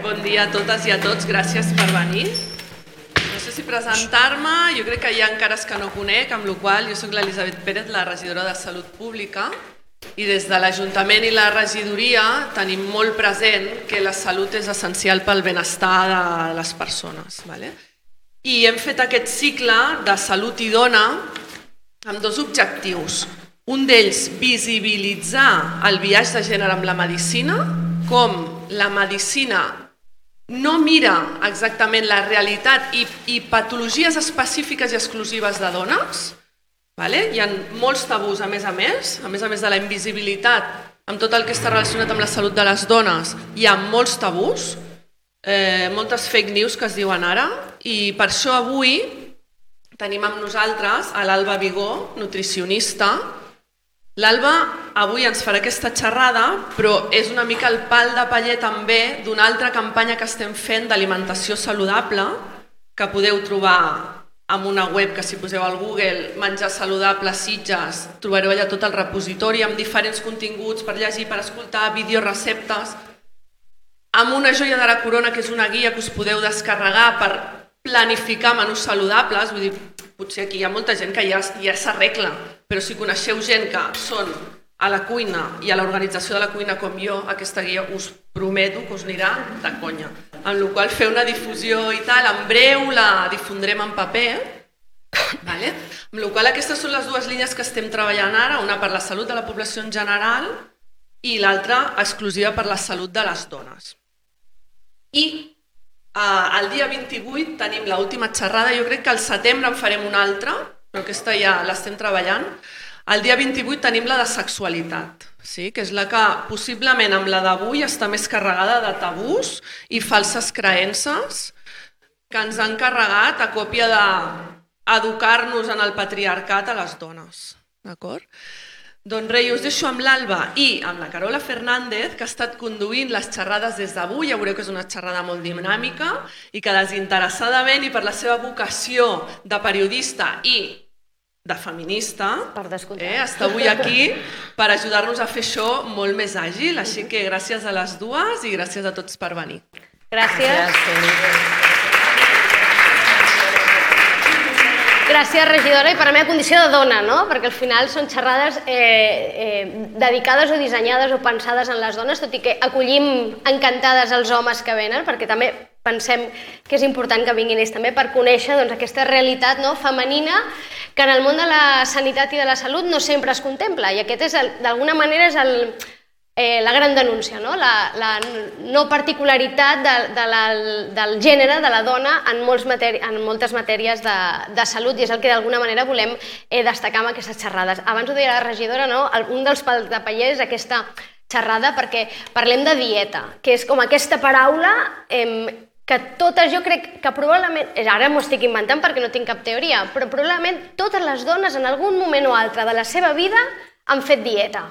Bon 0.00 0.16
dia 0.24 0.46
a 0.46 0.48
totes 0.48 0.86
i 0.88 0.92
a 0.94 0.96
tots, 0.96 1.26
gràcies 1.28 1.74
per 1.76 1.84
venir. 1.92 2.30
No 3.20 3.40
sé 3.42 3.52
si 3.52 3.60
presentar-me, 3.68 4.72
jo 4.78 4.84
crec 4.86 5.02
que 5.02 5.10
hi 5.12 5.18
ha 5.20 5.26
cares 5.36 5.66
que 5.68 5.76
no 5.76 5.90
conec, 5.92 6.30
amb 6.32 6.46
la 6.48 6.54
qual 6.56 6.86
jo 6.88 6.94
sóc 6.96 7.12
l'Elisabet 7.12 7.58
Pérez, 7.66 7.90
la 7.92 8.06
regidora 8.08 8.46
de 8.46 8.54
Salut 8.56 8.86
Pública, 8.96 9.50
i 10.16 10.24
des 10.24 10.46
de 10.48 10.60
l'Ajuntament 10.62 11.26
i 11.28 11.32
la 11.34 11.50
regidoria 11.52 12.22
tenim 12.56 12.86
molt 12.88 13.12
present 13.18 13.66
que 13.90 14.00
la 14.00 14.14
salut 14.16 14.56
és 14.56 14.70
essencial 14.72 15.20
pel 15.26 15.44
benestar 15.44 15.98
de 16.08 16.22
les 16.56 16.72
persones. 16.80 17.42
Vale? 17.50 17.74
I 18.48 18.64
hem 18.70 18.80
fet 18.80 19.04
aquest 19.04 19.28
cicle 19.28 19.76
de 20.08 20.16
salut 20.16 20.64
i 20.64 20.70
dona 20.72 21.04
amb 22.08 22.24
dos 22.24 22.40
objectius. 22.40 23.26
Un 23.68 23.84
d'ells, 23.84 24.30
visibilitzar 24.40 25.84
el 25.92 26.00
viatge 26.00 26.40
de 26.40 26.44
gènere 26.48 26.78
amb 26.78 26.88
la 26.88 26.96
medicina, 26.96 27.60
com 28.08 28.40
la 28.72 28.88
medicina 28.88 29.89
no 30.50 30.80
mira 30.82 31.14
exactament 31.46 32.08
la 32.10 32.24
realitat 32.26 32.94
i, 32.98 33.06
i 33.30 33.38
patologies 33.46 34.18
específiques 34.18 34.92
i 34.92 34.98
exclusives 34.98 35.60
de 35.62 35.70
dones. 35.70 36.30
Vale? 36.98 37.28
Hi 37.32 37.40
ha 37.40 37.46
molts 37.80 38.02
tabús, 38.10 38.42
a 38.42 38.48
més 38.50 38.66
a 38.66 38.72
més, 38.74 39.20
a 39.24 39.30
més 39.30 39.42
a 39.42 39.48
més 39.48 39.62
de 39.62 39.70
la 39.70 39.78
invisibilitat, 39.78 40.66
amb 41.08 41.22
tot 41.22 41.32
el 41.34 41.46
que 41.46 41.54
està 41.54 41.70
relacionat 41.70 42.10
amb 42.10 42.22
la 42.22 42.28
salut 42.28 42.54
de 42.54 42.66
les 42.66 42.84
dones, 42.90 43.34
hi 43.56 43.64
ha 43.66 43.76
molts 43.94 44.18
tabús, 44.20 44.74
eh, 45.46 45.88
moltes 45.94 46.26
fake 46.28 46.52
news 46.52 46.76
que 46.76 46.90
es 46.90 46.98
diuen 46.98 47.24
ara, 47.24 47.46
i 47.86 48.12
per 48.18 48.28
això 48.28 48.58
avui 48.58 48.98
tenim 50.00 50.24
amb 50.26 50.42
nosaltres 50.42 51.14
a 51.14 51.24
l'Alba 51.24 51.56
Vigó, 51.62 52.14
nutricionista, 52.18 53.14
L'Alba 54.18 54.52
avui 54.98 55.22
ens 55.22 55.42
farà 55.46 55.60
aquesta 55.60 55.92
xerrada, 55.94 56.42
però 56.74 57.12
és 57.14 57.28
una 57.30 57.44
mica 57.46 57.68
el 57.70 57.84
pal 57.86 58.10
de 58.16 58.24
paller 58.26 58.56
també 58.58 59.22
d'una 59.24 59.44
altra 59.46 59.70
campanya 59.70 60.16
que 60.18 60.26
estem 60.26 60.50
fent 60.54 60.88
d'alimentació 60.90 61.54
saludable, 61.54 62.24
que 62.98 63.06
podeu 63.12 63.38
trobar 63.46 63.76
amb 64.50 64.66
una 64.66 64.88
web 64.90 65.14
que 65.14 65.22
si 65.22 65.38
poseu 65.38 65.62
al 65.62 65.78
Google 65.78 66.34
menjar 66.42 66.72
saludable 66.74 67.30
Sitges, 67.38 68.02
trobareu 68.20 68.50
allà 68.50 68.66
tot 68.66 68.82
el 68.82 68.96
repositori 68.96 69.62
amb 69.62 69.78
diferents 69.78 70.18
continguts 70.26 70.82
per 70.82 70.96
llegir, 70.98 71.28
per 71.30 71.38
escoltar, 71.38 71.92
vídeos, 71.94 72.24
receptes, 72.24 72.96
amb 74.10 74.34
una 74.34 74.50
joia 74.50 74.76
de 74.76 74.90
la 74.90 74.98
corona 75.04 75.30
que 75.30 75.38
és 75.38 75.54
una 75.54 75.70
guia 75.70 75.94
que 75.94 76.02
us 76.02 76.10
podeu 76.10 76.42
descarregar 76.42 77.12
per 77.22 77.30
planificar 77.86 78.56
menús 78.58 78.82
saludables, 78.82 79.54
vull 79.54 79.68
dir, 79.68 79.74
potser 80.20 80.46
aquí 80.46 80.60
hi 80.60 80.64
ha 80.68 80.72
molta 80.72 80.94
gent 80.96 81.12
que 81.16 81.24
ja, 81.26 81.40
ja 81.64 81.76
s'arregla, 81.76 82.30
però 82.68 82.82
si 82.84 82.98
coneixeu 82.98 83.40
gent 83.42 83.70
que 83.72 83.84
són 83.98 84.30
a 84.80 84.88
la 84.88 85.02
cuina 85.04 85.42
i 85.64 85.70
a 85.70 85.76
l'organització 85.76 86.36
de 86.36 86.40
la 86.44 86.52
cuina 86.54 86.78
com 86.80 86.96
jo, 87.00 87.18
aquesta 87.28 87.64
guia 87.64 87.82
us 87.96 88.08
prometo 88.32 88.86
que 88.86 88.96
us 88.96 89.04
anirà 89.04 89.32
de 89.60 89.72
conya. 89.82 90.08
Amb 90.40 90.56
la 90.56 90.70
qual 90.72 90.92
fer 90.92 91.10
una 91.10 91.24
difusió 91.28 91.82
i 91.92 92.00
tal, 92.06 92.30
en 92.30 92.46
breu 92.48 92.88
la 92.96 93.28
difondrem 93.32 93.82
en 93.84 93.92
paper, 93.98 94.32
vale? 95.48 95.74
amb 96.10 96.22
la 96.22 96.30
qual 96.32 96.48
aquestes 96.50 96.80
són 96.80 96.94
les 96.94 97.06
dues 97.06 97.28
línies 97.28 97.54
que 97.54 97.66
estem 97.66 97.90
treballant 97.92 98.34
ara, 98.34 98.62
una 98.64 98.80
per 98.80 98.90
la 98.90 99.04
salut 99.04 99.28
de 99.28 99.36
la 99.36 99.44
població 99.46 99.84
en 99.84 99.92
general 99.92 100.48
i 101.22 101.36
l'altra 101.38 101.94
exclusiva 102.00 102.54
per 102.56 102.64
la 102.66 102.80
salut 102.80 103.12
de 103.12 103.24
les 103.26 103.44
dones. 103.52 103.94
I 105.12 105.26
Uh, 106.10 106.58
el 106.58 106.70
dia 106.72 106.88
28 106.90 107.54
tenim 107.60 107.84
l'última 107.86 108.32
xerrada, 108.34 108.74
jo 108.74 108.82
crec 108.88 109.04
que 109.06 109.12
al 109.12 109.20
setembre 109.22 109.70
en 109.70 109.76
farem 109.78 110.02
una 110.08 110.24
altra, 110.26 110.56
però 110.90 111.04
aquesta 111.04 111.36
ja 111.38 111.60
l'estem 111.62 111.94
treballant. 111.98 112.48
El 113.14 113.22
dia 113.22 113.36
28 113.38 113.78
tenim 113.84 114.08
la 114.10 114.16
de 114.18 114.26
sexualitat, 114.26 115.28
sí? 115.42 115.70
que 115.74 115.84
és 115.84 115.92
la 115.94 116.08
que 116.10 116.22
possiblement 116.48 117.14
amb 117.14 117.30
la 117.30 117.40
d'avui 117.46 117.84
està 117.86 118.10
més 118.10 118.26
carregada 118.30 118.80
de 118.84 118.92
tabús 119.02 119.56
i 119.88 120.02
falses 120.02 120.50
creences 120.54 121.52
que 122.30 122.42
ens 122.42 122.58
han 122.62 122.76
carregat 122.78 123.40
a 123.42 123.50
còpia 123.54 123.88
d'educar-nos 123.90 125.70
en 125.70 125.82
el 125.86 125.94
patriarcat 125.94 126.70
a 126.70 126.76
les 126.82 126.98
dones. 126.98 127.40
D'acord? 127.86 128.26
Doncs 129.08 129.32
res, 129.32 129.46
us 129.54 129.62
deixo 129.64 129.86
amb 129.88 130.02
l'Alba 130.04 130.50
i 130.60 130.82
amb 130.84 131.00
la 131.00 131.08
Carola 131.08 131.38
Fernández, 131.40 132.18
que 132.18 132.26
ha 132.26 132.28
estat 132.28 132.58
conduint 132.60 133.08
les 133.08 133.30
xerrades 133.32 133.78
des 133.80 133.94
d'avui. 133.96 134.28
Ja 134.28 134.36
veureu 134.36 134.54
que 134.54 134.60
és 134.60 134.68
una 134.68 134.84
xerrada 134.84 135.22
molt 135.24 135.40
dinàmica 135.40 136.10
i 136.52 136.60
que 136.60 136.74
desinteressadament 136.76 137.88
i 137.88 137.90
per 137.94 138.04
la 138.04 138.12
seva 138.12 138.36
vocació 138.42 139.08
de 139.44 139.60
periodista 139.64 140.34
i 140.44 140.60
de 141.40 141.56
feminista, 141.56 142.28
per 142.52 142.66
eh, 142.98 143.16
està 143.24 143.48
avui 143.48 143.64
aquí 143.66 144.10
per 144.54 144.68
ajudar-nos 144.68 145.18
a 145.18 145.26
fer 145.26 145.40
això 145.46 145.70
molt 145.88 146.14
més 146.14 146.36
àgil. 146.36 146.76
Així 146.78 147.08
que 147.08 147.24
gràcies 147.24 147.64
a 147.64 147.72
les 147.72 147.96
dues 147.98 148.44
i 148.44 148.52
gràcies 148.52 148.84
a 148.84 148.92
tots 148.92 149.16
per 149.16 149.32
venir. 149.34 149.62
Gràcies. 150.12 150.76
gràcies. 150.76 151.69
Gràcies, 155.10 155.42
regidora, 155.48 155.90
i 155.90 155.96
per 155.98 156.04
la 156.06 156.12
meva 156.14 156.28
condició 156.28 156.60
de 156.62 156.70
dona, 156.70 157.00
no? 157.02 157.16
perquè 157.26 157.48
al 157.48 157.54
final 157.56 157.88
són 157.90 158.06
xerrades 158.06 158.60
eh, 158.62 158.76
eh, 159.42 159.88
dedicades 159.98 160.52
o 160.54 160.58
dissenyades 160.60 161.10
o 161.10 161.18
pensades 161.24 161.66
en 161.72 161.80
les 161.82 161.98
dones, 161.98 162.22
tot 162.22 162.36
i 162.36 162.38
que 162.44 162.54
acollim 162.62 163.08
encantades 163.50 164.14
els 164.14 164.30
homes 164.30 164.62
que 164.62 164.76
venen, 164.78 165.02
perquè 165.08 165.26
també 165.26 165.50
pensem 165.82 166.28
que 166.62 166.78
és 166.78 166.86
important 166.86 167.26
que 167.26 167.34
vinguin 167.34 167.58
ells 167.58 167.74
també 167.74 167.90
per 167.96 168.12
conèixer 168.14 168.54
doncs, 168.54 168.76
aquesta 168.76 169.08
realitat 169.08 169.58
no, 169.64 169.74
femenina 169.74 170.44
que 170.94 171.02
en 171.02 171.10
el 171.16 171.24
món 171.26 171.42
de 171.42 171.48
la 171.50 171.82
sanitat 171.90 172.30
i 172.36 172.38
de 172.38 172.46
la 172.46 172.54
salut 172.54 172.86
no 172.86 173.02
sempre 173.02 173.34
es 173.34 173.42
contempla, 173.42 173.90
i 173.90 174.04
aquest 174.04 174.28
és 174.28 174.38
d'alguna 174.62 174.94
manera 174.94 175.26
és 175.26 175.40
el, 175.42 175.74
eh, 176.40 176.62
la 176.62 176.72
gran 176.72 176.94
denúncia, 176.94 177.38
no? 177.38 177.54
La, 177.56 177.92
la 177.94 178.18
no 178.72 178.88
particularitat 178.88 179.82
de, 179.84 179.94
de 180.16 180.26
la, 180.26 180.42
del 180.96 181.20
gènere, 181.20 181.60
de 181.60 181.70
la 181.70 181.82
dona, 181.84 182.14
en, 182.32 182.40
molts 182.46 182.64
materi 182.64 183.02
en 183.04 183.20
moltes 183.26 183.52
matèries 183.52 184.00
de, 184.00 184.16
de 184.56 184.64
salut, 184.64 184.96
i 184.96 185.04
és 185.04 185.12
el 185.12 185.20
que 185.20 185.28
d'alguna 185.28 185.60
manera 185.60 185.84
volem 185.84 186.14
eh, 186.16 186.62
destacar 186.64 187.02
amb 187.02 187.12
aquestes 187.12 187.36
xerrades. 187.42 187.84
Abans 187.84 188.08
ho 188.08 188.16
deia 188.16 188.38
la 188.38 188.46
regidora, 188.46 188.88
no? 188.88 189.04
un 189.36 189.44
dels 189.44 189.60
pals 189.66 189.90
de 189.92 190.00
paller 190.06 190.32
és 190.32 190.40
aquesta 190.40 190.86
xerrada 191.30 191.74
perquè 191.76 192.06
parlem 192.32 192.64
de 192.64 192.74
dieta, 192.78 193.26
que 193.44 193.52
és 193.58 193.68
com 193.68 193.84
aquesta 193.84 194.16
paraula 194.22 194.72
eh, 195.12 195.68
que 195.84 195.98
totes, 196.16 196.48
jo 196.54 196.64
crec 196.64 197.02
que 197.04 197.12
probablement, 197.12 197.74
ara 197.84 198.08
m'ho 198.08 198.24
estic 198.24 198.48
inventant 198.48 198.80
perquè 198.80 199.04
no 199.04 199.12
tinc 199.12 199.28
cap 199.28 199.44
teoria, 199.44 199.84
però 199.92 200.08
probablement 200.08 200.70
totes 200.80 201.04
les 201.04 201.26
dones 201.28 201.56
en 201.58 201.68
algun 201.68 202.00
moment 202.00 202.30
o 202.30 202.36
altre 202.38 202.64
de 202.64 202.76
la 202.80 202.86
seva 202.88 203.12
vida 203.12 203.42
han 203.90 204.00
fet 204.06 204.24
dieta 204.24 204.70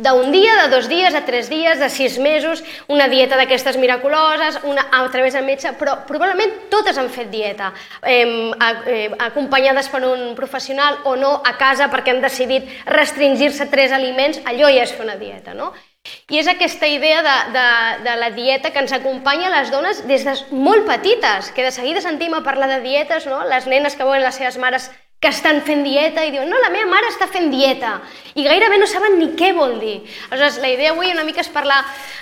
d'un 0.00 0.30
dia, 0.30 0.52
de 0.62 0.68
dos 0.70 0.86
dies, 0.86 1.12
de 1.12 1.20
tres 1.26 1.48
dies, 1.50 1.80
de 1.80 1.88
sis 1.90 2.20
mesos, 2.22 2.62
una 2.86 3.08
dieta 3.10 3.34
d'aquestes 3.34 3.74
miraculoses, 3.82 4.60
una 4.62 4.84
a 4.94 5.00
través 5.10 5.34
del 5.34 5.42
metge, 5.42 5.72
però 5.74 5.96
probablement 6.06 6.52
totes 6.70 7.00
han 7.02 7.10
fet 7.10 7.32
dieta, 7.32 7.72
eh, 8.06 8.22
eh, 8.86 9.10
acompanyades 9.18 9.88
per 9.90 10.04
un 10.06 10.36
professional 10.38 11.00
o 11.02 11.16
no 11.16 11.32
a 11.42 11.56
casa 11.58 11.90
perquè 11.90 12.14
han 12.14 12.22
decidit 12.22 12.70
restringir-se 12.86 13.66
tres 13.74 13.90
aliments, 13.90 14.38
allò 14.46 14.70
ja 14.70 14.86
és 14.86 14.94
fer 14.94 15.02
una 15.02 15.18
dieta, 15.18 15.52
no? 15.58 15.72
I 16.30 16.38
és 16.38 16.46
aquesta 16.46 16.86
idea 16.86 17.18
de, 17.26 17.34
de, 17.58 17.66
de 18.06 18.16
la 18.22 18.30
dieta 18.30 18.70
que 18.70 18.78
ens 18.78 18.94
acompanya 18.94 19.50
a 19.50 19.56
les 19.58 19.74
dones 19.74 20.06
des 20.06 20.22
de 20.22 20.36
molt 20.54 20.86
petites, 20.86 21.50
que 21.50 21.66
de 21.66 21.74
seguida 21.74 22.00
sentim 22.00 22.38
a 22.38 22.44
parlar 22.46 22.70
de 22.70 22.80
dietes, 22.86 23.26
no? 23.26 23.42
les 23.50 23.66
nenes 23.66 23.98
que 23.98 24.06
veuen 24.06 24.22
les 24.22 24.38
seves 24.38 24.62
mares 24.62 24.92
que 25.18 25.32
estan 25.34 25.64
fent 25.66 25.80
dieta 25.82 26.22
i 26.22 26.30
diuen 26.30 26.46
no, 26.46 26.60
la 26.62 26.70
meva 26.70 26.86
mare 26.92 27.08
està 27.10 27.26
fent 27.26 27.48
dieta 27.50 27.96
i 28.38 28.44
gairebé 28.46 28.76
no 28.78 28.86
saben 28.86 29.16
ni 29.18 29.32
què 29.34 29.50
vol 29.56 29.74
dir. 29.80 29.96
Aleshores, 30.28 30.60
la 30.62 30.70
idea 30.70 30.92
avui 30.92 31.10
una 31.10 31.24
mica 31.26 31.42
és 31.42 31.50
parlar 31.50 31.80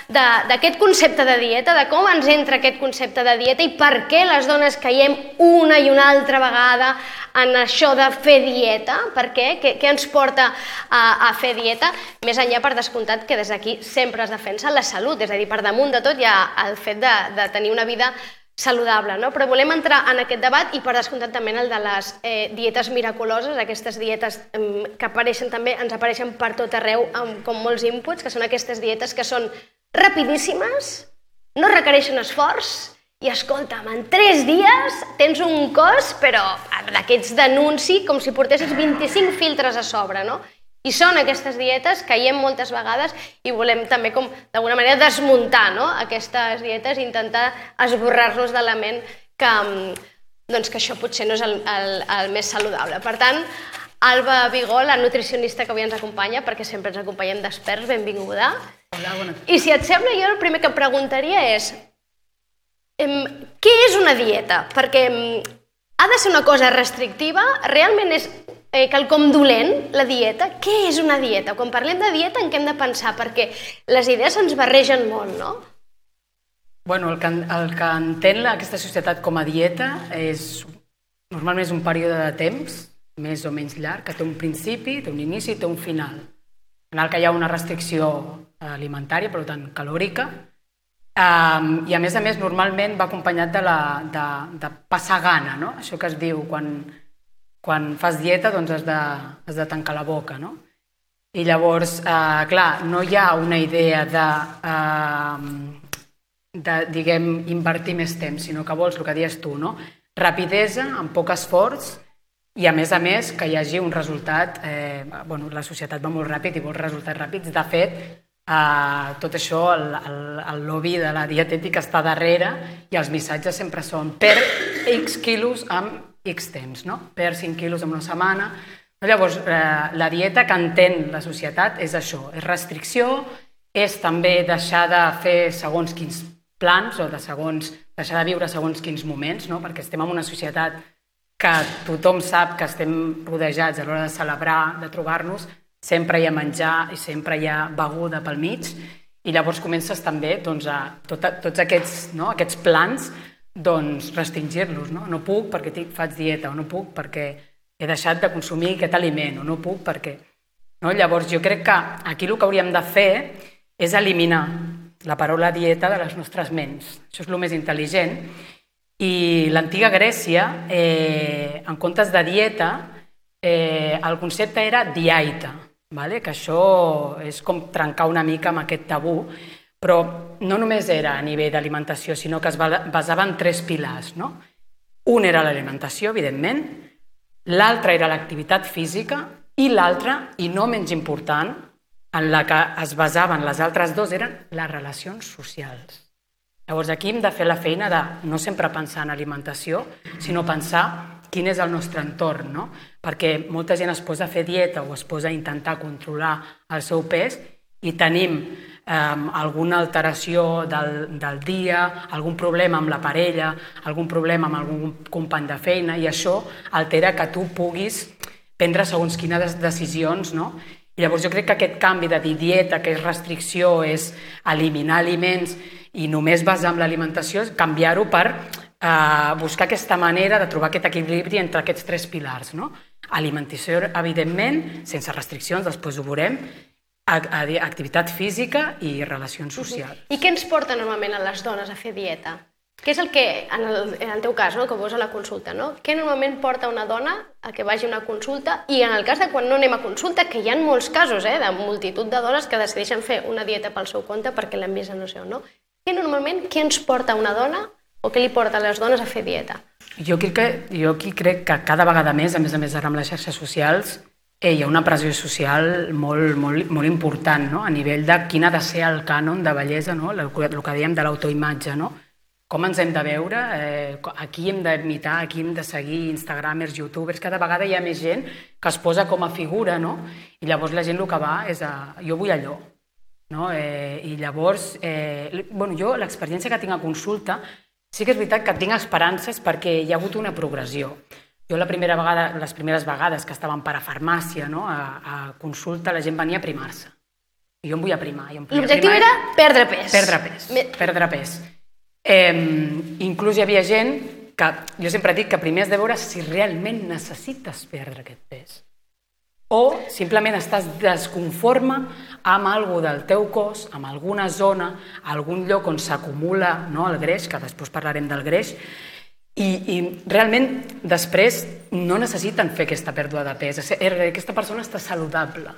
d'aquest 0.09 0.79
concepte 0.81 1.25
de 1.27 1.35
dieta, 1.37 1.75
de 1.77 1.83
com 1.91 2.07
ens 2.09 2.25
entra 2.31 2.57
aquest 2.57 2.79
concepte 2.81 3.21
de 3.27 3.35
dieta 3.37 3.61
i 3.61 3.75
per 3.77 4.07
què 4.09 4.23
les 4.25 4.49
dones 4.49 4.79
caiem 4.81 5.13
una 5.43 5.77
i 5.77 5.91
una 5.93 6.07
altra 6.09 6.41
vegada 6.41 6.95
en 7.37 7.53
això 7.59 7.91
de 7.99 8.07
fer 8.25 8.39
dieta, 8.47 8.97
per 9.13 9.27
què? 9.35 9.47
Què, 9.61 9.75
què 9.77 9.91
ens 9.91 10.07
porta 10.09 10.47
a, 10.89 11.03
a 11.29 11.31
fer 11.37 11.53
dieta? 11.59 11.91
Més 12.25 12.39
enllà, 12.41 12.63
per 12.63 12.73
descomptat, 12.73 13.27
que 13.29 13.37
des 13.37 13.53
d'aquí 13.53 13.77
sempre 13.85 14.25
es 14.25 14.33
defensa 14.33 14.73
la 14.73 14.81
salut, 14.81 15.21
és 15.21 15.29
a 15.29 15.37
dir, 15.37 15.45
per 15.45 15.61
damunt 15.61 15.93
de 15.93 16.01
tot 16.01 16.17
hi 16.17 16.25
ha 16.25 16.39
el 16.65 16.79
fet 16.81 17.03
de, 17.03 17.13
de 17.37 17.49
tenir 17.53 17.75
una 17.75 17.85
vida 17.85 18.09
saludable, 18.57 19.19
no? 19.21 19.29
però 19.31 19.45
volem 19.47 19.69
entrar 19.75 20.01
en 20.09 20.23
aquest 20.23 20.41
debat 20.41 20.73
i 20.73 20.81
per 20.81 20.95
descomptat 20.97 21.31
també 21.35 21.53
el 21.53 21.69
de 21.69 21.77
les 21.83 22.09
eh, 22.25 22.49
dietes 22.57 22.89
miraculoses, 22.89 23.53
aquestes 23.57 23.99
dietes 24.01 24.39
eh, 24.57 24.97
que 24.97 25.05
apareixen 25.05 25.51
també, 25.53 25.75
ens 25.77 25.93
apareixen 25.93 26.33
per 26.41 26.55
tot 26.57 26.73
arreu 26.73 27.05
amb, 27.13 27.43
com 27.45 27.61
molts 27.61 27.85
inputs, 27.85 28.25
que 28.25 28.33
són 28.33 28.47
aquestes 28.47 28.81
dietes 28.81 29.13
que 29.13 29.25
són 29.27 29.45
rapidíssimes, 29.93 31.05
no 31.61 31.69
requereixen 31.69 32.17
esforç 32.17 32.73
i 33.21 33.29
escolta'm, 33.29 33.87
en 33.93 34.03
tres 34.09 34.43
dies 34.49 34.97
tens 35.21 35.39
un 35.41 35.69
cos, 35.73 36.15
però 36.21 36.43
d'aquests 36.89 37.35
d'anunci, 37.37 38.03
com 38.09 38.19
si 38.21 38.33
portessis 38.33 38.73
25 38.73 39.37
filtres 39.37 39.77
a 39.77 39.85
sobre, 39.85 40.25
no? 40.25 40.41
I 40.87 40.91
són 40.95 41.17
aquestes 41.19 41.57
dietes 41.59 42.03
que 42.07 42.15
hi 42.15 42.29
hem 42.29 42.37
moltes 42.39 42.71
vegades 42.71 43.15
i 43.43 43.51
volem 43.55 43.85
també 43.91 44.13
com 44.15 44.29
d'alguna 44.55 44.77
manera 44.79 44.99
desmuntar 45.01 45.71
no? 45.75 45.87
aquestes 46.03 46.61
dietes 46.63 46.99
i 46.99 47.03
intentar 47.03 47.49
esborrar-nos 47.83 48.53
de 48.55 48.63
la 48.63 48.77
ment 48.79 49.01
que, 49.37 49.49
mm, 49.49 50.05
doncs, 50.53 50.71
que 50.71 50.79
això 50.79 50.95
potser 50.99 51.27
no 51.27 51.35
és 51.35 51.43
el, 51.43 51.59
el, 51.67 51.91
el 52.19 52.31
més 52.31 52.53
saludable. 52.55 53.01
Per 53.03 53.17
tant, 53.19 53.43
Alba 54.07 54.47
Vigó, 54.53 54.83
la 54.85 54.97
nutricionista 54.97 55.65
que 55.65 55.73
avui 55.73 55.83
ens 55.83 55.95
acompanya, 55.97 56.43
perquè 56.45 56.65
sempre 56.65 56.93
ens 56.93 57.01
acompanyem 57.01 57.41
d'experts, 57.41 57.89
benvinguda. 57.89 58.51
Hola, 58.95 59.15
bona 59.17 59.33
I 59.49 59.59
si 59.59 59.73
et 59.73 59.85
sembla, 59.85 60.13
jo 60.15 60.31
el 60.31 60.41
primer 60.41 60.61
que 60.61 60.69
em 60.69 60.77
preguntaria 60.77 61.41
és 61.55 61.71
em, 63.01 63.23
què 63.61 63.73
és 63.87 63.97
una 63.97 64.13
dieta? 64.17 64.63
Perquè 64.73 65.07
em, 65.09 65.17
ha 65.97 66.07
de 66.07 66.19
ser 66.21 66.31
una 66.31 66.43
cosa 66.45 66.69
restrictiva? 66.73 67.43
Realment 67.73 68.13
és 68.13 68.29
eh, 68.77 68.89
quelcom 68.91 69.31
dolent, 69.33 69.89
la 69.97 70.05
dieta? 70.07 70.51
Què 70.63 70.87
és 70.87 70.99
una 71.01 71.17
dieta? 71.21 71.55
Quan 71.57 71.73
parlem 71.73 71.99
de 72.01 72.11
dieta, 72.13 72.43
en 72.43 72.51
què 72.51 72.59
hem 72.59 72.67
de 72.69 72.77
pensar? 72.77 73.15
Perquè 73.17 73.49
les 73.93 74.11
idees 74.13 74.37
ens 74.37 74.55
barregen 74.59 75.07
molt, 75.09 75.33
no? 75.39 75.55
Bueno, 76.87 77.09
el 77.11 77.19
que, 77.19 77.27
el 77.27 77.73
que 77.75 77.87
entén 77.99 78.45
aquesta 78.47 78.79
societat 78.79 79.19
com 79.25 79.39
a 79.39 79.43
dieta 79.47 79.89
és 80.15 80.63
normalment 81.33 81.65
és 81.65 81.73
un 81.75 81.81
període 81.83 82.15
de 82.21 82.35
temps 82.39 82.77
més 83.19 83.43
o 83.49 83.51
menys 83.51 83.75
llarg, 83.81 84.05
que 84.05 84.13
té 84.15 84.23
un 84.23 84.35
principi, 84.39 85.01
té 85.01 85.11
un 85.11 85.19
inici 85.19 85.55
i 85.55 85.57
té 85.59 85.65
un 85.67 85.77
final. 85.81 86.19
En 86.93 87.01
el 87.01 87.09
que 87.11 87.19
hi 87.19 87.25
ha 87.25 87.33
una 87.35 87.49
restricció 87.51 88.07
alimentària, 88.63 89.31
per 89.33 89.41
tant 89.49 89.65
calòrica, 89.75 90.27
um, 91.17 91.71
i 91.89 91.97
a 91.97 91.99
més 91.99 92.15
a 92.15 92.21
més 92.23 92.37
normalment 92.39 92.95
va 92.99 93.09
acompanyat 93.09 93.51
de, 93.57 93.63
la, 93.65 93.79
de, 94.13 94.27
de 94.61 94.71
passar 94.87 95.19
gana, 95.25 95.57
no? 95.59 95.73
això 95.81 95.97
que 95.99 96.07
es 96.11 96.17
diu 96.21 96.45
quan, 96.49 96.69
quan 97.67 97.97
fas 97.99 98.21
dieta 98.23 98.53
doncs 98.53 98.71
has 98.77 98.87
de, 98.87 98.95
has 98.95 99.59
de 99.59 99.67
tancar 99.67 99.95
la 99.97 100.05
boca. 100.07 100.39
No? 100.39 100.53
I 101.35 101.43
llavors, 101.43 101.99
eh, 101.99 102.45
clar, 102.47 102.85
no 102.87 103.03
hi 103.03 103.19
ha 103.19 103.33
una 103.35 103.59
idea 103.59 104.05
de, 104.07 104.27
eh, 104.71 105.37
de, 106.63 106.77
diguem, 106.95 107.27
invertir 107.51 107.97
més 107.99 108.15
temps, 108.21 108.47
sinó 108.47 108.63
que 108.63 108.77
vols 108.79 108.95
el 108.95 109.03
que 109.05 109.17
dius 109.17 109.39
tu, 109.43 109.57
no? 109.59 109.75
rapidesa, 110.17 110.87
amb 110.97 111.11
poc 111.13 111.29
esforç, 111.35 111.91
i 112.57 112.65
a 112.65 112.73
més 112.73 112.89
a 112.95 112.97
més 112.97 113.33
que 113.37 113.45
hi 113.45 113.57
hagi 113.59 113.83
un 113.83 113.91
resultat, 113.93 114.63
eh, 114.65 115.03
bueno, 115.27 115.51
la 115.53 115.61
societat 115.61 116.01
va 116.01 116.09
molt 116.09 116.31
ràpid 116.31 116.57
i 116.57 116.63
vol 116.63 116.73
resultats 116.73 117.19
ràpids. 117.19 117.51
De 117.53 117.65
fet, 117.69 117.99
eh, 118.47 119.13
tot 119.21 119.37
això, 119.37 119.61
el, 119.75 119.91
el, 119.99 120.19
el 120.55 120.65
lobby 120.65 120.95
de 121.03 121.11
la 121.13 121.27
dietètica 121.29 121.83
està 121.83 122.01
darrere 122.01 122.55
i 122.89 122.97
els 122.97 123.11
missatges 123.13 123.59
sempre 123.61 123.83
són 123.85 124.15
per 124.17 124.33
X 124.95 125.19
quilos 125.21 125.67
amb 125.69 126.06
X 126.33 126.51
temps, 126.53 126.85
no? 126.85 126.99
per 127.15 127.35
5 127.35 127.57
quilos 127.59 127.83
en 127.83 127.93
una 127.93 128.01
setmana. 128.01 128.51
Llavors, 129.01 129.37
eh, 129.45 129.89
la 129.93 130.09
dieta 130.09 130.45
que 130.47 130.57
entén 130.57 131.11
la 131.13 131.21
societat 131.21 131.79
és 131.83 131.93
això, 131.93 132.31
és 132.33 132.43
restricció, 132.43 133.25
és 133.73 133.99
també 134.01 134.41
deixar 134.47 134.87
de 134.89 135.03
fer 135.21 135.39
segons 135.53 135.93
quins 135.93 136.23
plans 136.57 136.97
o 136.99 137.05
de 137.09 137.19
segons, 137.21 137.69
deixar 137.95 138.17
de 138.19 138.31
viure 138.31 138.47
segons 138.49 138.81
quins 138.81 139.05
moments, 139.05 139.45
no? 139.49 139.61
perquè 139.61 139.85
estem 139.85 140.01
en 140.01 140.13
una 140.15 140.25
societat 140.25 140.79
que 141.37 141.53
tothom 141.85 142.19
sap 142.25 142.57
que 142.57 142.65
estem 142.65 142.93
rodejats 143.27 143.79
a 143.79 143.85
l'hora 143.85 144.07
de 144.07 144.13
celebrar, 144.13 144.79
de 144.81 144.89
trobar-nos, 144.89 145.45
sempre 145.83 146.19
hi 146.19 146.25
ha 146.25 146.33
menjar 146.33 146.89
i 146.93 146.97
sempre 146.97 147.37
hi 147.37 147.45
ha 147.45 147.67
beguda 147.77 148.23
pel 148.25 148.41
mig 148.41 148.71
i 149.27 149.33
llavors 149.35 149.61
comences 149.61 150.01
també 150.01 150.39
doncs, 150.43 150.65
a 150.65 150.79
tot, 151.07 151.23
tots 151.43 151.61
aquests, 151.61 152.15
no, 152.17 152.31
aquests 152.31 152.57
plans 152.63 153.11
doncs, 153.57 154.13
restringir-los. 154.15 154.91
No? 154.93 155.07
no 155.09 155.23
puc 155.25 155.51
perquè 155.53 155.85
faig 155.93 156.15
dieta, 156.17 156.51
o 156.51 156.55
no 156.55 156.67
puc 156.69 156.93
perquè 156.95 157.27
he 157.77 157.89
deixat 157.89 158.21
de 158.21 158.31
consumir 158.33 158.75
aquest 158.75 158.97
aliment, 158.97 159.41
o 159.41 159.45
no 159.47 159.59
puc 159.61 159.83
perquè... 159.85 160.17
No? 160.81 160.93
Llavors 160.93 161.29
jo 161.31 161.41
crec 161.41 161.63
que 161.65 161.77
aquí 162.05 162.27
el 162.29 162.37
que 162.37 162.45
hauríem 162.45 162.69
de 162.73 162.83
fer 162.85 163.11
és 163.77 163.93
eliminar 163.97 164.43
la 165.05 165.17
paraula 165.17 165.51
dieta 165.51 165.89
de 165.89 165.97
les 166.03 166.13
nostres 166.17 166.51
ments. 166.53 166.99
Això 167.09 167.23
és 167.23 167.29
el 167.29 167.39
més 167.41 167.53
intel·ligent 167.55 168.13
i 169.01 169.49
l'antiga 169.53 169.91
Grècia, 169.93 170.65
eh, 170.69 171.63
en 171.67 171.77
comptes 171.77 172.11
de 172.11 172.23
dieta, 172.25 172.69
eh, 173.41 173.99
el 174.01 174.17
concepte 174.17 174.65
era 174.65 174.85
diaita, 174.93 175.53
vale? 175.93 176.21
que 176.21 176.31
això 176.33 177.21
és 177.21 177.41
com 177.45 177.67
trencar 177.71 178.07
una 178.09 178.23
mica 178.23 178.49
amb 178.49 178.63
aquest 178.63 178.87
tabú, 178.89 179.19
però 179.79 179.97
no 180.41 180.57
només 180.57 180.89
era 180.89 181.17
a 181.17 181.23
nivell 181.25 181.51
d'alimentació, 181.53 182.15
sinó 182.15 182.41
que 182.41 182.49
es 182.49 182.57
basava 182.57 183.25
en 183.25 183.35
tres 183.37 183.61
pilars. 183.61 184.15
No? 184.17 184.31
Un 185.13 185.25
era 185.25 185.43
l'alimentació, 185.45 186.11
evidentment, 186.11 186.63
l'altre 187.53 187.95
era 187.95 188.09
l'activitat 188.09 188.65
física 188.67 189.21
i 189.57 189.69
l'altre, 189.69 190.17
i 190.43 190.49
no 190.49 190.67
menys 190.67 190.91
important, 190.91 191.53
en 192.17 192.31
la 192.31 192.43
que 192.47 192.57
es 192.83 192.95
basaven 192.97 193.45
les 193.45 193.61
altres 193.61 193.93
dues, 193.95 194.13
eren 194.17 194.33
les 194.51 194.71
relacions 194.71 195.25
socials. 195.37 196.03
Llavors 196.67 196.89
aquí 196.91 197.13
hem 197.13 197.21
de 197.23 197.31
fer 197.31 197.45
la 197.47 197.55
feina 197.55 197.87
de 197.89 198.01
no 198.27 198.37
sempre 198.37 198.69
pensar 198.73 199.05
en 199.05 199.13
alimentació, 199.13 199.85
sinó 200.19 200.43
pensar 200.45 200.83
quin 201.31 201.47
és 201.47 201.59
el 201.63 201.71
nostre 201.71 202.01
entorn, 202.01 202.49
no? 202.51 202.67
Perquè 203.03 203.37
molta 203.51 203.77
gent 203.79 203.91
es 203.93 204.01
posa 204.03 204.25
a 204.25 204.31
fer 204.31 204.43
dieta 204.47 204.83
o 204.83 204.93
es 204.95 205.05
posa 205.07 205.29
a 205.29 205.35
intentar 205.35 205.77
controlar 205.79 206.33
el 206.75 206.83
seu 206.83 207.05
pes 207.07 207.39
i 207.81 207.93
tenim 207.93 208.39
eh, 208.87 209.15
alguna 209.41 209.81
alteració 209.83 210.65
del, 210.69 211.19
del 211.19 211.39
dia, 211.43 212.07
algun 212.15 212.37
problema 212.39 212.79
amb 212.79 212.89
la 212.89 213.01
parella, 213.03 213.53
algun 213.85 214.07
problema 214.07 214.47
amb 214.47 214.61
algun 214.61 214.95
company 215.11 215.47
de 215.51 215.59
feina 215.61 215.97
i 215.97 216.07
això 216.07 216.39
altera 216.79 217.13
que 217.15 217.29
tu 217.33 217.45
puguis 217.53 218.05
prendre 218.57 218.85
segons 218.89 219.17
quines 219.19 219.59
decisions, 219.61 220.33
no? 220.33 220.55
I 220.97 221.03
llavors 221.03 221.21
jo 221.21 221.29
crec 221.29 221.45
que 221.45 221.53
aquest 221.53 221.75
canvi 221.77 222.07
de 222.09 222.17
dir 222.23 222.33
dieta, 222.39 222.79
que 222.81 222.95
és 222.95 223.03
restricció, 223.03 223.83
és 223.85 224.09
eliminar 224.49 225.03
aliments 225.03 225.53
i 225.93 226.07
només 226.09 226.41
basar 226.45 226.71
en 226.73 226.79
l'alimentació 226.81 227.43
canviar-ho 227.57 228.07
per 228.09 228.25
eh, 228.33 229.33
buscar 229.37 229.67
aquesta 229.67 229.97
manera 229.97 230.39
de 230.41 230.47
trobar 230.49 230.71
aquest 230.71 230.89
equilibri 230.89 231.37
entre 231.37 231.61
aquests 231.61 231.85
tres 231.85 232.07
pilars. 232.09 232.55
No? 232.57 232.71
Alimentació, 233.13 233.83
evidentment, 233.93 234.63
sense 234.89 235.13
restriccions, 235.13 235.69
després 235.69 236.01
ho 236.01 236.07
veurem, 236.07 236.39
activitat 237.07 238.11
física 238.11 238.75
i 238.83 238.99
relacions 239.05 239.55
socials. 239.55 240.05
I 240.11 240.19
què 240.19 240.33
ens 240.33 240.45
porta 240.45 240.75
normalment 240.75 241.15
a 241.15 241.23
les 241.23 241.43
dones 241.43 241.69
a 241.71 241.75
fer 241.75 241.95
dieta? 241.95 242.37
Què 242.77 242.93
és 242.93 242.99
el 243.01 243.09
que, 243.09 243.23
en 243.49 243.63
el, 243.65 243.95
en 243.99 244.11
el 244.13 244.21
teu 244.21 244.35
cas, 244.37 244.55
no, 244.55 244.67
que 244.69 244.75
vols 244.77 244.93
a 244.93 244.99
la 245.01 245.09
consulta, 245.09 245.53
no? 245.57 245.71
què 245.83 245.95
normalment 245.97 246.37
porta 246.43 246.69
una 246.69 246.85
dona 246.85 247.15
a 247.41 247.51
que 247.51 247.65
vagi 247.65 247.87
a 247.87 247.89
una 247.89 248.03
consulta 248.05 248.59
i 248.69 248.83
en 248.85 248.93
el 248.93 249.03
cas 249.07 249.19
de 249.19 249.31
quan 249.31 249.47
no 249.49 249.57
anem 249.57 249.73
a 249.73 249.81
consulta, 249.81 250.27
que 250.29 250.43
hi 250.43 250.51
ha 250.51 250.57
molts 250.59 250.91
casos 250.93 251.25
eh, 251.25 251.39
de 251.41 251.49
multitud 251.57 252.11
de 252.11 252.21
dones 252.21 252.45
que 252.45 252.59
decideixen 252.61 253.01
fer 253.01 253.23
una 253.27 253.47
dieta 253.47 253.73
pel 253.73 253.89
seu 253.89 254.05
compte 254.05 254.31
perquè 254.35 254.61
l'han 254.61 254.77
vist 254.77 254.93
a 254.93 254.99
no 254.99 255.09
sé 255.09 255.23
on, 255.23 255.33
no? 255.33 255.41
Què 255.87 255.95
normalment, 255.95 256.45
què 256.51 256.61
ens 256.67 256.77
porta 256.85 257.15
una 257.17 257.33
dona 257.33 257.63
o 258.01 258.11
què 258.13 258.21
li 258.21 258.29
porta 258.29 258.61
a 258.61 258.63
les 258.63 258.79
dones 258.79 259.01
a 259.01 259.09
fer 259.09 259.25
dieta? 259.25 259.57
Jo 259.97 260.19
crec 260.21 260.35
que, 260.37 260.47
jo 260.69 260.93
aquí 260.93 261.15
crec 261.17 261.43
que 261.47 261.57
cada 261.65 261.87
vegada 261.87 262.13
més, 262.13 262.35
a 262.37 262.43
més 262.43 262.53
a 262.53 262.61
més 262.61 262.75
ara 262.77 262.91
amb 262.91 262.99
les 262.99 263.09
xarxes 263.09 263.41
socials, 263.41 263.97
eh, 264.39 264.53
hi 264.53 264.63
ha 264.63 264.67
una 264.67 264.83
pressió 264.85 265.13
social 265.13 265.93
molt, 265.93 266.35
molt, 266.37 266.69
molt 266.69 266.87
important 266.87 267.47
no? 267.51 267.63
a 267.65 267.71
nivell 267.73 268.05
de 268.05 268.19
quin 268.29 268.45
ha 268.45 268.51
de 268.53 268.61
ser 268.61 268.83
el 268.87 269.03
cànon 269.05 269.43
de 269.43 269.53
bellesa, 269.53 269.95
no? 269.95 270.11
el, 270.11 270.27
el 270.27 270.61
que 270.63 270.75
diem 270.77 270.93
de 270.95 271.05
l'autoimatge, 271.05 271.75
no? 271.75 271.93
com 272.47 272.63
ens 272.63 272.79
hem 272.79 272.93
de 272.95 273.01
veure, 273.03 273.39
eh, 273.57 273.97
a 274.07 274.27
qui 274.31 274.47
hem 274.47 274.61
d'imitar, 274.63 275.17
a 275.19 275.27
qui 275.27 275.41
hem 275.43 275.51
de 275.53 275.65
seguir, 275.67 276.05
instagramers, 276.13 276.77
youtubers, 276.79 277.19
cada 277.19 277.39
vegada 277.41 277.67
hi 277.67 277.75
ha 277.75 277.83
més 277.83 277.99
gent 277.99 278.23
que 278.23 278.71
es 278.71 278.77
posa 278.79 279.03
com 279.07 279.25
a 279.25 279.29
figura, 279.35 279.75
no? 279.77 279.97
I 280.39 280.47
llavors 280.47 280.71
la 280.71 280.85
gent 280.87 281.01
el 281.01 281.09
que 281.11 281.19
va 281.19 281.33
és 281.51 281.59
a... 281.61 281.71
jo 281.99 282.15
vull 282.15 282.31
allò, 282.31 282.55
no? 283.35 283.49
Eh, 283.51 283.99
I 284.07 284.15
llavors, 284.21 284.77
eh, 284.79 285.43
bueno, 285.51 285.75
jo 285.75 285.97
l'experiència 285.99 286.53
que 286.53 286.61
tinc 286.63 286.77
a 286.77 286.79
consulta, 286.79 287.41
sí 287.91 288.07
que 288.07 288.15
és 288.15 288.21
veritat 288.21 288.47
que 288.47 288.55
tinc 288.55 288.77
esperances 288.77 289.43
perquè 289.43 289.81
hi 289.81 289.91
ha 289.91 289.99
hagut 289.99 290.15
una 290.15 290.31
progressió. 290.31 290.93
Jo 291.47 291.57
la 291.57 291.67
primera 291.67 291.95
vegada, 291.95 292.33
les 292.39 292.53
primeres 292.53 292.85
vegades 292.85 293.23
que 293.25 293.35
estàvem 293.35 293.61
per 293.63 293.77
a 293.77 293.83
farmàcia, 293.83 294.49
no? 294.51 294.65
a, 294.67 294.77
a 294.99 295.17
consulta, 295.39 295.93
la 295.95 296.03
gent 296.03 296.17
venia 296.19 296.41
a 296.41 296.43
primar-se. 296.43 296.91
I 297.63 297.71
jo 297.71 297.77
em 297.77 297.85
vull 297.85 297.95
aprimar. 297.95 298.29
L'objectiu 298.35 298.91
era 298.91 299.09
perdre 299.37 299.65
pes. 299.71 299.89
Perdre 299.95 300.19
pes, 300.27 300.51
Me... 300.53 300.67
perdre 300.75 301.09
pes. 301.11 301.39
Eh, 302.03 302.35
inclús 303.07 303.39
hi 303.39 303.43
havia 303.47 303.63
gent 303.67 303.97
que, 304.37 304.53
jo 304.77 304.91
sempre 304.93 305.15
dic 305.17 305.31
que 305.31 305.41
primer 305.41 305.65
has 305.65 305.73
de 305.73 305.79
veure 305.79 305.97
si 305.99 306.23
realment 306.27 306.85
necessites 306.91 307.65
perdre 307.71 308.03
aquest 308.03 308.23
pes 308.29 308.61
o 309.47 309.79
simplement 309.87 310.35
estàs 310.35 310.65
desconforme 310.81 311.77
amb 312.27 312.49
algú 312.51 312.81
del 312.83 313.05
teu 313.07 313.29
cos, 313.31 313.67
amb 313.71 313.87
alguna 313.87 314.27
zona, 314.29 314.73
algun 315.07 315.45
lloc 315.47 315.69
on 315.71 315.79
s'acumula 315.79 316.67
no, 316.71 316.89
el 316.91 316.99
greix, 316.99 317.29
que 317.31 317.39
després 317.39 317.71
parlarem 317.71 318.09
del 318.11 318.25
greix, 318.27 318.53
i, 319.37 319.49
i 319.77 319.77
realment 320.09 320.49
després 320.83 321.43
no 321.77 321.97
necessiten 322.01 322.51
fer 322.55 322.67
aquesta 322.67 322.93
pèrdua 322.95 323.23
de 323.27 323.33
pes. 323.39 323.59
Aquesta 323.77 324.35
persona 324.37 324.63
està 324.65 324.81
saludable, 324.81 325.53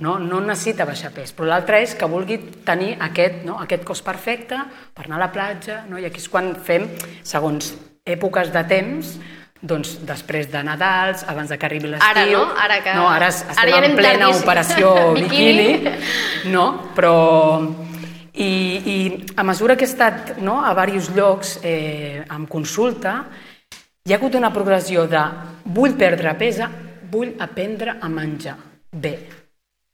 no, 0.00 0.16
no 0.18 0.40
necessita 0.40 0.86
baixar 0.88 1.12
pes, 1.12 1.34
però 1.36 1.50
l'altre 1.50 1.82
és 1.84 1.92
que 1.98 2.08
vulgui 2.08 2.38
tenir 2.64 2.94
aquest, 3.04 3.42
no, 3.44 3.58
aquest 3.60 3.84
cos 3.84 4.00
perfecte 4.04 4.56
per 4.96 5.04
anar 5.04 5.18
a 5.18 5.24
la 5.26 5.32
platja, 5.34 5.82
no? 5.90 6.00
i 6.00 6.06
aquí 6.08 6.22
és 6.22 6.30
quan 6.32 6.54
fem, 6.64 6.88
segons 7.26 7.74
èpoques 8.08 8.48
de 8.54 8.64
temps, 8.70 9.12
doncs 9.60 9.98
després 10.08 10.48
de 10.48 10.62
Nadals, 10.64 11.26
abans 11.28 11.52
de 11.52 11.58
que 11.60 11.68
arribi 11.68 11.92
l'estiu... 11.92 12.08
Ara, 12.08 12.24
no? 12.32 12.46
Ara, 12.64 12.80
que... 12.80 12.96
no, 12.96 13.04
ara 13.12 13.28
estem 13.28 13.60
ara 13.60 13.76
ja 13.76 13.84
en 13.84 13.98
plena 13.98 14.24
tardíssim. 14.24 14.46
operació 14.46 14.94
bikini, 15.20 15.70
no? 16.56 16.66
Però... 16.96 17.14
I, 18.34 18.46
I 18.46 18.96
a 19.36 19.42
mesura 19.42 19.76
que 19.76 19.84
he 19.84 19.90
estat 19.90 20.36
no, 20.38 20.60
a 20.62 20.74
diversos 20.74 21.10
llocs 21.16 21.56
eh, 21.62 22.22
amb 22.28 22.48
consulta, 22.48 23.24
hi 24.06 24.12
ha 24.14 24.18
hagut 24.18 24.38
una 24.38 24.52
progressió 24.54 25.06
de 25.10 25.22
vull 25.74 25.96
perdre 25.98 26.34
pesa, 26.38 26.70
vull 27.10 27.34
aprendre 27.38 27.98
a 28.00 28.08
menjar 28.08 28.56
bé. 28.90 29.14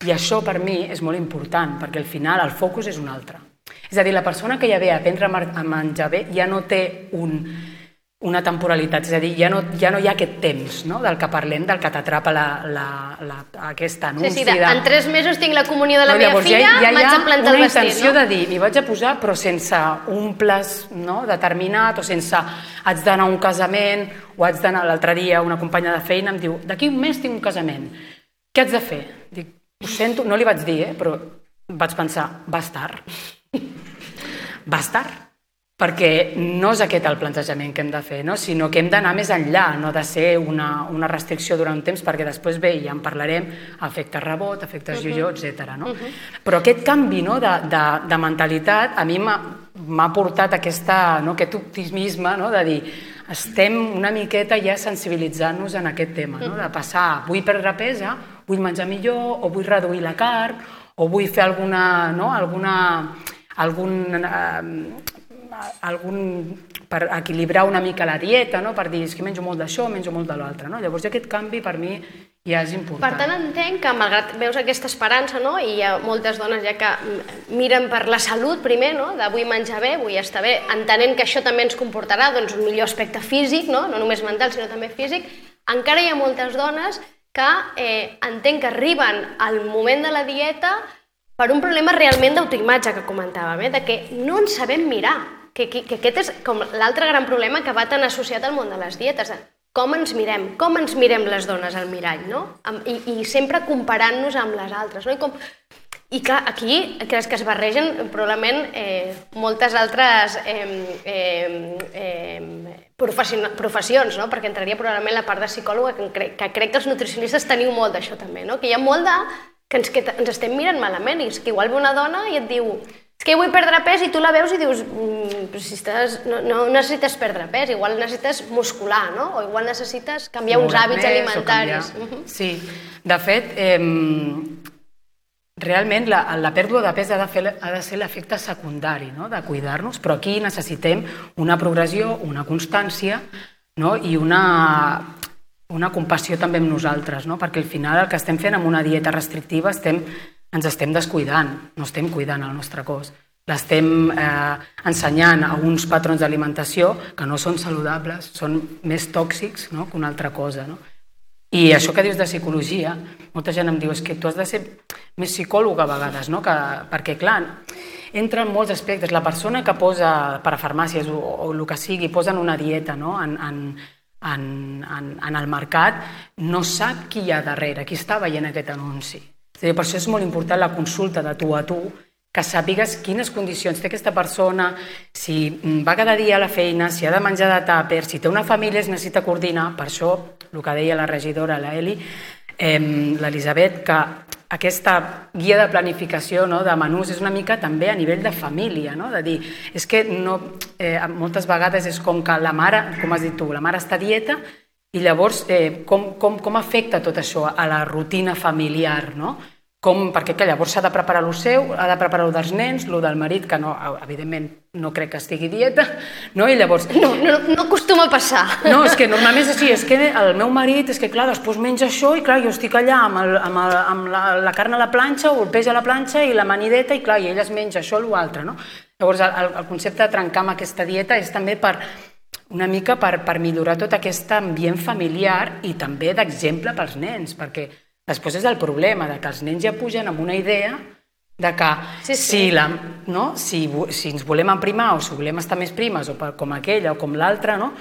I 0.05 0.13
això 0.13 0.43
per 0.45 0.59
mi 0.61 0.83
és 0.93 1.01
molt 1.03 1.17
important, 1.17 1.79
perquè 1.81 2.03
al 2.03 2.09
final 2.09 2.45
el 2.45 2.53
focus 2.53 2.93
és 2.93 2.99
un 3.01 3.09
altre. 3.09 3.41
És 3.91 3.99
a 3.99 4.05
dir, 4.05 4.13
la 4.15 4.23
persona 4.23 4.59
que 4.59 4.69
ja 4.69 4.79
ve 4.79 4.93
a 4.93 4.99
aprendre 5.01 5.27
a 5.27 5.65
menjar 5.65 6.11
bé 6.11 6.27
ja 6.35 6.47
no 6.47 6.61
té 6.69 7.09
un, 7.17 7.41
una 8.25 8.41
temporalitat, 8.43 9.05
és 9.05 9.13
a 9.13 9.19
dir, 9.21 9.35
ja 9.37 9.51
no, 9.53 9.59
ja 9.77 9.91
no 9.93 9.99
hi 10.01 10.07
ha 10.09 10.15
aquest 10.17 10.39
temps 10.41 10.79
no? 10.89 11.03
del 11.05 11.19
que 11.21 11.29
parlem, 11.29 11.67
del 11.69 11.79
que 11.79 11.91
t'atrapa 11.93 12.33
la, 12.33 12.45
la, 12.65 12.87
la, 13.21 13.37
aquest 13.69 14.01
Sí, 14.01 14.07
anunci. 14.09 14.31
sí, 14.39 14.45
de, 14.45 14.55
en 14.65 14.83
tres 14.83 15.07
mesos 15.07 15.37
tinc 15.39 15.53
la 15.53 15.65
comunió 15.69 16.01
de 16.01 16.07
la 16.07 16.15
No, 16.15 16.19
meva 16.19 16.41
filla, 16.41 16.61
ja, 16.63 16.71
ja 16.81 16.91
hi 16.91 16.95
m'haig 16.97 17.07
ha 17.11 17.19
de 17.19 17.25
plantar 17.27 17.53
una 17.53 17.59
el 17.59 17.63
vestit, 17.67 17.83
intenció 17.83 18.13
no? 18.15 18.21
de 18.21 18.27
dir, 18.31 18.49
m'hi 18.49 18.59
vaig 18.63 18.79
a 18.81 18.85
posar 18.87 19.13
però 19.21 19.35
sense 19.37 19.77
un 20.17 20.33
plaç 20.41 20.87
no, 20.97 21.19
determinat 21.29 22.01
o 22.01 22.03
sense 22.03 22.41
haig 22.85 23.05
d'anar 23.05 23.27
a 23.27 23.29
un 23.29 23.37
casament 23.39 24.09
o 24.39 24.45
haig 24.49 24.63
d'anar 24.65 24.87
l'altre 24.89 25.15
dia 25.15 25.43
una 25.43 25.59
companya 25.61 25.93
de 25.93 26.01
feina 26.01 26.33
em 26.33 26.41
diu 26.41 26.57
d'aquí 26.65 26.89
un 26.89 26.97
mes 26.99 27.21
tinc 27.21 27.35
un 27.37 27.41
casament, 27.45 27.91
què 28.55 28.65
haig 28.65 28.73
de 28.73 28.81
fer? 28.81 29.03
Dic, 29.31 29.53
ho 29.85 29.87
sento, 29.93 30.25
no 30.25 30.37
li 30.41 30.45
vaig 30.49 30.65
dir, 30.65 30.81
eh, 30.89 30.95
però 30.97 31.19
vaig 31.69 31.95
pensar, 31.95 32.31
bastar. 32.49 33.03
bastar. 34.65 35.26
Perquè 35.77 36.33
no 36.41 36.71
és 36.73 36.81
aquest 36.81 37.05
el 37.05 37.19
plantejament 37.21 37.75
que 37.77 37.83
hem 37.85 37.91
de 37.93 38.01
fer, 38.01 38.23
no? 38.25 38.39
sinó 38.41 38.71
que 38.73 38.81
hem 38.81 38.87
d'anar 38.89 39.11
més 39.13 39.29
enllà, 39.29 39.67
no 39.77 39.91
de 39.93 40.03
ser 40.09 40.39
una, 40.41 40.87
una 40.89 41.09
restricció 41.11 41.59
durant 41.61 41.77
un 41.77 41.83
temps, 41.85 42.01
perquè 42.01 42.25
després 42.25 42.57
bé, 42.63 42.71
ja 42.81 42.95
en 42.95 43.03
parlarem, 43.05 43.51
efectes 43.85 44.25
rebot, 44.25 44.63
efectes 44.65 45.03
jo-jo, 45.05 45.29
etc. 45.35 45.75
No? 45.77 45.93
Però 46.47 46.63
aquest 46.63 46.81
canvi 46.87 47.21
no, 47.27 47.37
de, 47.45 47.51
de, 47.69 47.83
de 48.09 48.19
mentalitat 48.23 48.97
a 48.97 49.05
mi 49.05 49.19
m'ha 49.21 50.07
portat 50.17 50.57
aquesta, 50.57 51.21
no, 51.21 51.35
aquest 51.37 51.59
optimisme 51.61 52.33
no, 52.41 52.49
de 52.55 52.65
dir 52.71 52.79
estem 53.37 53.77
una 53.99 54.15
miqueta 54.15 54.57
ja 54.63 54.79
sensibilitzant-nos 54.81 55.77
en 55.77 55.91
aquest 55.91 56.15
tema, 56.17 56.41
no? 56.41 56.55
de 56.57 56.71
passar, 56.73 57.27
vull 57.29 57.45
perdre 57.45 57.75
pes, 57.77 58.01
a 58.01 58.15
vull 58.47 58.65
menjar 58.65 58.89
millor, 58.89 59.45
o 59.45 59.53
vull 59.53 59.69
reduir 59.69 60.01
la 60.01 60.15
carn, 60.17 60.57
o 60.97 61.11
vull 61.13 61.29
fer 61.29 61.45
alguna, 61.45 62.13
no, 62.17 62.31
alguna, 62.33 62.77
algun, 63.61 63.99
eh, 64.25 65.16
algun, 65.81 66.57
per 66.89 67.07
equilibrar 67.19 67.65
una 67.67 67.81
mica 67.81 68.07
la 68.07 68.19
dieta, 68.19 68.61
no? 68.63 68.75
per 68.75 68.89
dir, 68.93 69.03
és 69.07 69.15
que 69.17 69.25
menjo 69.27 69.43
molt 69.43 69.61
d'això, 69.63 69.89
menjo 69.91 70.13
molt 70.15 70.29
de 70.31 70.37
l'altre. 70.39 70.71
No? 70.73 70.81
Llavors 70.83 71.07
aquest 71.09 71.29
canvi 71.31 71.61
per 71.65 71.77
mi 71.81 71.97
ja 72.47 72.63
és 72.63 72.73
important. 72.77 73.03
Per 73.03 73.19
tant, 73.19 73.33
entenc 73.35 73.81
que 73.83 73.95
malgrat 73.97 74.37
veus 74.39 74.57
aquesta 74.61 74.87
esperança, 74.91 75.41
no? 75.43 75.57
i 75.59 75.77
hi 75.77 75.83
ha 75.83 75.97
moltes 76.05 76.39
dones 76.39 76.63
ja 76.65 76.77
que 76.79 76.93
miren 77.51 77.91
per 77.93 78.05
la 78.11 78.21
salut 78.23 78.63
primer, 78.63 78.95
no? 78.99 79.11
de 79.19 79.31
vull 79.35 79.49
menjar 79.51 79.81
bé, 79.83 79.97
vull 80.03 80.15
estar 80.21 80.45
bé, 80.45 80.61
entenent 80.75 81.17
que 81.19 81.27
això 81.27 81.43
també 81.45 81.67
ens 81.67 81.79
comportarà 81.79 82.31
doncs, 82.37 82.55
un 82.55 82.65
millor 82.69 82.87
aspecte 82.87 83.23
físic, 83.25 83.71
no? 83.73 83.87
no 83.91 84.01
només 84.03 84.23
mental, 84.27 84.55
sinó 84.55 84.71
també 84.71 84.93
físic, 84.95 85.27
encara 85.73 86.05
hi 86.05 86.13
ha 86.13 86.19
moltes 86.19 86.55
dones 86.55 87.01
que 87.37 87.49
eh, 87.77 88.17
entenc 88.25 88.63
que 88.63 88.71
arriben 88.71 89.25
al 89.43 89.61
moment 89.67 90.07
de 90.07 90.13
la 90.15 90.23
dieta 90.25 90.79
per 91.37 91.51
un 91.53 91.61
problema 91.61 91.93
realment 91.93 92.39
d'autoimatge 92.39 92.95
que 92.97 93.05
comentàvem, 93.05 93.67
eh? 93.67 93.73
de 93.75 93.83
que 93.85 93.97
no 94.25 94.39
ens 94.41 94.57
sabem 94.57 94.87
mirar, 94.89 95.19
que, 95.57 95.71
que, 95.73 95.87
que 95.89 95.97
aquest 95.97 96.19
és 96.21 96.33
com 96.45 96.61
l'altre 96.77 97.09
gran 97.09 97.25
problema 97.25 97.63
que 97.65 97.73
va 97.73 97.89
tan 97.89 98.05
associat 98.05 98.45
al 98.45 98.53
món 98.53 98.69
de 98.69 98.77
les 98.77 98.99
dietes, 99.01 99.33
com 99.77 99.93
ens 99.97 100.13
mirem, 100.17 100.51
com 100.61 100.77
ens 100.81 100.95
mirem 100.97 101.25
les 101.29 101.49
dones 101.49 101.75
al 101.77 101.89
mirall, 101.89 102.27
no? 102.29 102.47
I, 102.89 102.97
i 103.13 103.25
sempre 103.29 103.65
comparant-nos 103.65 104.37
amb 104.41 104.57
les 104.57 104.73
altres, 104.73 105.09
no? 105.09 105.17
I, 105.17 105.21
com... 105.21 105.33
I 106.17 106.21
clar, 106.23 106.45
aquí 106.47 106.99
crec 107.03 107.27
que 107.27 107.35
es 107.35 107.43
barregen 107.45 108.07
probablement 108.13 108.69
eh, 108.79 109.11
moltes 109.35 109.75
altres 109.75 110.37
eh, 110.47 111.01
eh, 111.03 111.79
eh, 111.93 112.77
profession- 112.97 113.51
professions, 113.59 114.15
no? 114.21 114.29
perquè 114.31 114.47
entraria 114.53 114.79
probablement 114.79 115.17
la 115.19 115.25
part 115.27 115.43
de 115.43 115.51
psicòloga, 115.51 115.97
que 115.97 116.13
crec, 116.15 116.37
que 116.39 116.53
crec 116.55 116.71
que 116.71 116.81
els 116.85 116.87
nutricionistes 116.87 117.49
teniu 117.51 117.75
molt 117.75 117.97
d'això 117.97 118.15
també, 118.21 118.47
no? 118.47 118.61
que 118.63 118.71
hi 118.71 118.77
ha 118.77 118.81
molt 118.81 119.03
de 119.09 119.17
que 119.67 119.81
ens, 119.83 119.91
que 119.91 120.05
ens 120.15 120.31
estem 120.31 120.55
mirant 120.55 120.79
malament, 120.79 121.25
i 121.25 121.27
és 121.33 121.43
que 121.43 121.51
igual 121.51 121.73
ve 121.75 121.81
una 121.81 121.93
dona 121.97 122.29
i 122.31 122.39
et 122.39 122.47
diu 122.47 122.77
és 123.17 123.25
que 123.25 123.37
vull 123.39 123.53
perdre 123.55 123.81
pes 123.87 124.05
i 124.05 124.11
tu 124.13 124.21
la 124.21 124.33
veus 124.35 124.53
i 124.53 124.61
dius 124.61 124.83
mm, 124.85 125.49
però 125.53 125.63
si 125.63 125.75
estàs, 125.79 126.21
no, 126.29 126.43
no 126.45 126.67
necessites 126.69 127.17
perdre 127.21 127.47
pes, 127.53 127.73
igual 127.73 127.97
necessites 127.99 128.45
muscular, 128.53 129.09
no? 129.17 129.31
o 129.39 129.47
igual 129.49 129.65
necessites 129.69 130.29
canviar 130.35 130.61
uns 130.61 130.77
hàbits 130.77 131.01
més 131.01 131.09
o 131.09 131.15
alimentaris. 131.15 131.93
Mhm. 131.97 132.23
Sí, 132.29 132.51
de 133.05 133.19
fet, 133.25 133.53
eh, 133.57 133.81
realment 135.57 136.11
la, 136.13 136.21
la 136.37 136.53
pèrdua 136.53 136.83
de 136.85 136.93
pes 136.93 137.11
ha 137.11 137.17
de, 137.17 137.27
fer, 137.33 137.47
ha 137.49 137.71
de 137.73 137.83
ser 137.83 137.97
l'efecte 137.97 138.37
secundari 138.39 139.09
no? 139.17 139.31
de 139.33 139.41
cuidar-nos, 139.47 139.99
però 140.05 140.19
aquí 140.19 140.37
necessitem 140.45 141.05
una 141.41 141.57
progressió, 141.57 142.13
una 142.29 142.45
constància 142.45 143.23
no? 143.81 143.97
i 143.97 144.19
una, 144.21 144.43
una 145.73 145.91
compassió 145.95 146.37
també 146.37 146.61
amb 146.61 146.69
nosaltres, 146.69 147.25
no? 147.25 147.41
perquè 147.41 147.65
al 147.65 147.71
final 147.73 148.03
el 148.03 148.11
que 148.13 148.21
estem 148.21 148.37
fent 148.37 148.59
amb 148.59 148.69
una 148.69 148.85
dieta 148.85 149.15
restrictiva 149.15 149.73
estem, 149.73 150.03
ens 150.55 150.67
estem 150.69 150.93
descuidant, 150.95 151.53
no 151.77 151.87
estem 151.87 152.11
cuidant 152.13 152.45
el 152.47 152.55
nostre 152.55 152.85
cos. 152.87 153.13
L'estem 153.47 154.11
eh, 154.11 154.55
ensenyant 154.91 155.45
a 155.47 155.53
uns 155.63 155.85
patrons 155.87 156.23
d'alimentació 156.23 156.91
que 157.15 157.27
no 157.31 157.39
són 157.39 157.61
saludables, 157.63 158.33
són 158.35 158.59
més 158.91 159.07
tòxics 159.15 159.71
no? 159.73 159.87
que 159.87 159.99
una 159.99 160.11
altra 160.11 160.33
cosa. 160.35 160.67
No? 160.67 160.81
I 161.55 161.71
això 161.77 161.95
que 161.95 162.03
dius 162.03 162.19
de 162.19 162.27
psicologia, 162.27 162.97
molta 163.37 163.55
gent 163.55 163.71
em 163.71 163.79
diu 163.79 163.93
és 163.95 164.03
que 164.03 164.17
tu 164.19 164.27
has 164.27 164.39
de 164.39 164.47
ser 164.51 164.63
més 165.17 165.31
psicòloga 165.31 165.85
a 165.85 165.93
vegades, 165.93 166.31
no? 166.33 166.43
que, 166.43 166.57
perquè 166.91 167.15
clar, 167.21 167.39
entra 168.19 168.43
en 168.43 168.51
molts 168.51 168.75
aspectes. 168.75 169.15
La 169.15 169.23
persona 169.23 169.63
que 169.63 169.77
posa 169.79 170.41
per 170.43 170.57
a 170.57 170.59
farmàcies 170.59 171.07
o, 171.07 171.21
o 171.47 171.53
el 171.53 171.63
que 171.71 171.79
sigui, 171.79 172.11
posa 172.11 172.35
en 172.35 172.43
una 172.43 172.59
dieta 172.59 172.97
no? 172.99 173.15
en, 173.23 173.39
en, 173.39 173.63
en, 174.35 174.51
en, 174.83 175.15
en 175.23 175.39
el 175.39 175.47
mercat, 175.47 176.03
no 176.43 176.65
sap 176.67 177.07
qui 177.13 177.29
hi 177.29 177.33
ha 177.33 177.45
darrere, 177.47 177.87
qui 177.87 177.95
està 177.95 178.19
veient 178.19 178.51
aquest 178.51 178.75
anunci. 178.75 179.23
Dir, 179.61 179.73
per 179.75 179.85
això 179.85 179.97
és 180.01 180.09
molt 180.13 180.25
important 180.25 180.61
la 180.61 180.75
consulta 180.75 181.23
de 181.25 181.35
tu 181.39 181.55
a 181.57 181.63
tu, 181.67 181.81
que 182.37 182.45
sàpigues 182.45 182.99
quines 183.01 183.31
condicions 183.33 183.79
té 183.81 183.89
aquesta 183.89 184.13
persona, 184.13 184.69
si 185.17 185.49
mm, 185.49 185.81
va 185.87 185.97
cada 185.97 186.17
dia 186.19 186.37
a 186.37 186.43
la 186.43 186.51
feina, 186.53 186.91
si 186.93 187.07
ha 187.09 187.13
de 187.15 187.21
menjar 187.25 187.49
de 187.55 187.63
tàper, 187.65 188.03
si 188.05 188.21
té 188.21 188.29
una 188.29 188.45
família 188.45 188.83
es 188.83 188.91
necessita 188.93 189.25
coordinar, 189.25 189.71
per 189.79 189.89
això 189.89 190.13
el 190.53 190.63
que 190.63 190.75
deia 190.77 190.99
la 190.99 191.09
regidora, 191.09 191.57
la 191.59 191.73
Eli, 191.75 191.97
eh, 192.59 192.79
l'Elisabet, 193.23 193.81
que 193.87 193.99
aquesta 194.53 194.99
guia 195.33 195.57
de 195.59 195.71
planificació 195.73 196.45
no, 196.47 196.61
de 196.63 196.77
menús 196.79 197.11
és 197.17 197.25
una 197.25 197.33
mica 197.35 197.57
també 197.59 197.89
a 197.91 197.97
nivell 197.97 198.23
de 198.23 198.33
família, 198.37 198.95
no? 198.95 199.09
de 199.11 199.23
dir, 199.25 199.41
és 199.75 199.89
que 199.89 200.05
no, 200.05 200.37
eh, 200.79 201.01
moltes 201.09 201.49
vegades 201.49 201.89
és 201.89 201.99
com 202.05 202.23
que 202.23 202.37
la 202.39 202.53
mare, 202.53 202.85
com 203.01 203.17
has 203.17 203.25
dit 203.25 203.35
tu, 203.37 203.49
la 203.53 203.65
mare 203.65 203.81
està 203.81 203.99
dieta 203.99 204.37
i 204.95 205.01
llavors 205.03 205.45
eh, 205.49 205.83
com, 205.85 206.15
com, 206.21 206.39
com 206.39 206.57
afecta 206.57 207.03
tot 207.03 207.19
això 207.19 207.49
a 207.51 207.67
la 207.69 207.85
rutina 207.85 208.35
familiar, 208.35 209.15
no? 209.17 209.37
Com, 209.87 210.09
perquè 210.11 210.33
que 210.35 210.47
llavors 210.49 210.73
s'ha 210.73 210.81
de 210.83 210.91
preparar 210.91 211.21
el 211.23 211.35
seu, 211.37 211.69
ha 211.77 211.85
de 211.87 211.95
preparar 212.01 212.25
el 212.27 212.33
dels 212.35 212.49
nens, 212.57 212.87
el 212.89 212.97
del 213.05 213.15
marit, 213.21 213.45
que 213.47 213.59
no, 213.61 213.75
evidentment 214.03 214.49
no 214.81 214.91
crec 214.91 215.13
que 215.13 215.21
estigui 215.21 215.51
dieta, 215.53 215.85
no? 216.35 216.49
i 216.49 216.57
llavors 216.57 216.89
No, 216.97 217.13
no, 217.15 217.37
no 217.53 217.67
acostuma 217.69 218.07
a 218.09 218.11
passar. 218.11 218.47
no, 218.65 218.81
és 218.89 218.97
que 218.99 219.07
normalment 219.07 219.45
és 219.45 219.53
així, 219.53 219.69
és 219.71 219.85
que 219.87 220.01
el 220.09 220.33
meu 220.41 220.51
marit, 220.51 220.91
és 220.91 220.99
que 220.99 221.11
clar, 221.13 221.29
després 221.31 221.61
menja 221.63 221.87
això 221.87 222.17
i 222.17 222.25
clar, 222.25 222.41
jo 222.43 222.51
estic 222.51 222.75
allà 222.75 223.05
amb, 223.05 223.21
el, 223.21 223.37
amb, 223.37 223.61
el, 223.63 223.77
amb 223.93 224.11
la, 224.11 224.25
la 224.49 224.57
carn 224.57 224.75
a 224.75 224.81
la 224.81 224.91
planxa 224.91 225.31
o 225.31 225.45
el 225.45 225.53
peix 225.55 225.69
a 225.69 225.77
la 225.77 225.85
planxa 225.87 226.25
i 226.25 226.35
l'amanideta 226.35 226.97
i 226.97 227.05
clar, 227.05 227.21
i 227.21 227.31
ella 227.31 227.45
es 227.45 227.53
menja 227.55 227.85
això 227.85 228.01
o 228.01 228.03
l'altre, 228.09 228.43
no? 228.49 228.57
Llavors 228.99 229.21
el, 229.21 229.53
el 229.61 229.67
concepte 229.69 230.03
de 230.03 230.11
trencar 230.11 230.41
amb 230.43 230.57
aquesta 230.57 230.89
dieta 230.89 231.21
és 231.21 231.31
també 231.31 231.55
per 231.61 231.77
una 232.51 232.67
mica 232.71 232.97
per, 233.01 233.25
per 233.27 233.39
millorar 233.43 233.77
tot 233.81 233.97
aquest 233.97 234.31
ambient 234.37 234.79
familiar 234.79 235.61
i 235.67 235.75
també 235.79 236.13
d'exemple 236.15 236.75
pels 236.77 236.97
nens, 237.01 237.35
perquè 237.39 237.67
després 238.07 238.39
és 238.39 238.47
el 238.47 238.59
problema 238.61 239.09
de 239.11 239.19
que 239.21 239.33
els 239.33 239.43
nens 239.43 239.65
ja 239.65 239.75
pugen 239.75 240.07
amb 240.07 240.21
una 240.23 240.37
idea 240.39 240.77
de 241.39 241.53
que 241.57 241.71
Sí, 242.03 242.15
sí. 242.15 242.23
si, 242.23 242.51
la, 242.51 242.69
no? 243.07 243.33
si, 243.37 243.69
si 243.91 244.11
ens 244.15 244.25
volem 244.25 244.49
emprimar 244.55 244.95
o 244.97 245.01
si 245.01 245.15
volem 245.15 245.43
estar 245.43 245.59
més 245.59 245.73
primes 245.73 246.09
o 246.09 246.15
per, 246.17 246.33
com 246.37 246.55
aquella 246.57 246.95
o 246.95 246.99
com 246.99 247.15
l'altra, 247.19 247.59
no? 247.61 247.73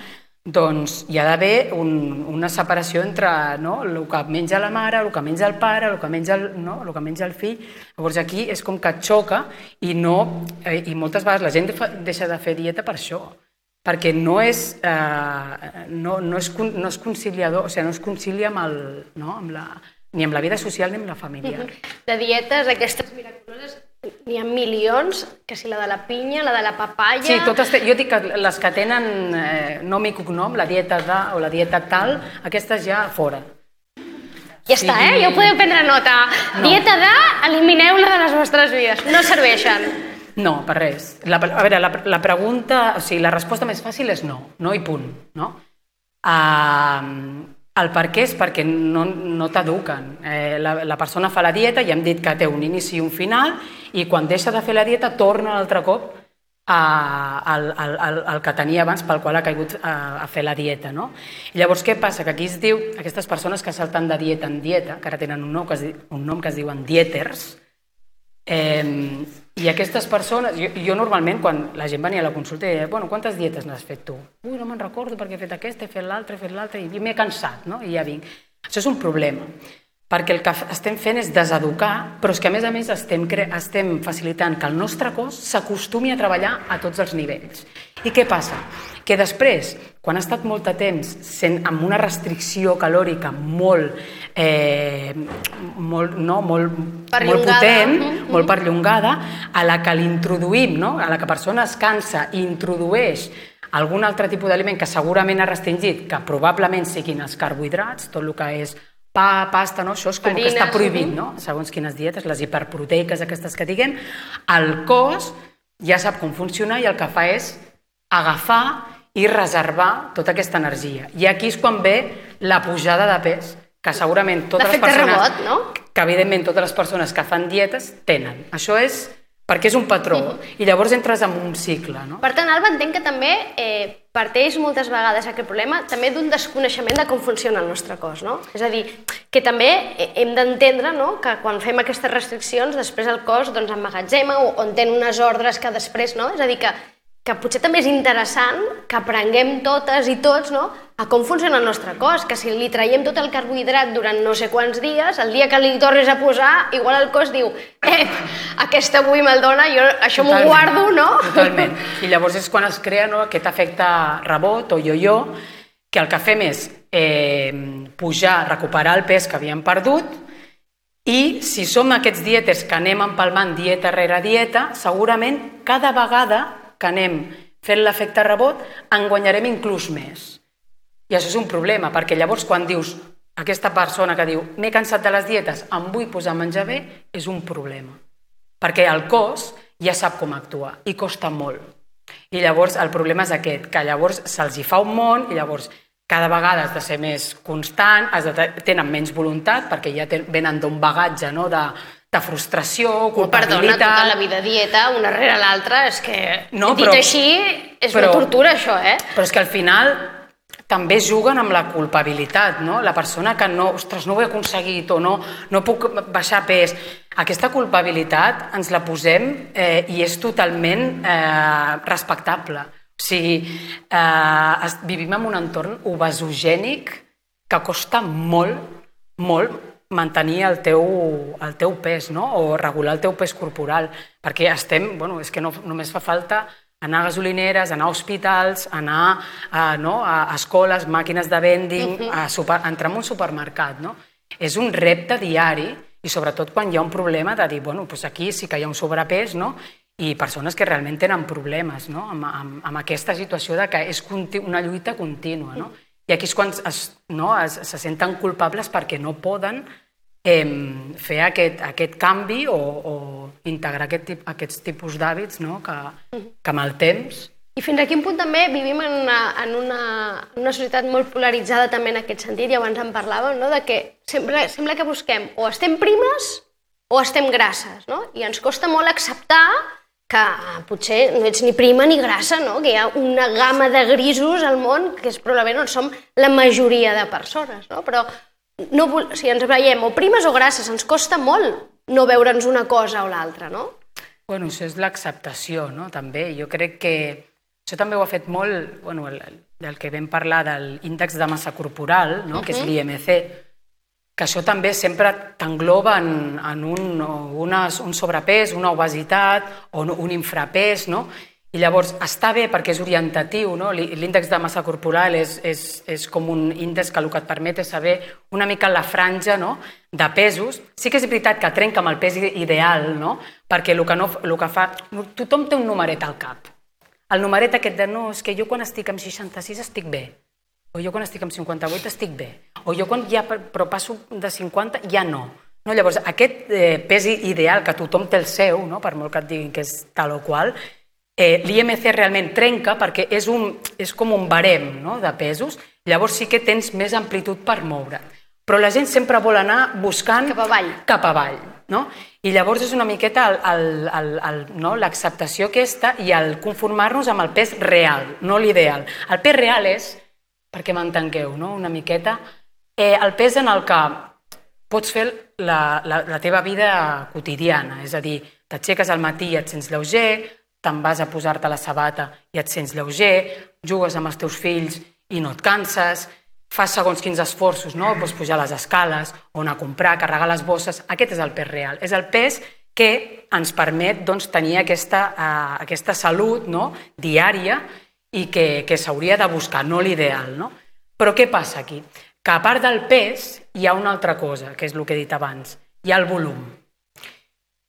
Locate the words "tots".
86.80-87.02, 150.22-150.52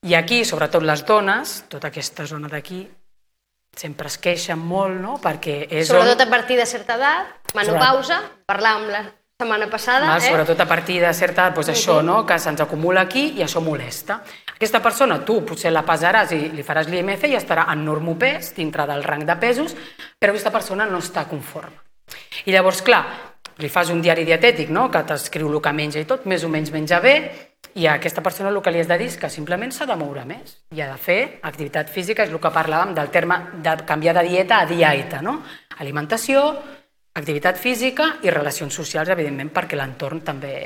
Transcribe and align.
I 0.06 0.14
aquí, 0.14 0.44
sobretot 0.46 0.84
les 0.86 1.02
dones, 1.06 1.64
tota 1.68 1.90
aquesta 1.90 2.26
zona 2.30 2.46
d'aquí, 2.46 2.84
sempre 3.76 4.06
es 4.06 4.16
queixen 4.22 4.60
molt, 4.62 4.94
no? 5.02 5.16
Perquè 5.22 5.64
és 5.66 5.90
Sobretot 5.90 6.22
on... 6.22 6.28
a 6.28 6.30
partir 6.30 6.58
de 6.60 6.66
certa 6.66 6.94
edat, 6.94 7.52
menopausa, 7.58 8.20
parlàvem 8.46 8.86
la 8.92 9.02
setmana 9.36 9.66
passada, 9.68 10.06
Val, 10.12 10.22
eh? 10.22 10.30
sobretot 10.30 10.62
a 10.62 10.68
partir 10.70 11.00
de 11.02 11.10
certa 11.12 11.48
edat, 11.48 11.58
doncs 11.58 11.72
això, 11.74 11.98
no? 12.06 12.20
que 12.24 12.38
se'ns 12.38 12.62
acumula 12.62 13.02
aquí 13.04 13.26
i 13.36 13.44
això 13.44 13.60
molesta. 13.60 14.20
Aquesta 14.54 14.80
persona, 14.84 15.18
tu 15.26 15.40
potser 15.44 15.74
la 15.74 15.82
pesaràs 15.84 16.32
i 16.32 16.40
li 16.54 16.64
faràs 16.64 16.88
l'IMC 16.88 17.26
i 17.32 17.36
estarà 17.36 17.66
en 17.74 17.82
normopès, 17.84 18.54
dintre 18.56 18.86
del 18.88 19.02
rang 19.04 19.26
de 19.26 19.36
pesos, 19.42 19.74
però 20.16 20.32
aquesta 20.32 20.54
persona 20.54 20.86
no 20.88 21.02
està 21.02 21.26
conforme. 21.28 21.82
I 22.46 22.54
llavors, 22.54 22.80
clar, 22.86 23.02
li 23.58 23.68
fas 23.72 23.90
un 23.90 24.00
diari 24.04 24.24
dietètic, 24.24 24.70
no? 24.70 24.86
que 24.92 25.02
t'escriu 25.10 25.50
el 25.50 25.60
que 25.60 25.74
menja 25.74 26.00
i 26.00 26.06
tot, 26.08 26.24
més 26.30 26.46
o 26.46 26.52
menys 26.52 26.72
menja 26.72 27.02
bé, 27.02 27.16
i 27.76 27.86
a 27.86 27.98
aquesta 28.00 28.22
persona 28.24 28.48
el 28.48 28.62
que 28.64 28.72
li 28.72 28.80
has 28.80 28.88
de 28.88 28.96
dir 28.96 29.10
és 29.10 29.18
que 29.20 29.28
simplement 29.32 29.72
s'ha 29.72 29.86
de 29.88 29.96
moure 30.00 30.24
més 30.28 30.56
i 30.72 30.80
ha 30.80 30.88
de 30.88 30.96
fer 31.00 31.20
activitat 31.44 31.92
física, 31.92 32.24
és 32.24 32.32
el 32.32 32.40
que 32.40 32.52
parlàvem 32.52 32.94
del 32.96 33.12
terme 33.12 33.38
de 33.62 33.76
canviar 33.88 34.16
de 34.16 34.24
dieta 34.30 34.62
a 34.62 34.66
dieta, 34.70 35.20
no? 35.22 35.42
Alimentació, 35.84 36.42
activitat 37.16 37.60
física 37.60 38.14
i 38.24 38.32
relacions 38.32 38.74
socials, 38.74 39.12
evidentment, 39.12 39.52
perquè 39.52 39.76
l'entorn 39.76 40.24
també 40.24 40.56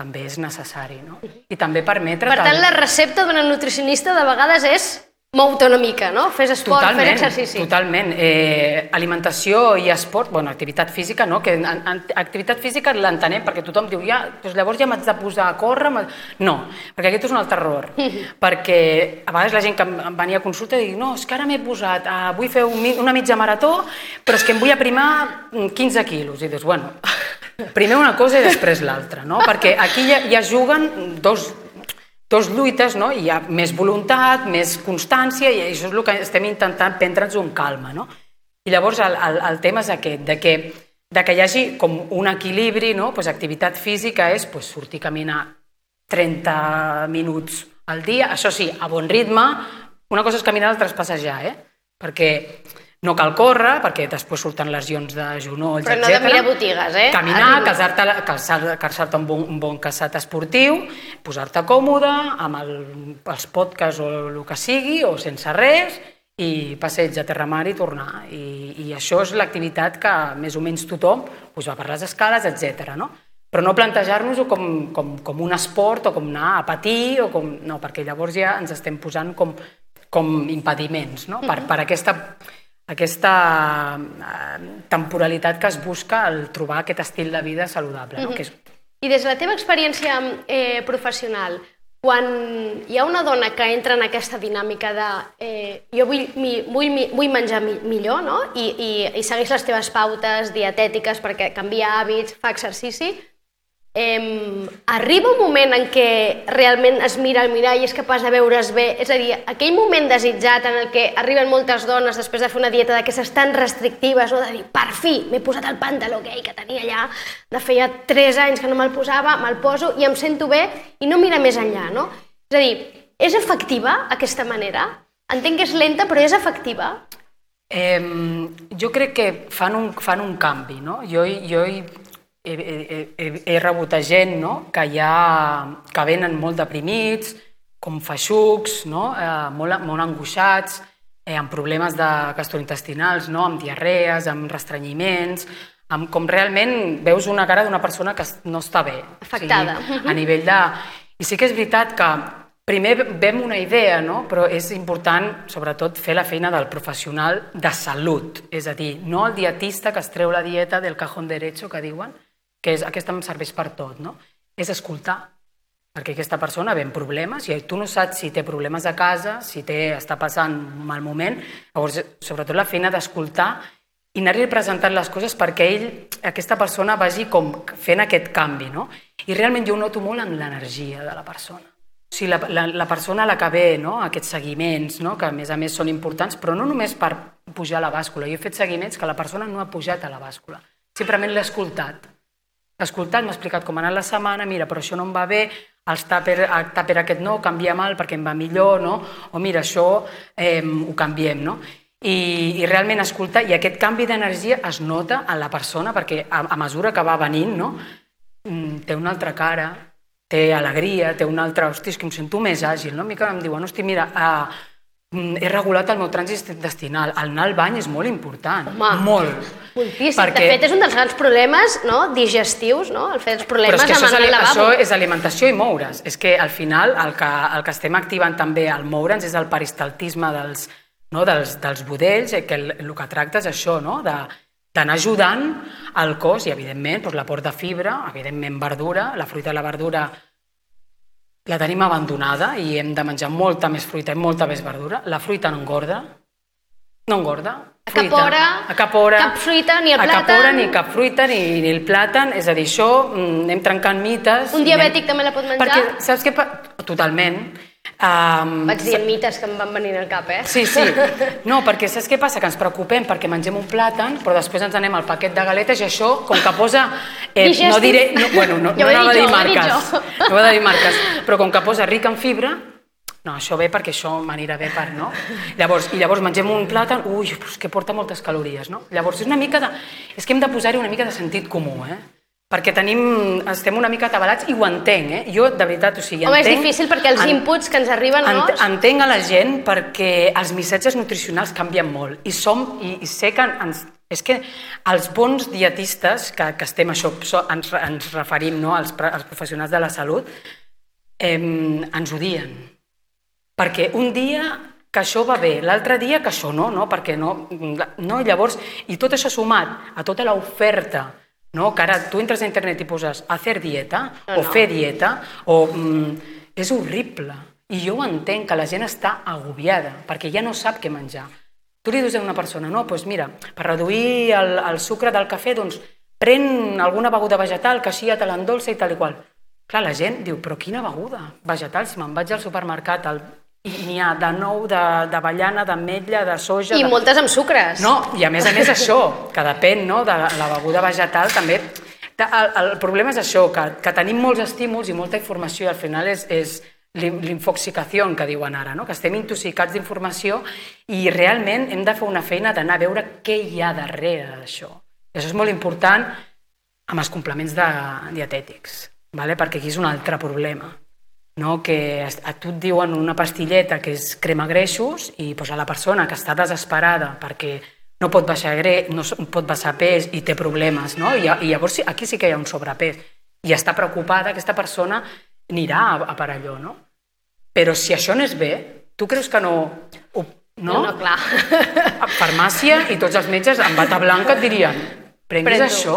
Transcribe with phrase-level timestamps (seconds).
[0.00, 1.18] també és necessari, no?
[1.24, 2.30] I també permetre...
[2.30, 4.86] Per tant, la recepta d'un nutricionista de vegades és
[5.32, 6.24] mou-te una mica, no?
[6.34, 7.58] Fes esport, Totalment, fes exercici.
[7.62, 8.08] totalment.
[8.18, 11.38] Eh, alimentació i esport, bueno, activitat física, no?
[11.40, 15.14] Que en, en, activitat física l'entenem perquè tothom diu, ja, doncs llavors ja m'haig de
[15.20, 15.92] posar a córrer...
[15.94, 16.02] m'ha-"
[16.42, 16.56] No,
[16.96, 17.86] perquè aquest és un altre error.
[18.44, 18.80] perquè
[19.22, 21.46] a vegades la gent que em em venia a consulta diu, no, és que ara
[21.46, 23.84] m'he posat, uh, vull fer un, una mitja marató,
[24.26, 25.08] però és que em vull aprimar
[25.52, 26.42] mm, 15 quilos.
[26.42, 26.90] I dius, bueno,
[27.78, 29.38] primer una cosa i després l'altra, no?
[29.46, 31.52] Perquè aquí ja, ja juguen dos,
[32.30, 33.10] dos lluites, no?
[33.10, 37.50] hi ha més voluntat, més constància, i això és el que estem intentant prendre'ns un
[37.56, 37.92] calma.
[37.96, 38.06] No?
[38.64, 40.54] I llavors el, el, el tema és aquest, de que,
[41.10, 43.10] de que hi hagi com un equilibri, no?
[43.16, 45.40] pues activitat física és pues, sortir a caminar
[46.10, 49.42] 30 minuts al dia, això sí, a bon ritme,
[50.10, 51.54] una cosa és caminar, l'altra és passejar, eh?
[51.98, 52.30] perquè
[53.02, 57.08] no cal córrer, perquè després surten lesions de genolls, Però no de mirar botigues, eh?
[57.14, 60.82] Caminar, calçar-te calçar- calçar-te un, bon, un bon calçat esportiu,
[61.24, 62.10] posar-te còmode,
[62.44, 62.74] amb el,
[63.24, 65.96] els podcasts o el que sigui, o sense res,
[66.40, 68.26] i passeig a terramar i tornar.
[68.32, 72.44] I, i això és l'activitat que més o menys tothom doncs, va per les escales,
[72.48, 72.94] etc.
[73.00, 73.10] No?
[73.50, 77.48] Però no plantejar-nos-ho com, com, com un esport o com anar a patir, o com...
[77.64, 79.56] no, perquè llavors ja ens estem posant com,
[80.10, 81.40] com impediments no?
[81.46, 82.14] per, per aquesta,
[82.90, 83.32] aquesta
[83.96, 88.22] eh, temporalitat que es busca al trobar aquest estil de vida saludable.
[88.24, 88.34] No?
[88.34, 88.52] que és,
[89.00, 91.60] I des de la teva experiència eh, professional,
[92.00, 92.26] quan
[92.88, 95.08] hi ha una dona que entra en aquesta dinàmica de
[95.44, 98.38] eh, jo vull, mi, vull, mi- vull menjar mi, millor no?
[98.56, 103.10] I, i, i segueix les teves pautes dietètiques perquè canvia hàbits, fa exercici,
[103.94, 108.30] eh, arriba un moment en què realment es mira al mirall i és capaç de
[108.30, 112.42] veure's bé, és a dir, aquell moment desitjat en el que arriben moltes dones després
[112.42, 114.40] de fer una dieta d'aquestes tan restrictives, no?
[114.44, 117.08] de dir, per fi, m'he posat el pantaló gay que tenia ja
[117.50, 120.66] de feia 3 anys que no me'l posava, me'l poso i em sento bé
[121.00, 122.08] i no mira més enllà, no?
[122.50, 122.74] És a dir,
[123.18, 124.86] és efectiva aquesta manera?
[125.30, 126.94] Entenc que és lenta, però és efectiva?
[127.70, 128.00] Eh,
[128.74, 130.98] jo crec que fan un, fan un canvi, no?
[131.06, 131.62] Jo, jo
[132.44, 134.54] he, he, he, he, rebut a gent no?
[134.72, 137.34] que, ja, que venen molt deprimits,
[137.80, 139.10] com feixucs, no?
[139.16, 140.80] eh, molt, molt angoixats,
[141.24, 143.44] eh, amb problemes de gastrointestinals, no?
[143.46, 145.46] amb diarrees, amb restrenyiments,
[145.90, 148.98] amb com realment veus una cara d'una persona que no està bé.
[149.20, 149.78] Afectada.
[149.78, 150.60] O sigui, a nivell de...
[151.20, 152.06] I sí que és veritat que
[152.64, 154.22] primer vem una idea, no?
[154.30, 158.44] però és important, sobretot, fer la feina del professional de salut.
[158.48, 161.82] És a dir, no el dietista que es treu la dieta del cajón derecho, que
[161.82, 162.14] diuen,
[162.60, 164.16] que és, aquesta em serveix per tot, no?
[164.56, 165.18] És escoltar,
[165.94, 169.40] perquè aquesta persona ve amb problemes i tu no saps si té problemes a casa,
[169.42, 171.40] si té, està passant un mal moment,
[171.74, 173.50] llavors, sobretot la feina d'escoltar
[174.14, 175.88] i anar-li presentant les coses perquè ell,
[176.26, 178.88] aquesta persona, vagi com fent aquest canvi, no?
[179.26, 181.66] I realment jo noto molt en l'energia de la persona.
[182.10, 184.00] O sigui, la, la, la persona a la que ve, no?
[184.02, 185.14] aquests seguiments, no?
[185.16, 187.12] que a més a més són importants, però no només per
[187.54, 188.26] pujar a la bàscula.
[188.26, 190.58] Jo he fet seguiments que la persona no ha pujat a la bàscula.
[190.98, 192.10] Simplement l'he escoltat.
[192.80, 195.42] Escoltat, m'ha explicat com ha anat la setmana, mira, però això no em va bé,
[195.90, 198.94] els tàper, el tàper aquest no, canvia mal perquè em va millor, no?
[199.32, 201.44] o mira, això eh, ho canviem.
[201.44, 201.58] No?
[202.00, 206.46] I, I realment escoltar, i aquest canvi d'energia es nota en la persona perquè a,
[206.48, 207.74] a mesura que va venint, no?
[208.48, 209.68] Mm, té una altra cara,
[210.30, 213.04] té alegria, té un altre, hosti, és que em sento més àgil, no?
[213.04, 214.62] A mi que em diuen, hosti, mira, uh,
[215.10, 217.10] he regulat el meu trànsit intestinal.
[217.18, 218.68] El anar al bany és molt important.
[218.70, 219.48] Home, molt.
[219.74, 220.20] Moltíssim.
[220.20, 220.44] Perquè...
[220.44, 221.98] De fet, és un dels grans problemes no?
[222.14, 223.08] digestius, no?
[223.16, 224.68] el fet dels problemes Però és que amb això és, anar al lavabo.
[224.68, 226.04] això és alimentació i moure's.
[226.06, 229.50] És que al final el que, el que estem activant també al moure'ns és el
[229.50, 230.68] peristaltisme dels,
[231.10, 231.26] no?
[231.26, 233.98] dels, dels budells, eh, que el, el que tracta és això, no?
[234.06, 234.14] de,
[234.78, 235.46] d'anar ajudant
[235.98, 240.06] al cos i, evidentment, doncs, l'aport de fibra, evidentment, verdura, la fruita i la verdura
[241.48, 245.02] la tenim abandonada i hem de menjar molta més fruita i molta més verdura.
[245.06, 246.02] La fruita no engorda,
[247.08, 247.56] no engorda.
[247.90, 250.38] A cap hora, a cap hora, cap fruita, ni el a cap plàtan.
[250.38, 252.34] hora, ni cap fruita, ni, ni el plàtan.
[252.38, 254.54] És a dir, això mm, anem trencant mites.
[254.54, 255.08] Un diabètic anem...
[255.08, 255.64] també la pot menjar?
[255.64, 256.34] Perquè, saps què?
[256.86, 257.40] Totalment.
[258.00, 260.40] Um, Vaig dient mites que em van venir al cap, eh?
[260.48, 260.80] Sí, sí.
[261.50, 262.40] No, perquè saps què passa?
[262.40, 265.82] Que ens preocupem perquè mengem un plàtan, però després ens anem al paquet de galetes
[265.82, 266.86] i això, com que posa...
[267.34, 268.06] Eh, no diré...
[268.16, 269.92] No, bueno, no, no anava a dir jo, marques.
[270.30, 271.00] No anava a dir marques.
[271.26, 272.54] Però com que posa ric en fibra,
[273.20, 275.10] no, això ve perquè això m'anirà bé per, no?
[275.58, 278.86] Llavors, I llavors mengem un plàtan, ui, però és que porta moltes calories, no?
[278.96, 279.68] Llavors és una mica de...
[280.16, 282.00] És que hem de posar-hi una mica de sentit comú, eh?
[282.50, 283.00] Perquè tenim,
[283.46, 285.20] estem una mica atabalats i ho entenc, eh?
[285.30, 286.64] Jo, de veritat, o sigui, Home, és entenc...
[286.64, 288.42] difícil perquè els en- inputs que ens arriben, no?
[288.48, 293.06] Ent entenc a la gent perquè els missatges nutricionals canvien molt i som i, i
[293.06, 294.40] sé que ens, és que
[294.90, 297.12] els bons dietistes que, que estem això,
[297.54, 300.26] ens, ens referim no, als, als professionals de la salut
[301.22, 302.50] eh, ens odien
[303.54, 304.42] perquè un dia
[304.90, 307.46] que això va bé, l'altre dia que això no, no, perquè no,
[308.02, 308.56] no, llavors,
[308.90, 311.04] i tot això sumat a tota l'oferta,
[311.52, 314.50] no, que ara tu entres a internet i poses hacer dieta, No, o no.
[314.52, 316.16] fer dieta, o mm,
[316.56, 317.34] és horrible.
[317.70, 321.28] I jo entenc, que la gent està agobiada, perquè ja no sap què menjar.
[321.82, 325.28] Tu li dius a una persona, no, doncs mira, per reduir el, el sucre del
[325.30, 325.78] cafè, doncs
[326.20, 329.14] pren alguna beguda vegetal que així ja te l'endolça i tal i qual.
[329.70, 331.86] Clar, la gent diu, però quina beguda vegetal?
[331.86, 333.20] Si me'n vaig al supermercat i
[333.64, 336.76] n'hi ha de nou, d'avellana, d'ametlla, de soja...
[336.78, 336.88] I de...
[336.88, 337.82] moltes amb sucres.
[337.84, 341.60] No, i a més a més això, que depèn no, de la beguda vegetal també...
[342.16, 345.70] Ta- El, el problema és això, que, que tenim molts estímuls i molta informació i
[345.72, 346.58] al final és, és
[347.00, 348.84] l'in- l'infoxicació que diuen ara, no?
[348.84, 350.42] que estem intoxicats d'informació
[350.92, 354.68] i realment hem de fer una feina d'anar a veure què hi ha darrere d'això.
[355.14, 356.04] Això és molt important
[356.90, 357.68] amb els complements de,
[358.12, 358.82] dietètics,
[359.16, 359.36] vale?
[359.36, 360.68] perquè aquí és un altre problema
[361.36, 361.62] no?
[361.62, 365.68] que a tu et diuen una pastilleta que és crema greixos i doncs, a la
[365.68, 367.58] persona que està desesperada perquè
[368.00, 371.12] no pot baixar gre, no pot baixar pes i té problemes, no?
[371.14, 372.96] I, I llavors aquí sí que hi ha un sobrepès
[373.46, 375.02] i està preocupada, aquesta persona
[375.50, 376.76] anirà a, a per allò, no?
[377.52, 378.52] Però si això no és bé,
[378.96, 379.54] tu creus que no...
[380.14, 380.24] Ho,
[380.60, 380.72] no?
[380.72, 381.18] no, no clar.
[382.04, 384.80] a farmàcia i tots els metges amb bata blanca et dirien
[385.30, 385.68] prenguis Pren-ho.
[385.68, 385.96] això.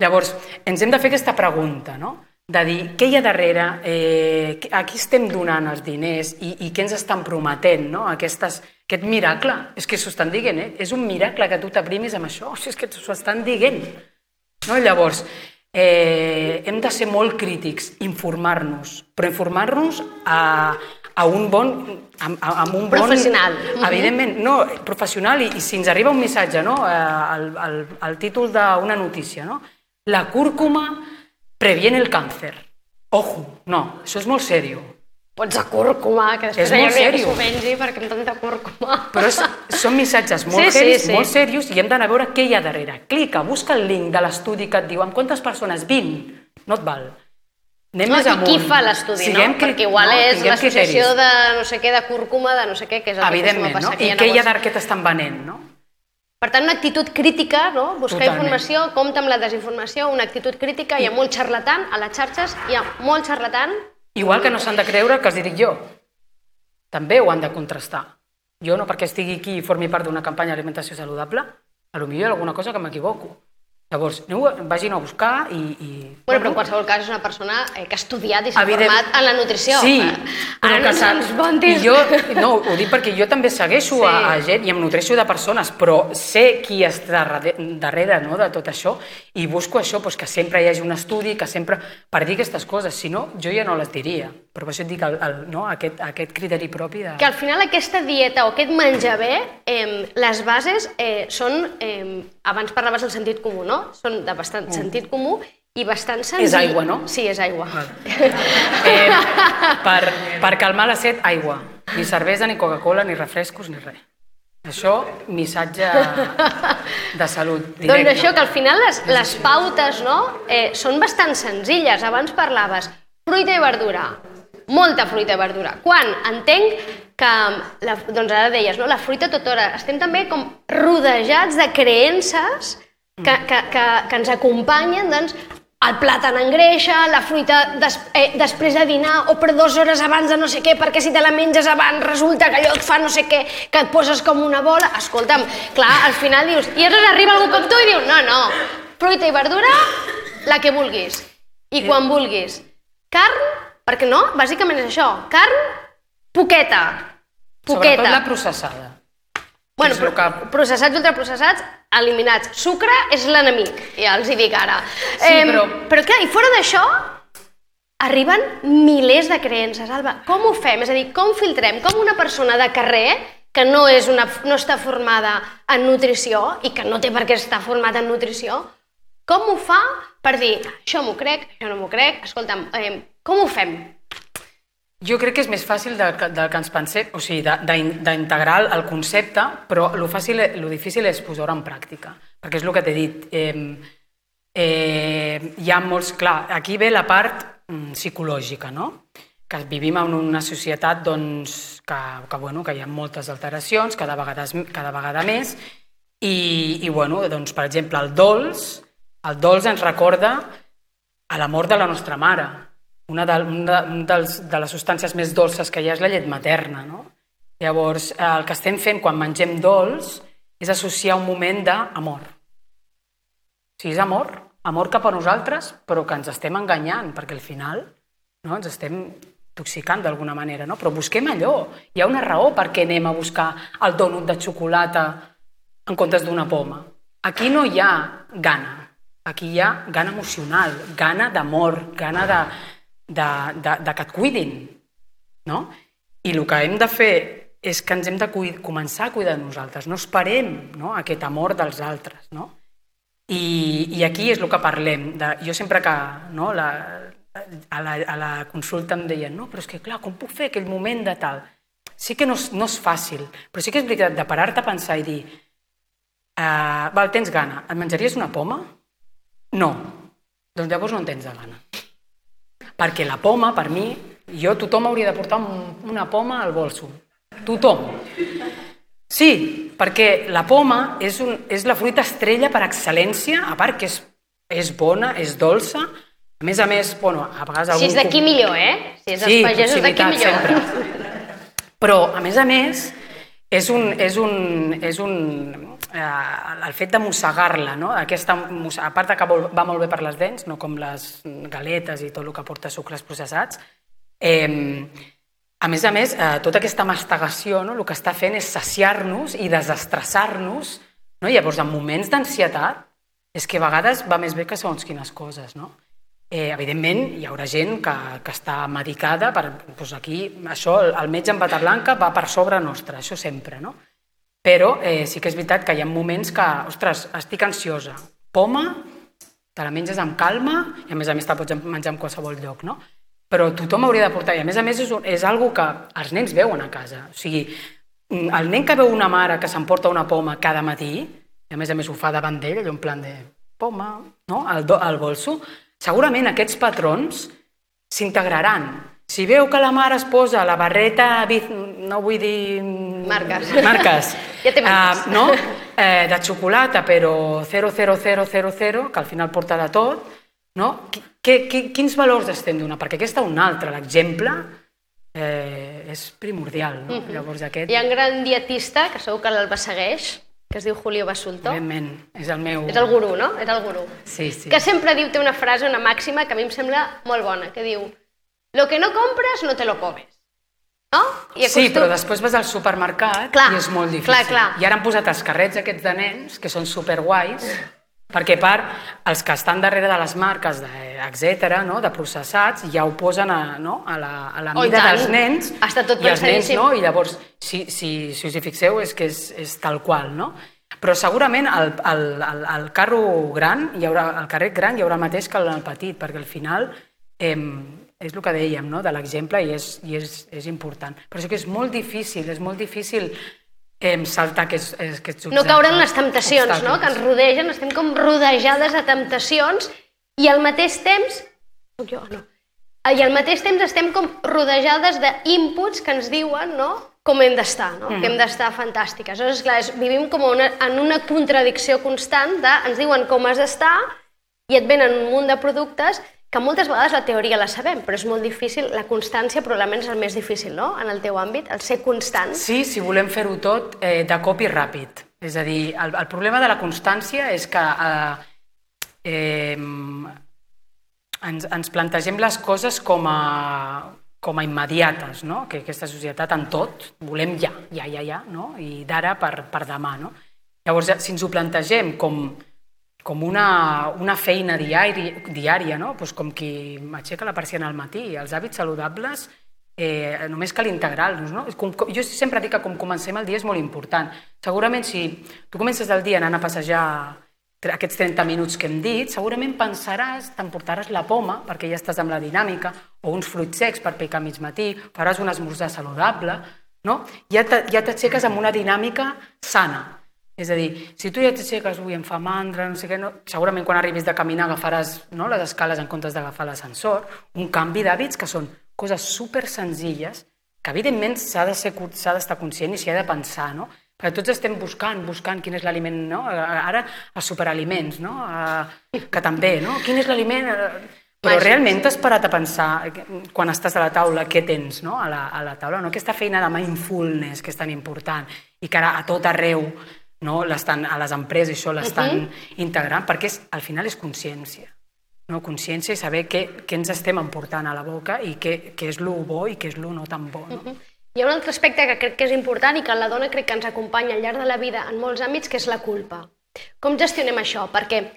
[0.00, 0.32] Llavors,
[0.64, 2.16] ens hem de fer aquesta pregunta, no?
[2.50, 6.70] De dir què hi ha darrere, eh, a qui estem donant els diners i, i
[6.74, 8.06] què ens estan prometent, no?
[8.10, 9.54] Aquestes, aquest miracle.
[9.78, 10.70] És que s'ho estan dient, eh?
[10.82, 13.78] És un miracle que tu t'aprimis amb això, o sigui, és que s'ho estan dient.
[14.66, 14.78] No?
[14.82, 15.22] Llavors,
[15.72, 20.40] eh, hem de ser molt crítics, informar-nos, però informar-nos a,
[21.14, 21.74] a un bon...
[22.20, 23.54] Amb, amb un bon, Professional.
[23.86, 26.74] Evidentment, no, professional, i, i si ens arriba un missatge, no?
[26.84, 26.98] eh,
[27.36, 27.78] el, el,
[28.10, 29.62] el títol d'una notícia, no?
[30.10, 30.84] La cúrcuma
[31.60, 32.54] previene el càncer.
[33.12, 34.80] Ojo, no, això és molt sèrio.
[35.36, 38.96] Pots de cúrcuma, que després És molt que s'ho mengi perquè amb tanta cúrcuma.
[39.14, 39.38] Però és,
[39.80, 41.12] són missatges molt Sí, sí, sí.
[41.14, 43.02] molt serios, i hem d'anar a veure què hi ha darrere.
[43.08, 45.86] Clica, busca el link de l'estudi que et diu amb quantes persones?
[45.86, 46.34] 20.
[46.66, 47.06] No et val.
[47.94, 48.46] Anem No, més I amunt.
[48.46, 49.40] qui fa l'estudi, no?
[49.40, 52.86] Cri- Perquè igual no, és l'associació de no sé què, de cúrcuma, de no sé
[52.86, 53.88] què, que és el Evidentment, que no?
[53.88, 55.58] passa aquí I a què hi ha que t'estan venent, no?
[56.40, 57.98] Per tant, una actitud crítica, no?
[58.00, 58.40] buscar Totalment.
[58.40, 62.56] informació, compta amb la desinformació, una actitud crítica, hi ha molt xarlatan a les xarxes,
[62.70, 63.76] hi ha molt xarlatan,
[64.14, 65.70] Igual que no s'han de creure que els dic jo.
[66.90, 68.02] També ho han de contrastar.
[68.64, 71.44] Jo no perquè estigui aquí i formi part d'una campanya d'alimentació saludable,
[71.92, 73.36] a lo millor hi ha alguna cosa que m'equivoco.
[73.90, 75.56] Llavors, aneu, vagin a buscar i...
[75.82, 75.88] i
[76.24, 78.86] bueno, però en qualsevol cas és una persona eh, que ha estudiat i s'ha Evident-
[78.86, 79.80] format en la nutrició.
[79.82, 79.96] Sí,
[80.62, 81.32] Ara no s'ha- ens.
[81.66, 81.96] I jo,
[82.38, 84.06] no, ho dic perquè jo també segueixo Sí.
[84.06, 88.38] a, a gent i em nutreixo de persones, però sé qui està darrere, darrere no,
[88.38, 88.94] de tot això
[89.34, 91.80] i busco això, doncs, que sempre hi hagi un estudi, que sempre...
[92.10, 94.30] per dir aquestes coses, si no, jo ja no les diria.
[94.50, 97.12] Però per això et dic el, el, no, aquest, aquest criteri propi de...
[97.20, 99.34] Que al final aquesta dieta o aquest menjar bé,
[99.70, 102.18] eh, les bases eh, són, eh,
[102.50, 103.84] abans parlaves del sentit comú, no?
[103.94, 105.36] Són de bastant sentit comú
[105.78, 106.42] i bastant senzill.
[106.42, 106.48] Mm.
[106.48, 106.96] És aigua, no?
[107.06, 107.68] Sí, és aigua.
[108.90, 109.10] Eh,
[109.84, 110.00] per,
[110.42, 111.60] per calmar la set, aigua.
[111.94, 114.00] Ni cervesa, ni Coca-Cola, ni refrescos, ni res.
[114.66, 114.94] Això,
[115.32, 115.86] missatge
[117.16, 117.92] de salut directe.
[117.92, 122.02] Doncs això, que al final les, les pautes no, eh, són bastant senzilles.
[122.04, 122.90] Abans parlaves
[123.30, 124.04] fruita i verdura.
[124.70, 125.76] Molta fruita i verdura.
[125.82, 126.82] Quan entenc
[127.18, 127.30] que,
[127.86, 128.86] la, doncs ara deies, no?
[128.90, 132.76] la fruita tota hora, estem també com rodejats de creences
[133.20, 135.34] que, que, que, que ens acompanyen doncs,
[135.80, 140.28] el plàtan engreixa, la fruita des, eh, després de dinar o per dues hores abans
[140.28, 142.98] de no sé què, perquè si te la menges abans resulta que allò et fa
[143.00, 143.40] no sé què,
[143.72, 144.90] que et poses com una bola.
[144.98, 145.46] Escolta'm,
[145.78, 146.68] clar, al final dius...
[146.76, 148.42] I llavors arriba algú com tu i diu, no, no,
[149.00, 149.72] fruita i verdura,
[150.52, 151.22] la que vulguis.
[151.72, 152.60] I quan vulguis.
[153.08, 153.40] Carn,
[153.90, 154.22] perquè no?
[154.38, 155.10] Bàsicament és això.
[155.28, 155.58] Carn,
[156.32, 156.82] poqueta.
[157.66, 157.96] Poqueta.
[157.96, 158.86] Sobretot la processada.
[159.76, 161.62] Bueno, que- processats, ultraprocessats,
[161.98, 162.50] eliminats.
[162.52, 164.82] Sucre és l'enemic, ja els hi dic ara.
[165.18, 166.82] Sí, però- Però clar, i fora d'això,
[167.98, 170.22] arriben milers de creences, Alba.
[170.26, 170.82] Com ho fem?
[170.82, 171.80] És a dir, com filtrem?
[171.84, 173.16] Com una persona de carrer
[173.52, 177.34] que no, és una, no està formada en nutrició i que no té per què
[177.34, 178.60] estar format en nutrició,
[179.26, 179.80] com ho fa
[180.22, 183.78] per dir, això m'ho crec, això no m'ho crec, escolta'm, eh, com ho fem?
[185.00, 188.84] Jo crec que és més fàcil del del que ens pensem, o sigui, d'integrar el
[188.84, 192.94] concepte, però el fàcil, lo difícil és posar-ho en pràctica, perquè és el que t'he
[192.98, 193.24] dit.
[193.32, 193.54] Eh,
[194.54, 196.12] eh, hi ha molts...
[196.20, 198.90] Clar, aquí ve la part mm, psicològica, no?
[199.48, 204.16] Que vivim en una societat doncs, que, que, bueno, que hi ha moltes alteracions, cada
[204.20, 205.56] vegada, cada vegada més,
[206.20, 208.82] i, i bueno, doncs, per exemple, el dolç,
[209.24, 210.34] el dolç ens recorda
[211.30, 212.50] a la mort de la nostra mare.
[213.10, 216.10] Una, de, una un dels, de les substàncies més dolces que hi ha és la
[216.12, 216.84] llet materna.
[216.86, 217.04] No?
[217.60, 220.20] Llavors, eh, el que estem fent quan mengem dolç
[220.60, 222.22] és associar un moment d'amor.
[222.22, 224.30] O sigui, és amor,
[224.70, 227.82] amor cap a nosaltres, però que ens estem enganyant, perquè al final
[228.44, 229.02] no, ens estem
[229.60, 230.76] intoxicant d'alguna manera, no?
[230.76, 231.54] però busquem allò.
[231.92, 233.50] Hi ha una raó per què anem a buscar
[233.84, 235.04] el dònut de xocolata
[235.88, 236.80] en comptes d'una poma.
[237.28, 237.92] Aquí no hi ha
[238.32, 238.76] gana,
[239.28, 242.38] aquí hi ha gana emocional, gana d'amor, gana de,
[243.10, 244.54] de, de, de que et cuidin.
[245.50, 245.60] No?
[246.22, 247.14] I el que hem de fer
[247.60, 248.30] és que ens hem de
[248.64, 250.94] començar a cuidar nosaltres, no esperem no?
[250.96, 252.30] aquest amor dels altres.
[252.32, 252.48] No?
[253.30, 253.40] I,
[253.98, 255.12] I aquí és el que parlem.
[255.20, 255.94] De, jo sempre que
[256.36, 256.70] no, la,
[257.34, 260.50] a, la, a la consulta em deien no, però és que clar, com puc fer
[260.50, 261.42] aquell moment de tal?
[262.00, 264.66] Sí que no és, no és fàcil, però sí que és veritat de parar-te a
[264.66, 268.62] pensar i dir uh, val, tens gana, et menjaries una poma?
[269.60, 269.70] No.
[270.56, 271.60] Doncs llavors no en tens de gana.
[272.80, 273.90] Perquè la poma, per mi,
[274.40, 276.88] jo tothom hauria de portar un- una poma al bolso.
[277.44, 277.84] Tothom.
[279.10, 283.88] Sí, perquè la poma és, un, és la fruita estrella per excel·lència, a part que
[283.90, 283.98] és,
[284.50, 285.82] és bona, és dolça,
[286.40, 287.76] a més a més, bueno, a vegades...
[287.80, 288.96] Si és algun d'aquí millor, eh?
[289.04, 290.20] Si és dels Sí, pagesos d'aquí millor.
[290.20, 290.54] sempre.
[291.80, 292.86] Però, a més a més,
[293.50, 295.14] és un, és un, és un,
[295.92, 297.90] eh, el fet de mossegar-la, no?
[297.92, 298.36] Aquesta,
[298.78, 301.08] a part de que va molt bé per les dents, no com les
[301.50, 303.58] galetes i tot el que porta sucres processats,
[304.20, 304.46] eh,
[305.60, 309.34] a més a més, eh, tota aquesta mastegació no, el que està fent és saciar-nos
[309.34, 310.78] i desestressar-nos.
[311.20, 311.28] No?
[311.28, 312.86] Llavors, en moments d'ansietat,
[313.36, 315.52] és que a vegades va més bé que segons quines coses.
[315.58, 315.74] No?
[316.30, 321.32] Eh, evidentment, hi haurà gent que, que està medicada, per, doncs aquí, això, el, metge
[321.34, 323.72] en bata blanca va per sobre nostra, això sempre, no?
[324.40, 327.96] Però eh, sí que és veritat que hi ha moments que, ostres, estic ansiosa,
[328.30, 328.62] poma,
[329.50, 330.54] te la menges amb calma
[330.86, 332.76] i a més a més te la pots menjar en qualsevol lloc, no?
[333.30, 335.66] Però tothom hauria de portar, i a més a més és, és algo que
[335.98, 337.08] els nens veuen a casa.
[337.10, 337.42] O sigui,
[338.10, 340.92] mm, el nen que veu una mare que s'emporta una poma cada matí,
[341.50, 343.16] i a més a més ho fa davant d'ell, allò en plan de
[343.58, 343.90] poma,
[344.30, 344.44] no?
[344.46, 345.40] al, al bolso,
[345.80, 347.26] segurament aquests patrons
[347.90, 348.70] s'integraran.
[349.10, 351.26] Si veu que la mare es posa la barreta,
[351.90, 352.62] no vull dir...
[353.10, 353.50] Marques.
[353.64, 354.12] Marques.
[354.44, 355.02] Ja té marques.
[355.02, 355.24] Ah, no?
[355.76, 360.06] Eh, de xocolata, però 00000, que al final porta de tot,
[360.56, 360.70] no?
[361.20, 362.78] Que, qui, quins valors estem donant?
[362.80, 364.32] Perquè aquest és un altre, l'exemple
[365.12, 366.84] eh, és primordial.
[366.86, 367.02] No?
[367.10, 370.14] Llavors aquest, Hi ha un gran dietista, que segur que l'Alba segueix,
[370.50, 371.52] que es diu Julio Basulto.
[371.52, 372.64] evidentment, és el meu...
[372.68, 373.28] És el gurú, no?
[373.38, 373.84] És el gurú.
[374.04, 374.48] Sí, sí.
[374.50, 377.52] Que sempre diu, té una frase, una màxima, que a mi em sembla molt bona,
[377.54, 377.84] que diu
[378.58, 380.08] lo que no compres no te lo comes.
[380.92, 381.04] No?
[381.36, 384.10] I Sí, acostum- però després vas al supermercat Clar, i és molt difícil.
[384.10, 384.48] clar, clar.
[384.58, 387.46] I ara han posat els carrets aquests de nens, que són superguais,
[388.12, 388.70] perquè a part,
[389.10, 391.80] els que estan darrere de les marques, de, etc no?
[391.80, 393.82] de processats, ja ho posen a, no?
[393.86, 394.96] a la, a la Oh, mida tant.
[394.96, 396.56] dels nens, Està tot i els nens pensadíssim.
[396.60, 400.10] no, i llavors, si, si, si us hi fixeu, és que és, és tal qual,
[400.16, 400.32] no?
[400.80, 403.00] Però segurament al, al, al, al carro
[403.34, 406.24] gran, hi haurà, al carrer gran hi haurà el mateix que el petit, perquè al
[406.24, 406.70] final
[407.18, 407.36] eh,
[408.00, 408.80] és el que dèiem, no?
[408.82, 410.94] de l'exemple, i, és, i és, és important.
[411.10, 413.10] Però sí que és molt difícil, és molt difícil
[413.80, 416.12] eh, saltar aquests, aquests No caure en les obstacles.
[416.28, 416.78] temptacions, no?
[416.80, 419.70] Que ens rodegen, estem com rodejades de temptacions
[420.20, 421.22] i al mateix temps...
[421.88, 422.22] Jo, no?
[422.90, 426.70] I al mateix temps estem com rodejades d'inputs que ens diuen, no?,
[427.02, 427.88] com hem d'estar, no?
[427.88, 428.00] Mm.
[428.00, 429.16] que hem d'estar fantàstiques.
[429.16, 433.40] Aleshores, clar, és, vivim com una, en una contradicció constant de ens diuen com has
[433.40, 433.72] d'estar
[434.52, 437.98] i et venen un munt de productes que moltes vegades la teoria la sabem, però
[437.98, 441.50] és molt difícil, la constància probablement és el més difícil, no?, en el teu àmbit,
[441.50, 442.36] el ser constant.
[442.38, 445.04] Sí, si volem fer-ho tot eh, de cop i ràpid.
[445.20, 448.14] És a dir, el, el problema de la constància és que eh,
[449.10, 449.56] eh,
[451.26, 453.18] ens, ens plantegem les coses com a,
[454.22, 455.46] com a immediates, no?
[455.50, 458.52] que aquesta societat en tot volem ja, ja, ja, ja, no?
[458.60, 459.96] i d'ara per, per demà.
[460.00, 460.12] No?
[460.64, 462.22] Llavors, si ens ho plantegem com,
[463.10, 465.96] com una, una feina diari, diària, no?
[465.98, 468.04] pues com qui m'aixeca la persiana al matí.
[468.14, 469.24] Els hàbits saludables
[469.74, 471.32] eh, només cal integrar-los.
[471.34, 471.42] No?
[471.58, 474.12] Com, com, jo sempre dic que com comencem el dia és molt important.
[474.46, 475.02] Segurament si
[475.50, 476.84] tu comences el dia anant a passejar
[477.74, 482.14] aquests 30 minuts que hem dit, segurament pensaràs, t'emportaràs la poma, perquè ja estàs amb
[482.14, 482.70] la dinàmica,
[483.02, 486.38] o uns fruits secs per picar mig matí, faràs un esmorzar saludable,
[486.86, 487.02] no?
[487.34, 489.99] ja t'aixeques amb una dinàmica sana,
[490.40, 493.12] és a dir, si tu ja t'aixeques, ui, em fa mandra, no sé què, no,
[493.28, 497.84] segurament quan arribis de caminar agafaràs no, les escales en comptes d'agafar l'ascensor, un canvi
[497.86, 498.48] d'hàbits que són
[498.80, 500.24] coses super senzilles
[500.60, 503.68] que evidentment s'ha d'estar de conscient i s'hi ha de pensar, no?
[504.00, 506.22] Perquè tots estem buscant, buscant quin és l'aliment, no?
[506.28, 506.84] Ara,
[507.16, 508.14] els superaliments, no?
[508.92, 509.76] Que també, no?
[509.84, 510.50] Quin és l'aliment...
[511.20, 512.68] Però realment t'has parat a pensar,
[513.36, 514.94] quan estàs a la taula, què tens no?
[514.96, 515.82] a, la, a la taula?
[515.84, 515.90] No?
[515.92, 518.24] Aquesta feina de mindfulness que és tan important
[518.64, 519.66] i que ara a tot arreu
[520.20, 520.44] no?
[520.44, 522.60] l'estan a les empreses això l'estan uh -huh.
[522.64, 524.68] integrant, perquè és, al final és consciència.
[525.28, 525.42] No?
[525.42, 528.98] Consciència i saber què, què ens estem emportant a la boca i què, què és
[528.98, 530.46] el bo i què és el no tan bo.
[530.48, 530.56] No?
[530.56, 530.76] Uh -huh.
[531.14, 533.46] Hi ha un altre aspecte que crec que és important i que la dona crec
[533.46, 536.30] que ens acompanya al llarg de la vida en molts àmbits, que és la culpa.
[536.78, 537.68] Com gestionem això?
[537.72, 538.12] Perquè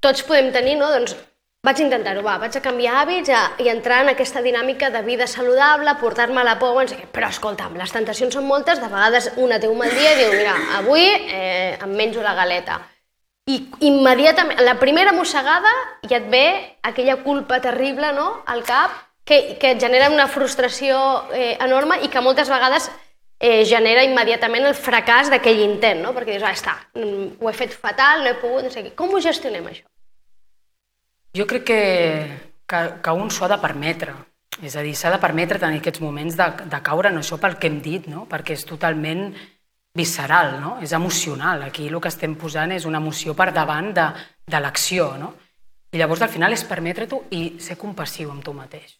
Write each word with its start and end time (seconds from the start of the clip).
tots 0.00 0.22
podem 0.22 0.52
tenir 0.52 0.76
no? 0.76 0.88
doncs, 0.90 1.16
vaig 1.66 1.80
intentar-ho, 1.84 2.22
va, 2.24 2.38
vaig 2.40 2.56
a 2.56 2.62
canviar 2.64 3.02
hàbits 3.02 3.32
a, 3.36 3.40
i 3.60 3.68
entrar 3.68 4.00
en 4.04 4.14
aquesta 4.14 4.40
dinàmica 4.44 4.88
de 4.94 5.02
vida 5.04 5.26
saludable, 5.28 5.92
portar-me 6.00 6.44
la 6.44 6.56
por, 6.58 6.78
què. 6.88 7.04
però 7.12 7.28
escolta'm, 7.28 7.76
les 7.76 7.92
tentacions 7.92 8.34
són 8.34 8.46
moltes, 8.48 8.80
de 8.80 8.88
vegades 8.88 9.30
una 9.36 9.60
té 9.60 9.68
un 9.68 9.78
mal 9.78 9.92
dia 9.92 10.14
i 10.14 10.22
diu, 10.22 10.32
mira, 10.38 10.56
avui 10.78 11.04
eh, 11.04 11.76
em 11.76 11.92
menjo 11.96 12.24
la 12.24 12.34
galeta. 12.38 12.80
I 13.50 13.58
immediatament, 13.84 14.62
la 14.64 14.78
primera 14.80 15.12
mossegada 15.12 15.70
ja 16.08 16.20
et 16.20 16.26
ve 16.32 16.46
aquella 16.86 17.18
culpa 17.24 17.60
terrible 17.60 18.12
no? 18.14 18.42
al 18.46 18.62
cap 18.64 18.94
que, 19.24 19.56
que 19.60 19.74
et 19.74 19.80
genera 19.80 20.10
una 20.12 20.28
frustració 20.28 20.96
eh, 21.34 21.56
enorme 21.60 21.98
i 22.04 22.08
que 22.08 22.22
moltes 22.24 22.48
vegades 22.52 22.88
eh, 23.40 23.64
genera 23.66 24.04
immediatament 24.06 24.68
el 24.68 24.76
fracàs 24.78 25.32
d'aquell 25.32 25.64
intent, 25.66 26.00
no? 26.04 26.14
perquè 26.16 26.36
dius, 26.36 26.46
ah, 26.46 26.54
està, 26.56 26.76
mm, 26.96 27.40
ho 27.40 27.50
he 27.50 27.56
fet 27.56 27.74
fatal, 27.74 28.24
no 28.24 28.32
he 28.32 28.38
pogut, 28.40 28.64
no 28.64 28.72
sé 28.72 28.86
què. 28.86 28.94
Com 28.96 29.12
ho 29.12 29.20
gestionem, 29.24 29.66
això? 29.66 29.89
Jo 31.36 31.46
crec 31.46 31.64
que, 31.64 31.82
que, 32.66 32.80
que 33.02 33.10
un 33.14 33.30
s'ho 33.30 33.46
ha 33.46 33.52
de 33.54 33.60
permetre. 33.62 34.14
És 34.60 34.74
a 34.76 34.82
dir, 34.84 34.96
s'ha 34.98 35.12
de 35.14 35.20
permetre 35.22 35.60
tenir 35.62 35.78
aquests 35.80 36.02
moments 36.02 36.36
de, 36.36 36.48
de 36.68 36.80
caure 36.84 37.12
en 37.12 37.20
això 37.20 37.38
pel 37.40 37.56
que 37.60 37.70
hem 37.70 37.78
dit, 37.84 38.08
no? 38.10 38.26
perquè 38.28 38.56
és 38.58 38.66
totalment 38.68 39.30
visceral, 39.96 40.58
no? 40.60 40.76
és 40.82 40.92
emocional. 40.92 41.62
Aquí 41.62 41.86
el 41.88 42.00
que 42.00 42.10
estem 42.10 42.34
posant 42.38 42.74
és 42.74 42.86
una 42.86 42.98
emoció 42.98 43.34
per 43.38 43.50
davant 43.54 43.92
de, 43.94 44.08
de 44.46 44.60
l'acció. 44.60 45.12
No? 45.20 45.32
I 45.90 46.02
llavors 46.02 46.26
al 46.26 46.34
final 46.34 46.52
és 46.54 46.66
permetre-t'ho 46.66 47.24
i 47.36 47.44
ser 47.62 47.78
compassiu 47.78 48.34
amb 48.34 48.44
tu 48.44 48.54
mateix. 48.56 48.98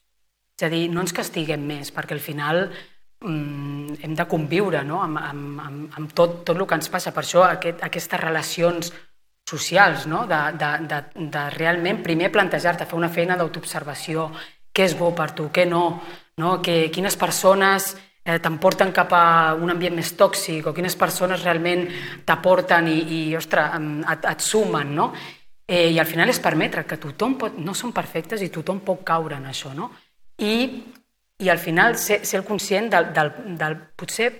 És 0.57 0.67
a 0.67 0.71
dir, 0.73 0.87
no 0.93 1.03
ens 1.03 1.15
castiguem 1.17 1.63
més, 1.67 1.93
perquè 1.95 2.17
al 2.17 2.23
final 2.25 2.67
mm, 2.67 4.01
hem 4.07 4.17
de 4.17 4.27
conviure 4.31 4.83
no? 4.87 5.03
amb, 5.03 5.21
amb, 5.21 5.61
amb, 5.67 5.95
amb 5.99 6.17
tot, 6.17 6.41
tot 6.45 6.57
el 6.57 6.67
que 6.67 6.79
ens 6.79 6.91
passa. 6.93 7.15
Per 7.17 7.25
això 7.25 7.45
aquest, 7.47 7.83
aquestes 7.87 8.23
relacions 8.23 8.93
socials, 9.51 10.07
no? 10.07 10.25
de, 10.31 10.41
de, 10.61 10.71
de, 10.91 11.01
de 11.35 11.45
realment 11.57 12.03
primer 12.05 12.31
plantejar-te, 12.33 12.87
fer 12.87 12.99
una 12.99 13.11
feina 13.13 13.37
d'autoobservació, 13.39 14.31
què 14.73 14.87
és 14.87 14.95
bo 14.99 15.11
per 15.17 15.33
tu, 15.35 15.49
què 15.51 15.67
no, 15.67 15.85
no? 16.39 16.59
Que, 16.63 16.87
quines 16.95 17.17
persones 17.19 17.91
eh, 18.25 18.39
t'emporten 18.39 18.93
cap 18.95 19.13
a 19.17 19.25
un 19.59 19.73
ambient 19.75 19.97
més 19.97 20.13
tòxic 20.19 20.71
o 20.71 20.75
quines 20.77 20.97
persones 20.97 21.43
realment 21.45 21.87
t'aporten 22.27 22.89
i, 22.91 22.99
i 23.17 23.21
ostres, 23.37 23.77
et, 24.15 24.31
et 24.35 24.47
sumen, 24.47 24.95
no? 24.95 25.11
Eh, 25.71 25.91
I 25.95 25.99
al 26.03 26.07
final 26.07 26.31
és 26.31 26.43
permetre 26.43 26.87
que 26.87 26.99
tothom 26.99 27.37
pot, 27.39 27.59
no 27.59 27.75
són 27.79 27.95
perfectes 27.95 28.43
i 28.43 28.51
tothom 28.51 28.83
pot 28.87 29.05
caure 29.07 29.39
en 29.39 29.51
això, 29.51 29.75
no? 29.75 29.91
I, 30.43 30.55
i 31.41 31.51
al 31.51 31.61
final 31.63 31.99
ser, 31.99 32.25
ser 32.27 32.41
el 32.41 32.47
conscient 32.47 32.91
del, 32.91 33.13
del, 33.15 33.35
del 33.59 33.77
potser 33.99 34.31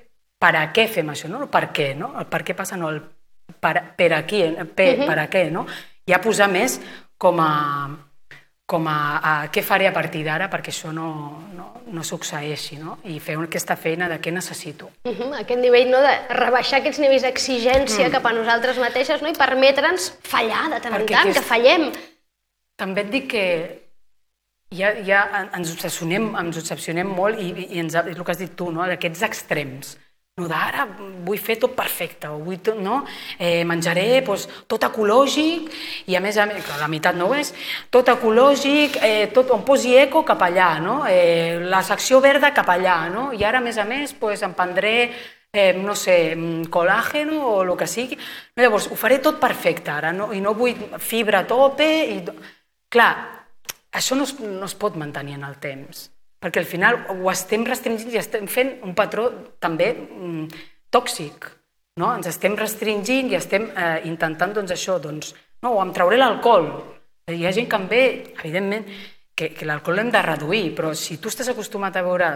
per 0.41 0.55
a 0.57 0.69
què 0.75 0.87
fem 0.91 1.13
això, 1.13 1.31
no? 1.31 1.45
El 1.45 1.53
per 1.53 1.69
què, 1.77 1.93
no? 1.99 2.15
El 2.19 2.27
per 2.31 2.43
què 2.47 2.57
passa, 2.57 2.79
no 2.81 2.91
el 2.91 3.03
per, 3.61 3.95
per 3.97 4.13
aquí, 4.15 4.43
per, 4.75 4.89
uh 4.95 5.01
-huh. 5.01 5.07
per 5.07 5.19
a 5.19 5.29
què, 5.31 5.51
no? 5.51 5.67
Ja 6.07 6.21
posar 6.21 6.49
més 6.49 6.81
com 7.17 7.41
a, 7.41 7.91
com 8.71 8.87
a, 8.87 8.99
a 9.19 9.33
què 9.53 9.63
faré 9.67 9.89
a 9.89 9.93
partir 9.93 10.23
d'ara 10.25 10.49
perquè 10.51 10.71
això 10.71 10.93
no, 10.95 11.09
no, 11.57 11.67
no 11.91 12.05
succeeixi, 12.07 12.79
no? 12.79 12.99
I 13.05 13.19
fer 13.19 13.37
aquesta 13.43 13.77
feina 13.77 14.09
de 14.09 14.21
què 14.23 14.33
necessito. 14.33 14.91
Uh 15.05 15.13
-huh, 15.13 15.41
aquest 15.41 15.61
nivell 15.61 15.91
no, 15.91 16.01
de 16.01 16.15
rebaixar 16.39 16.79
aquests 16.79 17.01
nivells 17.01 17.23
d'exigència 17.23 18.09
mm. 18.09 18.13
cap 18.13 18.27
a 18.27 18.33
nosaltres 18.33 18.79
mateixes 18.79 19.23
no? 19.23 19.29
i 19.29 19.35
permetre'ns 19.35 20.13
fallar 20.23 20.71
de 20.71 20.81
tant 20.81 20.95
perquè 20.95 21.01
en 21.01 21.07
tant, 21.07 21.29
aquest... 21.29 21.39
que 21.39 21.49
fallem. 21.53 21.93
També 22.77 23.01
et 23.01 23.11
dic 23.11 23.31
que 23.31 23.47
ja, 24.71 24.95
ja 25.05 25.49
ens 25.53 25.73
obsessionem, 25.73 26.35
ens 26.37 26.57
obsessionem 26.57 27.07
molt 27.07 27.39
i, 27.39 27.51
i 27.75 27.79
ens, 27.79 27.95
és 27.95 28.17
el 28.17 28.25
que 28.25 28.33
has 28.33 28.39
dit 28.39 28.55
tu, 28.57 28.71
no? 28.71 28.87
d'aquests 28.87 29.23
extrems 29.23 29.99
no 30.39 30.49
d'ara 30.49 30.87
vull 31.27 31.41
fer 31.41 31.57
tot 31.61 31.75
perfecte, 31.77 32.29
vull 32.45 32.61
tot, 32.65 32.79
no? 32.81 33.01
eh, 33.39 33.63
menjaré 33.69 34.21
doncs, 34.27 34.47
tot 34.71 34.87
ecològic 34.89 35.69
i 36.11 36.17
a 36.17 36.23
més 36.25 36.39
a 36.41 36.47
més, 36.49 36.69
la 36.81 36.89
meitat 36.91 37.19
no 37.19 37.31
ho 37.31 37.37
és, 37.37 37.53
tot 37.93 38.09
ecològic, 38.13 39.01
eh, 39.05 39.27
tot 39.35 39.53
on 39.55 39.65
posi 39.67 39.97
eco 40.01 40.25
cap 40.27 40.43
allà, 40.47 40.71
no? 40.83 41.03
eh, 41.09 41.59
la 41.61 41.83
secció 41.87 42.23
verda 42.25 42.55
cap 42.57 42.71
allà, 42.73 43.03
no? 43.13 43.31
i 43.37 43.45
ara 43.45 43.61
a 43.61 43.65
més 43.65 43.79
a 43.79 43.87
més 43.89 44.15
doncs, 44.21 44.47
em 44.47 44.55
prendré 44.57 44.95
eh, 45.53 45.75
no 45.77 45.97
sé, 45.99 46.17
col·làgen 46.71 47.35
o 47.37 47.59
el 47.65 47.75
que 47.77 47.91
sigui. 47.91 48.17
No, 48.55 48.63
llavors, 48.63 48.89
ho 48.91 48.97
faré 48.99 49.19
tot 49.19 49.41
perfecte 49.43 49.93
ara, 49.93 50.15
no? 50.17 50.31
i 50.33 50.41
no 50.41 50.55
vull 50.55 50.79
fibra 51.03 51.45
a 51.45 51.51
tope. 51.51 51.91
I... 52.15 52.23
Clar, 52.91 53.11
això 53.95 54.17
no 54.19 54.25
es, 54.27 54.33
no 54.41 54.67
es 54.67 54.75
pot 54.79 54.97
mantenir 54.99 55.37
en 55.39 55.45
el 55.47 55.59
temps 55.63 56.09
perquè 56.41 56.63
al 56.63 56.69
final 56.69 56.99
ho 57.13 57.31
estem 57.31 57.67
restringint 57.69 58.15
i 58.15 58.21
estem 58.21 58.49
fent 58.49 58.79
un 58.87 58.95
patró 58.97 59.29
també 59.61 59.93
mm, 59.95 60.61
tòxic. 60.93 61.51
No? 62.01 62.15
Ens 62.17 62.31
estem 62.31 62.57
restringint 62.57 63.29
i 63.31 63.37
estem 63.37 63.69
eh, 63.69 64.01
intentant 64.09 64.55
doncs, 64.57 64.73
això, 64.73 64.97
doncs, 65.03 65.35
no, 65.61 65.75
em 65.83 65.93
trauré 65.93 66.17
l'alcohol. 66.17 66.71
Hi 67.31 67.45
ha 67.45 67.53
gent 67.53 67.69
que 67.71 67.79
em 67.79 67.89
ve, 67.91 68.05
evidentment, 68.41 68.87
que, 69.37 69.51
que 69.57 69.69
l'alcohol 69.69 70.01
l'hem 70.01 70.13
de 70.15 70.23
reduir, 70.25 70.71
però 70.77 70.95
si 70.97 71.19
tu 71.21 71.29
estàs 71.29 71.51
acostumat 71.53 71.97
a 71.97 72.05
veure 72.07 72.31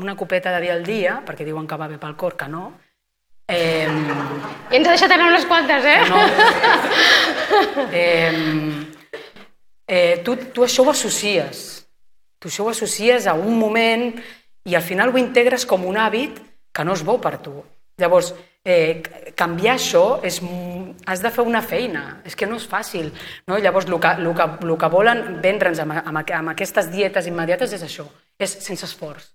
una 0.00 0.16
copeta 0.16 0.54
de 0.54 0.62
vi 0.64 0.72
al 0.72 0.82
dia, 0.86 1.18
perquè 1.26 1.44
diuen 1.44 1.68
que 1.68 1.78
va 1.78 1.90
bé 1.90 2.00
pel 2.00 2.16
cor, 2.16 2.38
que 2.40 2.48
no, 2.48 2.70
eh, 3.52 3.84
I 3.84 4.78
ens 4.78 4.88
ha 4.88 4.94
deixat 4.94 5.12
anar 5.12 5.28
unes 5.28 5.44
quantes, 5.50 5.84
eh? 5.84 6.00
No. 6.08 6.24
Eh, 7.92 8.32
eh, 9.86 10.22
tu, 10.24 10.38
tu 10.54 10.64
això 10.64 10.86
ho 10.86 10.90
associes 10.90 11.81
Tu 12.42 12.50
això 12.50 12.66
ho 12.66 12.72
associes 12.72 13.28
a 13.30 13.36
un 13.38 13.54
moment 13.58 14.08
i 14.66 14.74
al 14.74 14.82
final 14.82 15.12
ho 15.12 15.20
integres 15.20 15.66
com 15.66 15.84
un 15.86 15.98
hàbit 15.98 16.40
que 16.74 16.84
no 16.84 16.96
és 16.96 17.04
bo 17.06 17.20
per 17.22 17.36
tu. 17.44 17.54
Llavors, 18.00 18.32
eh, 18.64 19.02
canviar 19.38 19.76
això 19.76 20.20
és, 20.26 20.40
has 21.06 21.22
de 21.22 21.30
fer 21.30 21.44
una 21.46 21.62
feina, 21.62 22.22
és 22.26 22.34
que 22.38 22.48
no 22.48 22.56
és 22.58 22.66
fàcil. 22.68 23.12
No? 23.46 23.58
Llavors, 23.58 23.86
el 23.86 24.00
que, 24.00 24.14
el 24.18 24.32
que, 24.34 24.48
el 24.66 24.74
que 24.78 24.90
volen 24.90 25.22
vendre'ns 25.44 25.82
amb, 25.84 26.00
amb, 26.00 26.22
amb 26.40 26.54
aquestes 26.54 26.90
dietes 26.90 27.28
immediates 27.30 27.76
és 27.78 27.86
això, 27.86 28.08
és 28.38 28.58
sense 28.64 28.86
esforç. 28.88 29.30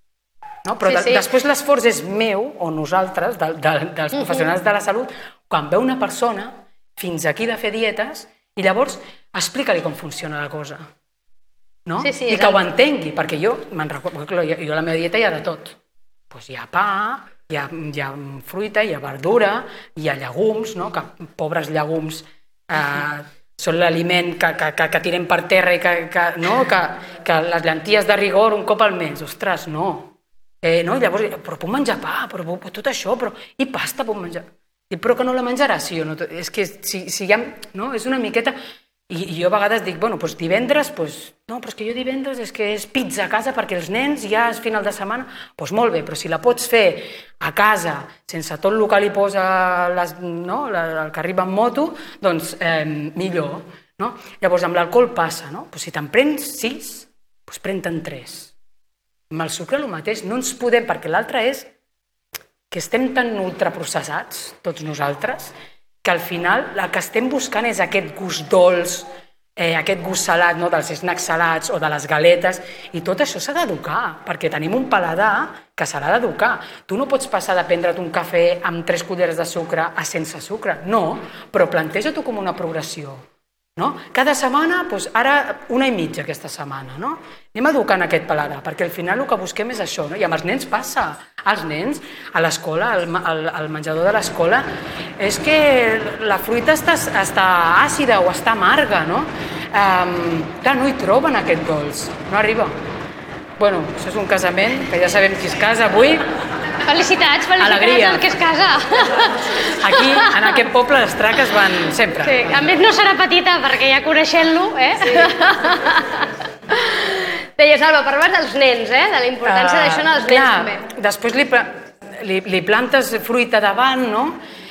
No? 0.65 0.75
Però 0.75 0.91
Sí, 0.91 0.97
sí, 0.97 1.09
sí. 1.11 1.15
després 1.15 1.45
l'esforç 1.47 1.85
és 1.87 2.03
meu 2.03 2.49
o 2.59 2.71
nosaltres, 2.71 3.37
de, 3.39 3.53
de, 3.55 3.75
dels 3.95 4.15
professionals 4.19 4.63
de 4.65 4.73
la 4.75 4.83
salut, 4.83 5.13
quan 5.47 5.69
veu 5.71 5.79
una 5.83 5.99
persona 5.99 6.49
fins 6.97 7.27
aquí 7.29 7.45
de 7.47 7.55
fer 7.61 7.71
dietes 7.71 8.27
i 8.57 8.65
llavors 8.65 8.97
explica-li 9.31 9.83
com 9.85 9.95
funciona 9.95 10.41
la 10.41 10.49
cosa. 10.49 10.79
No? 11.87 12.01
Sí, 12.03 12.11
sí, 12.11 12.27
I 12.33 12.37
que 12.39 12.47
ho 12.51 12.59
entengui, 12.59 13.13
perquè 13.15 13.37
jo 13.39 13.53
me'n 13.71 13.89
recordo, 13.89 14.25
jo, 14.27 14.57
jo 14.59 14.75
la 14.75 14.81
meva 14.83 14.97
dieta 14.99 15.19
hi 15.19 15.23
ha 15.23 15.31
de 15.31 15.39
tot. 15.45 15.69
Pues 16.27 16.49
hi 16.51 16.57
ha 16.59 16.65
pa, 16.67 16.83
hi 17.47 17.55
ha, 17.55 17.69
hi 17.71 18.01
ha 18.03 18.09
fruita, 18.43 18.83
hi 18.83 18.91
ha 18.93 18.99
verdura, 18.99 19.51
hi 19.95 20.09
ha 20.11 20.17
llegums, 20.19 20.75
no? 20.75 20.89
que 20.91 21.03
pobres 21.39 21.69
llegums 21.71 22.19
eh, 22.67 23.21
són 23.57 23.79
l'aliment 23.79 24.33
que, 24.37 24.49
que, 24.59 24.73
que, 24.75 24.87
que 24.91 25.01
tirem 25.05 25.25
per 25.29 25.39
terra 25.47 25.71
i 25.73 25.79
que, 25.79 25.93
que, 26.11 26.25
no? 26.43 26.57
que, 26.67 26.81
que 27.23 27.37
les 27.47 27.63
llenties 27.63 28.09
de 28.09 28.17
rigor 28.19 28.53
un 28.57 28.65
cop 28.67 28.83
al 28.83 28.97
mes, 28.99 29.23
ostres, 29.23 29.69
no. 29.71 29.87
Eh, 30.61 30.81
no? 30.83 30.97
I 30.97 31.05
llavors, 31.05 31.37
però 31.45 31.55
puc 31.61 31.71
menjar 31.71 31.95
pa, 32.03 32.25
però 32.27 32.43
puc- 32.43 32.67
tot 32.75 32.91
això, 32.91 33.15
però... 33.15 33.31
I 33.57 33.69
pasta 33.71 34.03
puc 34.03 34.19
menjar. 34.19 34.43
I, 34.91 34.99
però 34.99 35.15
que 35.15 35.23
no 35.23 35.31
la 35.35 35.45
menjaràs, 35.45 35.87
sí 35.87 36.01
o 36.03 36.05
no? 36.07 36.17
És 36.35 36.51
que 36.51 36.65
si, 36.67 37.05
si 37.13 37.25
hi 37.29 37.31
ha... 37.31 37.39
No? 37.79 37.93
És 37.95 38.09
una 38.11 38.19
miqueta... 38.19 38.53
I, 39.07 39.21
I 39.23 39.35
jo 39.39 39.47
a 39.47 39.53
vegades 39.53 39.85
dic, 39.85 40.01
bueno, 40.01 40.17
doncs 40.19 40.33
divendres, 40.35 40.89
doncs, 40.95 41.15
no, 41.47 41.61
però 41.63 41.71
és 41.71 41.77
que 41.79 41.85
jo 41.87 41.93
divendres 41.95 42.41
és 42.43 42.51
que 42.51 42.73
és 42.73 42.83
pizza 42.91 43.23
a 43.23 43.29
casa 43.31 43.53
perquè 43.55 43.77
els 43.77 43.87
nens 43.93 44.25
ja 44.27 44.49
és 44.51 44.59
final 44.59 44.83
de 44.83 44.91
setmana, 44.91 45.29
doncs 45.55 45.71
molt 45.77 45.95
bé, 45.95 46.01
però 46.03 46.17
si 46.19 46.27
la 46.27 46.41
pots 46.43 46.67
fer 46.67 46.83
a 47.39 47.53
casa, 47.55 48.01
sense 48.27 48.57
tot 48.59 48.75
el 48.75 48.83
que 48.91 48.99
li 48.99 49.13
posa 49.15 49.45
les, 49.95 50.17
no, 50.19 50.65
la, 50.73 50.83
el 51.05 51.13
que 51.15 51.23
arriba 51.23 51.47
en 51.47 51.55
moto, 51.55 51.93
doncs 52.19 52.57
eh, 52.59 52.83
millor. 53.15 53.61
No? 53.97 54.11
Llavors 54.43 54.67
amb 54.67 54.75
l'alcohol 54.75 55.13
passa, 55.15 55.47
no? 55.55 55.63
Pues 55.71 55.87
si 55.87 55.95
te'n 55.95 56.11
prens 56.11 56.51
sis, 56.59 56.91
doncs 57.47 57.63
pren-te'n 57.63 58.03
tres. 58.03 58.35
Amb 59.31 59.47
el 59.47 59.55
sucre 59.55 59.79
el 59.79 59.87
mateix, 59.87 60.25
no 60.27 60.35
ens 60.35 60.51
podem, 60.59 60.83
perquè 60.85 61.07
l'altre 61.07 61.47
és 61.47 61.63
que 62.67 62.83
estem 62.83 63.13
tan 63.15 63.31
ultraprocessats, 63.39 64.59
tots 64.61 64.83
nosaltres, 64.83 65.53
que 66.07 66.11
al 66.11 66.21
final 66.23 66.69
el 66.79 66.85
que 66.87 67.01
estem 67.03 67.25
buscant 67.27 67.65
és 67.67 67.81
aquest 67.83 68.13
gust 68.15 68.45
dolç, 68.47 69.01
eh, 69.51 69.73
aquest 69.75 69.99
gust 70.05 70.29
salat 70.29 70.55
no? 70.55 70.69
dels 70.71 70.93
snacks 71.01 71.25
salats 71.27 71.73
o 71.75 71.81
de 71.83 71.89
les 71.91 72.07
galetes, 72.07 72.61
i 72.95 73.03
tot 73.03 73.25
això 73.25 73.41
s'ha 73.43 73.57
d'educar, 73.57 74.23
perquè 74.23 74.47
tenim 74.53 74.77
un 74.79 74.87
paladar 74.87 75.33
que 75.75 75.85
s'ha 75.85 75.99
d'educar. 75.99 76.53
Tu 76.87 76.95
no 76.95 77.11
pots 77.11 77.27
passar 77.27 77.59
de 77.59 77.67
prendre't 77.67 77.99
un 77.99 78.07
cafè 78.07 78.61
amb 78.63 78.85
tres 78.87 79.03
culleres 79.03 79.35
de 79.35 79.45
sucre 79.45 79.89
a 79.91 80.05
sense 80.05 80.39
sucre, 80.39 80.79
no, 80.85 81.19
però 81.51 81.67
planteja-t'ho 81.67 82.23
com 82.23 82.39
una 82.39 82.55
progressió. 82.55 83.17
No? 83.77 83.91
Cada 84.13 84.33
setmana, 84.33 84.81
doncs 84.89 85.05
ara 85.13 85.35
una 85.69 85.85
i 85.85 85.93
mitja 85.93 86.23
aquesta 86.23 86.49
setmana. 86.49 86.95
No? 86.97 87.11
Anem 87.53 87.69
educant 87.69 88.01
aquest 88.05 88.25
paladar, 88.29 88.63
perquè 88.65 88.87
al 88.87 88.93
final 88.93 89.21
el 89.21 89.29
que 89.29 89.37
busquem 89.37 89.75
és 89.75 89.83
això. 89.85 90.07
No? 90.09 90.17
I 90.17 90.25
amb 90.25 90.37
els 90.37 90.45
nens 90.49 90.65
passa. 90.69 91.07
Els 91.47 91.63
nens, 91.69 92.01
a 92.33 92.41
l'escola, 92.41 92.89
al, 92.97 93.05
al, 93.21 93.45
al 93.61 93.69
menjador 93.71 94.09
de 94.09 94.15
l'escola, 94.17 94.63
és 95.21 95.37
que 95.45 95.57
la 96.25 96.41
fruita 96.41 96.73
està, 96.73 96.97
està 97.21 97.47
àcida 97.85 98.19
o 98.25 98.33
està 98.33 98.57
amarga. 98.57 99.05
No? 99.07 99.21
Um, 99.67 100.43
clar, 100.63 100.77
no 100.81 100.89
hi 100.89 100.97
troben 100.97 101.37
aquest 101.37 101.65
dolç, 101.69 102.07
no 102.31 102.41
arriba. 102.41 102.65
Bueno, 103.57 103.81
això 103.95 104.11
és 104.11 104.17
un 104.19 104.27
casament, 104.29 104.83
que 104.91 104.99
ja 105.01 105.07
sabem 105.09 105.33
qui 105.41 105.47
es 105.49 105.55
casa 105.57 105.87
avui. 105.87 106.11
Felicitats, 106.87 107.47
felicitats 107.49 107.73
Alegria. 107.73 108.11
al 108.11 108.19
que 108.21 108.27
es 108.27 108.35
casa. 108.35 108.67
Aquí, 109.89 110.11
en 110.11 110.43
aquest 110.51 110.69
poble, 110.71 110.99
les 111.01 111.15
traques 111.17 111.51
van 111.55 111.73
sempre. 111.91 112.23
Sí, 112.27 112.53
a 112.53 112.61
més 112.61 112.79
no 112.79 112.91
serà 112.95 113.15
petita 113.17 113.57
perquè 113.63 113.89
ja 113.95 114.03
coneixent-lo, 114.05 114.69
eh? 114.77 114.93
Sí. 115.01 115.15
Deia, 117.57 117.79
Salva, 117.81 118.03
parlaves 118.05 118.37
dels 118.37 118.55
nens, 118.61 118.93
eh? 118.93 119.03
De 119.09 119.19
la 119.23 119.27
importància 119.31 119.81
d'això 119.81 120.03
en 120.05 120.11
els 120.13 120.29
nens 120.29 120.31
clar, 120.31 120.53
també. 120.61 121.01
Després 121.09 121.37
li, 121.39 121.49
li, 122.29 122.39
li 122.53 122.61
plantes 122.61 123.15
fruita 123.25 123.59
davant, 123.63 124.05
no? 124.13 124.27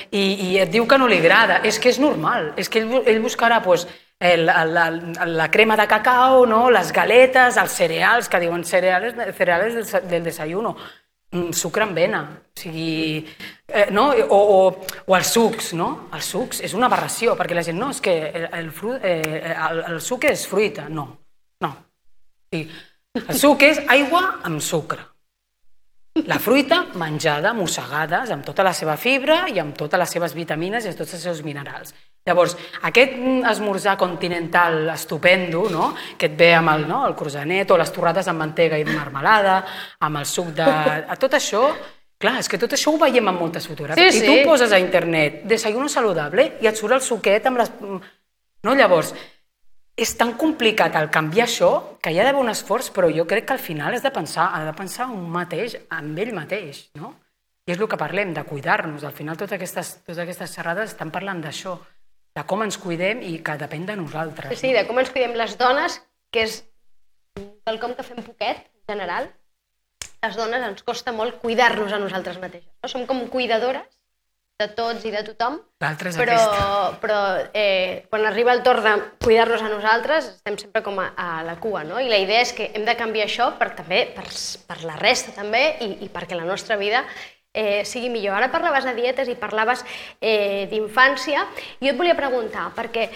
I, 0.07 0.23
I 0.47 0.59
et 0.63 0.71
diu 0.71 0.87
que 0.87 0.97
no 0.97 1.11
li 1.11 1.19
agrada. 1.19 1.59
És 1.67 1.81
que 1.83 1.91
és 1.91 1.99
normal. 1.99 2.53
És 2.55 2.71
que 2.71 2.79
ell, 2.79 3.01
ell 3.03 3.19
buscarà 3.19 3.59
pues, 3.65 3.83
el, 4.19 4.49
el, 4.49 4.77
el, 4.77 5.37
la 5.37 5.51
crema 5.51 5.77
de 5.77 5.87
cacao, 5.87 6.45
no? 6.45 6.69
les 6.71 6.91
galetes, 6.91 7.57
els 7.57 7.71
cereals, 7.71 8.29
que 8.29 8.39
diuen 8.41 8.63
cereals, 8.65 9.15
cereals 9.37 9.91
del, 9.91 10.07
del 10.09 10.23
desayuno, 10.25 10.75
mm, 11.31 11.51
sucre 11.53 11.85
amb 11.85 11.95
vena, 11.95 12.23
o 12.25 12.59
sigui, 12.59 13.25
eh, 13.67 13.87
no? 13.91 14.09
o, 14.11 14.39
o, 14.39 14.85
o 15.05 15.17
els 15.17 15.33
sucs, 15.33 15.73
no? 15.77 16.09
Els 16.17 16.31
sucs 16.33 16.63
és 16.65 16.73
una 16.73 16.89
aberració, 16.89 17.37
perquè 17.37 17.57
la 17.57 17.65
gent, 17.67 17.77
no, 17.77 17.91
és 17.93 18.01
que 18.01 18.17
el, 18.31 18.49
el, 18.61 18.71
fru, 18.71 18.95
eh, 18.97 19.53
el, 19.53 19.83
el 19.93 20.01
suc 20.01 20.25
és 20.31 20.47
fruita. 20.49 20.87
No, 20.89 21.09
no. 21.61 21.75
Sí. 22.51 22.65
El 23.17 23.37
suc 23.37 23.63
és 23.65 23.81
aigua 23.89 24.39
amb 24.45 24.61
sucre. 24.61 25.01
La 26.25 26.39
fruita 26.41 26.81
menjada, 26.97 27.53
mossegades, 27.53 28.31
amb 28.33 28.45
tota 28.45 28.65
la 28.65 28.73
seva 28.73 28.97
fibra 28.97 29.43
i 29.51 29.59
amb 29.61 29.75
totes 29.77 29.99
les 29.99 30.13
seves 30.17 30.33
vitamines 30.33 30.85
i 30.85 30.93
tots 30.97 31.13
els 31.17 31.25
seus 31.29 31.43
minerals. 31.45 31.93
Llavors, 32.27 32.57
aquest 32.89 33.13
mm, 33.15 33.43
esmorzar 33.51 33.95
continental 33.97 34.89
estupendo, 34.91 35.67
no? 35.71 35.93
que 36.17 36.27
et 36.27 36.35
ve 36.39 36.49
amb 36.57 36.73
el, 36.73 36.87
no? 36.89 37.05
el 37.07 37.15
cruzanet 37.15 37.71
o 37.71 37.77
les 37.79 37.93
torrades 37.95 38.27
amb 38.27 38.43
mantega 38.43 38.79
i 38.79 38.87
marmelada, 38.87 39.61
amb 40.03 40.19
el 40.19 40.27
suc 40.27 40.51
de... 40.57 40.67
A 40.67 41.15
tot 41.19 41.37
això, 41.37 41.63
clar, 42.19 42.35
és 42.41 42.51
que 42.51 42.59
tot 42.59 42.75
això 42.75 42.91
ho 42.91 42.99
veiem 42.99 43.31
en 43.31 43.39
moltes 43.39 43.69
fotografies. 43.69 44.17
Sí, 44.17 44.25
I 44.25 44.27
tu 44.27 44.35
sí. 44.41 44.43
poses 44.47 44.75
a 44.75 44.81
internet 44.83 45.45
desayuno 45.47 45.87
saludable 45.91 46.49
i 46.59 46.67
et 46.67 46.79
surt 46.79 46.97
el 46.99 47.05
suquet 47.05 47.47
amb 47.47 47.63
les... 47.63 47.71
No? 48.65 48.75
Llavors, 48.75 49.13
és 49.97 50.13
tan 50.13 50.35
complicat 50.37 50.95
el 50.99 51.09
canviar 51.09 51.47
això 51.47 51.71
que 52.03 52.11
hi 52.13 52.19
ha 52.21 52.25
d'haver 52.27 52.43
un 52.43 52.51
esforç, 52.51 52.91
però 52.93 53.09
jo 53.09 53.25
crec 53.29 53.47
que 53.49 53.55
al 53.55 53.63
final 53.63 53.95
has 53.97 54.05
de 54.05 54.11
pensar, 54.13 54.51
ha 54.53 54.61
de 54.67 54.73
pensar 54.77 55.07
un 55.09 55.25
mateix 55.33 55.73
amb 55.89 56.19
ell 56.21 56.35
mateix, 56.37 56.83
no? 57.01 57.15
I 57.67 57.73
és 57.73 57.81
el 57.81 57.89
que 57.89 57.99
parlem, 57.99 58.29
de 58.35 58.45
cuidar-nos. 58.47 59.03
Al 59.03 59.15
final 59.17 59.35
totes 59.35 59.57
aquestes, 59.57 59.95
totes 60.05 60.21
aquestes 60.23 60.53
xerrades 60.53 60.93
estan 60.93 61.09
parlant 61.11 61.41
d'això, 61.43 61.73
de 62.37 62.45
com 62.47 62.61
ens 62.63 62.77
cuidem 62.77 63.25
i 63.25 63.39
que 63.43 63.57
depèn 63.57 63.89
de 63.89 63.97
nosaltres. 63.97 64.53
Sí, 64.53 64.67
sí, 64.67 64.73
de 64.77 64.85
com 64.87 65.01
ens 65.01 65.09
cuidem 65.11 65.33
les 65.35 65.57
dones, 65.59 65.97
que 66.31 66.45
és 66.45 66.61
quelcom 67.65 67.97
que 67.97 68.05
fem 68.05 68.21
poquet, 68.21 68.63
en 68.85 68.93
general. 68.93 69.31
Les 70.21 70.37
dones 70.37 70.63
ens 70.69 70.85
costa 70.85 71.11
molt 71.11 71.41
cuidar-nos 71.41 71.91
a 71.91 71.99
nosaltres 71.99 72.37
mateixes. 72.39 72.69
No? 72.83 72.93
Som 72.93 73.09
com 73.09 73.25
cuidadores 73.33 73.96
de 74.57 74.67
tots 74.73 75.03
i 75.05 75.11
de 75.13 75.19
tothom, 75.21 75.59
però, 76.17 76.37
però 76.97 77.17
eh, 77.53 78.07
quan 78.09 78.23
arriba 78.25 78.55
el 78.55 78.63
torn 78.65 78.81
de 78.81 78.93
cuidar-nos 79.21 79.61
a 79.61 79.69
nosaltres 79.69 80.31
estem 80.31 80.57
sempre 80.57 80.81
com 80.81 80.97
a, 80.97 81.11
a 81.13 81.43
la 81.45 81.59
cua, 81.61 81.83
no? 81.85 81.99
I 82.01 82.09
la 82.09 82.17
idea 82.23 82.41
és 82.41 82.55
que 82.57 82.71
hem 82.73 82.87
de 82.87 82.95
canviar 82.97 83.27
això 83.27 83.51
per, 83.59 83.69
també, 83.77 84.07
per, 84.15 84.25
per 84.65 84.79
la 84.81 84.97
resta 84.97 85.35
també 85.35 85.61
i, 85.85 85.91
i 86.07 86.09
perquè 86.09 86.33
la 86.33 86.47
nostra 86.49 86.79
vida 86.81 87.03
eh, 87.53 87.85
sigui 87.85 88.09
millor. 88.09 88.39
Ara 88.39 88.49
parlaves 88.49 88.89
de 88.89 88.95
dietes 88.97 89.29
i 89.29 89.37
parlaves 89.37 89.85
eh, 90.17 90.65
d'infància 90.73 91.45
i 91.77 91.85
jo 91.85 91.93
et 91.93 92.01
volia 92.01 92.17
preguntar, 92.17 92.71
perquè 92.73 93.11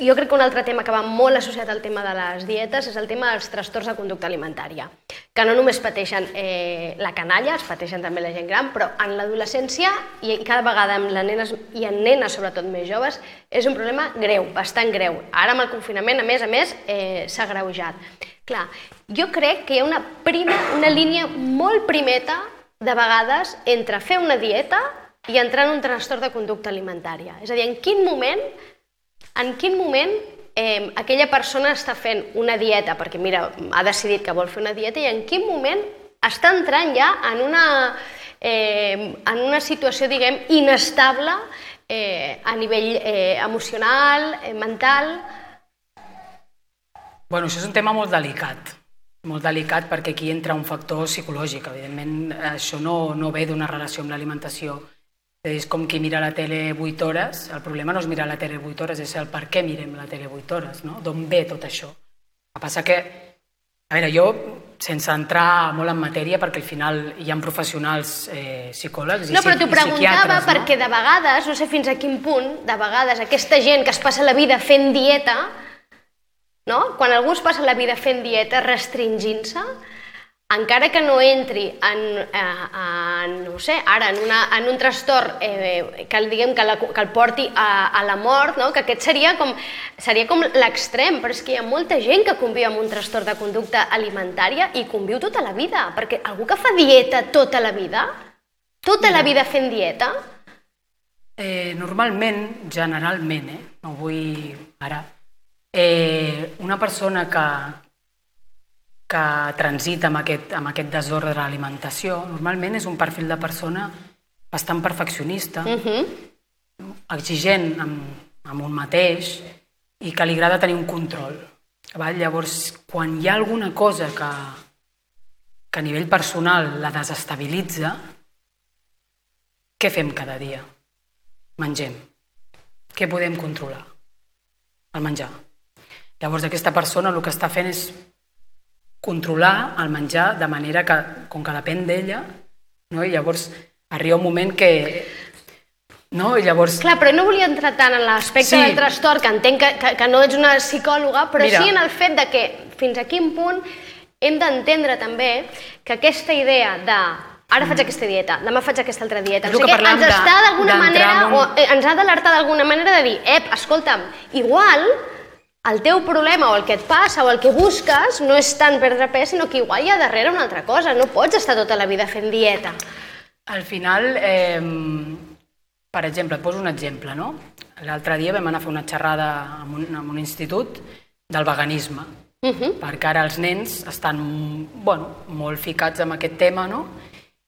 jo 0.00 0.14
crec 0.16 0.28
que 0.28 0.34
un 0.34 0.40
altre 0.40 0.62
tema 0.64 0.82
que 0.82 0.92
va 0.94 1.02
molt 1.04 1.36
associat 1.36 1.68
al 1.68 1.82
tema 1.84 2.02
de 2.02 2.14
les 2.16 2.46
dietes 2.48 2.88
és 2.88 2.96
el 2.96 3.06
tema 3.08 3.30
dels 3.34 3.50
trastorns 3.52 3.90
de 3.90 3.94
conducta 3.98 4.26
alimentària, 4.26 4.88
que 5.34 5.44
no 5.44 5.54
només 5.54 5.80
pateixen 5.84 6.30
eh, 6.34 6.96
la 6.98 7.12
canalla, 7.16 7.56
es 7.56 7.66
pateixen 7.68 8.02
també 8.02 8.24
la 8.24 8.32
gent 8.32 8.48
gran, 8.48 8.70
però 8.74 8.90
en 9.04 9.16
l'adolescència 9.18 9.92
i 10.24 10.38
cada 10.46 10.64
vegada 10.66 10.96
amb 10.96 11.12
les 11.12 11.26
nenes 11.28 11.52
i 11.76 11.84
en 11.88 12.00
nenes 12.04 12.38
sobretot 12.38 12.64
més 12.64 12.88
joves 12.88 13.20
és 13.50 13.68
un 13.68 13.76
problema 13.76 14.08
greu, 14.16 14.48
bastant 14.56 14.90
greu. 14.94 15.20
Ara 15.32 15.52
amb 15.54 15.66
el 15.66 15.72
confinament, 15.74 16.22
a 16.22 16.26
més 16.26 16.42
a 16.42 16.48
més, 16.48 16.74
eh, 16.86 17.26
s'ha 17.28 17.44
agreujat. 17.44 18.00
Clar, 18.48 18.66
jo 19.06 19.28
crec 19.30 19.66
que 19.66 19.76
hi 19.76 19.82
ha 19.82 19.86
una, 19.86 20.00
prima, 20.24 20.56
una 20.78 20.90
línia 20.90 21.26
molt 21.28 21.86
primeta 21.86 22.40
de 22.80 22.94
vegades 22.96 23.52
entre 23.68 24.00
fer 24.00 24.18
una 24.18 24.38
dieta 24.40 24.80
i 25.28 25.36
entrar 25.38 25.66
en 25.66 25.76
un 25.76 25.82
trastorn 25.84 26.24
de 26.24 26.32
conducta 26.32 26.70
alimentària. 26.70 27.36
És 27.44 27.50
a 27.50 27.54
dir, 27.54 27.66
en 27.68 27.76
quin 27.84 28.00
moment 28.06 28.40
en 29.38 29.54
quin 29.60 29.76
moment 29.78 30.12
eh, 30.54 30.90
aquella 30.96 31.28
persona 31.30 31.74
està 31.76 31.94
fent 31.94 32.24
una 32.40 32.56
dieta, 32.60 32.96
perquè 32.98 33.20
mira, 33.20 33.48
ha 33.72 33.82
decidit 33.86 34.24
que 34.26 34.34
vol 34.36 34.50
fer 34.50 34.62
una 34.64 34.74
dieta, 34.76 35.00
i 35.00 35.08
en 35.10 35.24
quin 35.28 35.46
moment 35.46 35.82
està 36.26 36.52
entrant 36.56 36.92
ja 36.96 37.10
en 37.30 37.42
una, 37.46 37.64
eh, 38.40 39.14
en 39.14 39.40
una 39.40 39.60
situació, 39.60 40.08
diguem, 40.10 40.42
inestable 40.56 41.36
eh, 41.88 42.40
a 42.44 42.56
nivell 42.56 42.96
eh, 42.96 43.38
emocional, 43.42 44.34
eh, 44.42 44.54
mental... 44.54 45.16
Bueno, 47.30 47.46
això 47.46 47.60
és 47.60 47.66
un 47.68 47.74
tema 47.74 47.92
molt 47.94 48.10
delicat, 48.10 48.72
molt 49.30 49.44
delicat 49.46 49.84
perquè 49.86 50.10
aquí 50.16 50.32
entra 50.32 50.56
un 50.58 50.64
factor 50.66 51.04
psicològic. 51.06 51.68
Evidentment, 51.70 52.32
això 52.56 52.80
no, 52.82 53.14
no 53.14 53.30
ve 53.30 53.44
d'una 53.46 53.68
relació 53.70 54.02
amb 54.02 54.10
l'alimentació. 54.10 54.80
És 55.42 55.64
com 55.64 55.86
qui 55.88 55.96
mira 56.04 56.20
la 56.20 56.34
tele 56.36 56.74
8 56.76 57.06
hores. 57.06 57.46
El 57.48 57.62
problema 57.64 57.94
no 57.96 58.00
és 58.02 58.08
mirar 58.10 58.26
la 58.28 58.36
tele 58.36 58.58
8 58.60 58.84
hores, 58.84 59.00
és 59.00 59.14
el 59.16 59.30
per 59.32 59.46
què 59.48 59.62
mirem 59.64 59.94
la 59.96 60.04
tele 60.04 60.28
8 60.28 60.56
hores, 60.56 60.82
no? 60.84 60.98
D'on 61.00 61.24
ve 61.30 61.46
tot 61.48 61.64
això? 61.64 61.88
El 61.88 62.58
que 62.58 62.64
passa 62.66 62.84
que 62.84 63.00
A 63.90 63.96
veure, 63.96 64.12
jo, 64.14 64.24
sense 64.78 65.10
entrar 65.10 65.72
molt 65.74 65.90
en 65.90 65.96
matèria, 65.98 66.38
perquè 66.38 66.60
al 66.60 66.66
final 66.66 66.98
hi 67.18 67.32
ha 67.32 67.36
professionals 67.42 68.28
eh, 68.30 68.70
psicòlegs 68.70 69.32
i, 69.32 69.34
No, 69.34 69.42
però 69.42 69.56
t'ho 69.58 69.66
preguntava 69.66 69.96
psiquiatres, 69.96 70.44
perquè 70.46 70.76
de 70.78 70.88
vegades, 70.92 71.48
no 71.50 71.56
sé 71.58 71.66
fins 71.66 71.90
a 71.90 71.96
quin 71.98 72.20
punt, 72.22 72.52
de 72.68 72.76
vegades 72.78 73.18
aquesta 73.24 73.58
gent 73.58 73.82
que 73.82 73.90
es 73.90 73.98
passa 73.98 74.22
la 74.22 74.36
vida 74.38 74.60
fent 74.62 74.92
dieta, 74.94 75.34
no? 76.70 76.78
quan 77.00 77.16
algú 77.16 77.34
es 77.34 77.42
passa 77.42 77.66
la 77.66 77.74
vida 77.74 77.98
fent 77.98 78.22
dieta, 78.22 78.62
restringint-se, 78.62 79.66
encara 80.50 80.90
que 80.90 81.00
no 81.00 81.20
entri 81.20 81.66
en, 81.70 82.00
eh, 82.18 82.66
en 83.24 83.44
no 83.44 83.58
sé, 83.58 83.76
ara 83.86 84.10
en, 84.10 84.18
una, 84.24 84.40
en 84.56 84.68
un 84.68 84.78
trastorn 84.78 85.38
eh, 85.40 86.06
que, 86.08 86.22
diguem, 86.26 86.54
que, 86.54 86.64
la, 86.64 86.78
que 86.78 87.00
el 87.00 87.12
porti 87.14 87.46
a, 87.54 87.88
a 87.88 88.02
la 88.04 88.16
mort, 88.16 88.58
no? 88.58 88.72
que 88.72 88.82
aquest 88.82 89.06
seria 89.06 89.36
com, 89.38 89.54
seria 89.98 90.26
com 90.26 90.42
l'extrem, 90.42 91.20
però 91.22 91.36
és 91.36 91.44
que 91.46 91.54
hi 91.54 91.60
ha 91.60 91.66
molta 91.66 92.00
gent 92.02 92.26
que 92.26 92.38
conviu 92.40 92.68
amb 92.68 92.82
un 92.82 92.90
trastorn 92.90 93.28
de 93.28 93.38
conducta 93.38 93.86
alimentària 93.94 94.72
i 94.74 94.88
conviu 94.90 95.22
tota 95.22 95.44
la 95.44 95.54
vida, 95.54 95.88
perquè 95.96 96.20
algú 96.24 96.48
que 96.50 96.58
fa 96.58 96.74
dieta 96.76 97.28
tota 97.30 97.62
la 97.62 97.72
vida, 97.76 98.08
tota 98.80 99.14
la 99.14 99.22
vida 99.22 99.46
fent 99.46 99.70
dieta, 99.70 100.12
Eh, 101.40 101.72
normalment, 101.72 102.68
generalment, 102.68 103.46
eh, 103.48 103.60
no 103.80 103.94
vull 103.96 104.50
ara, 104.84 104.98
eh, 105.72 106.52
una 106.58 106.76
persona 106.78 107.22
que, 107.30 107.44
que 109.10 109.26
transita 109.58 110.06
amb 110.06 110.20
aquest, 110.20 110.52
amb 110.54 110.70
aquest 110.70 110.90
desordre 110.92 111.32
de 111.32 111.40
l'alimentació, 111.40 112.20
normalment 112.30 112.78
és 112.78 112.86
un 112.86 112.98
perfil 112.98 113.26
de 113.30 113.38
persona 113.42 113.88
bastant 114.50 114.82
perfeccionista, 114.82 115.64
uh 115.66 115.80
-huh. 115.84 116.02
exigent 117.16 117.80
amb, 117.80 118.02
amb 118.44 118.62
un 118.62 118.72
mateix 118.72 119.40
i 120.00 120.12
que 120.12 120.26
li 120.26 120.34
agrada 120.34 120.58
tenir 120.58 120.74
un 120.74 120.86
control. 120.86 121.34
Val? 121.94 122.16
Llavors, 122.16 122.84
quan 122.86 123.20
hi 123.20 123.28
ha 123.28 123.34
alguna 123.34 123.74
cosa 123.74 124.06
que, 124.14 124.30
que 125.70 125.78
a 125.78 125.82
nivell 125.82 126.08
personal 126.08 126.80
la 126.80 126.90
desestabilitza, 126.90 127.96
què 129.78 129.90
fem 129.90 130.12
cada 130.14 130.38
dia? 130.38 130.62
Mengem. 131.58 131.94
Què 132.94 133.08
podem 133.08 133.36
controlar? 133.36 133.84
El 134.92 135.02
menjar. 135.02 135.30
Llavors, 136.20 136.44
aquesta 136.44 136.72
persona 136.72 137.10
el 137.10 137.22
que 137.22 137.30
està 137.30 137.48
fent 137.48 137.66
és 137.66 137.92
controlar 139.00 139.74
el 139.80 139.88
menjar 139.88 140.38
de 140.38 140.46
manera 140.48 140.84
que, 140.84 140.96
com 141.32 141.42
que 141.44 141.54
depèn 141.56 141.86
d'ella, 141.88 142.22
no? 142.94 143.04
i 143.04 143.10
llavors 143.14 143.48
arriba 143.90 144.16
un 144.16 144.24
moment 144.24 144.54
que... 144.56 144.70
No? 146.10 146.32
I 146.36 146.42
llavors... 146.42 146.80
Clar, 146.82 146.96
però 146.98 147.12
no 147.14 147.22
volia 147.28 147.46
entrar 147.46 147.76
tant 147.78 147.94
en 147.94 148.02
l'aspecte 148.02 148.56
Sí. 148.56 148.58
del 148.60 148.74
trastorn, 148.74 149.20
que 149.22 149.30
entenc 149.30 149.60
que, 149.62 149.68
que, 149.78 149.92
que 149.96 150.08
no 150.10 150.20
ets 150.26 150.34
una 150.34 150.56
psicòloga, 150.58 151.28
però 151.30 151.46
Mira. 151.46 151.62
sí 151.62 151.70
en 151.70 151.78
el 151.78 151.90
fet 151.90 152.16
de 152.18 152.24
que 152.32 152.42
fins 152.80 152.98
a 152.98 153.04
quin 153.06 153.30
punt 153.36 153.60
hem 154.20 154.38
d'entendre 154.42 154.96
també 154.98 155.46
que 155.86 155.94
aquesta 155.94 156.34
idea 156.34 156.72
de 156.84 156.96
ara 157.50 157.66
faig 157.66 157.80
aquesta 157.84 158.06
dieta, 158.10 158.40
demà 158.42 158.60
faig 158.62 158.82
aquesta 158.82 159.02
altra 159.06 159.22
dieta, 159.22 159.48
què, 159.54 159.62
parlàvem 159.70 160.02
ens 160.02 160.12
està 160.18 160.34
d'alguna 160.48 160.76
manera, 160.82 161.12
un- 161.28 161.32
o 161.38 161.40
eh, 161.58 161.64
ens 161.76 161.86
ha 161.86 161.94
d'alertar 161.98 162.34
d'alguna 162.36 162.66
manera 162.66 162.98
de 162.98 163.02
dir, 163.06 163.16
ep, 163.26 163.48
escolta'm, 163.54 164.02
igual 164.38 164.84
el 165.68 165.82
teu 165.82 166.00
problema 166.06 166.50
o 166.50 166.56
el 166.56 166.64
que 166.64 166.78
et 166.78 166.84
passa 166.88 167.24
o 167.24 167.30
el 167.30 167.40
que 167.40 167.52
busques 167.52 168.20
no 168.24 168.36
és 168.38 168.52
tant 168.56 168.78
perdre 168.80 169.10
pes, 169.12 169.34
sinó 169.34 169.48
que 169.48 169.60
igual 169.60 169.84
hi 169.84 169.90
ha 169.90 169.98
darrere 170.00 170.30
una 170.30 170.44
altra 170.46 170.64
cosa, 170.64 170.94
no 170.94 171.10
pots 171.12 171.36
estar 171.36 171.56
tota 171.58 171.76
la 171.76 171.86
vida 171.86 172.06
fent 172.06 172.30
dieta. 172.30 172.72
Al 173.46 173.62
final, 173.62 174.16
eh, 174.16 174.60
per 175.90 176.04
exemple, 176.06 176.38
et 176.38 176.42
poso 176.42 176.60
un 176.60 176.68
exemple, 176.68 177.14
no? 177.14 177.34
L'altre 177.84 178.16
dia 178.16 178.32
vam 178.32 178.46
anar 178.48 178.60
a 178.60 178.64
fer 178.64 178.72
una 178.72 178.86
xerrada 178.86 179.28
en 179.64 179.74
un, 179.74 179.86
en 179.90 180.10
un 180.10 180.18
institut 180.18 180.80
del 181.28 181.44
veganisme, 181.44 182.08
Uh 182.42 182.56
-huh. 182.56 182.78
perquè 182.80 183.04
ara 183.04 183.22
els 183.24 183.36
nens 183.36 183.86
estan 183.86 184.66
bueno, 184.82 185.08
molt 185.28 185.58
ficats 185.58 186.00
en 186.00 186.12
aquest 186.12 186.38
tema, 186.38 186.66
no? 186.66 186.86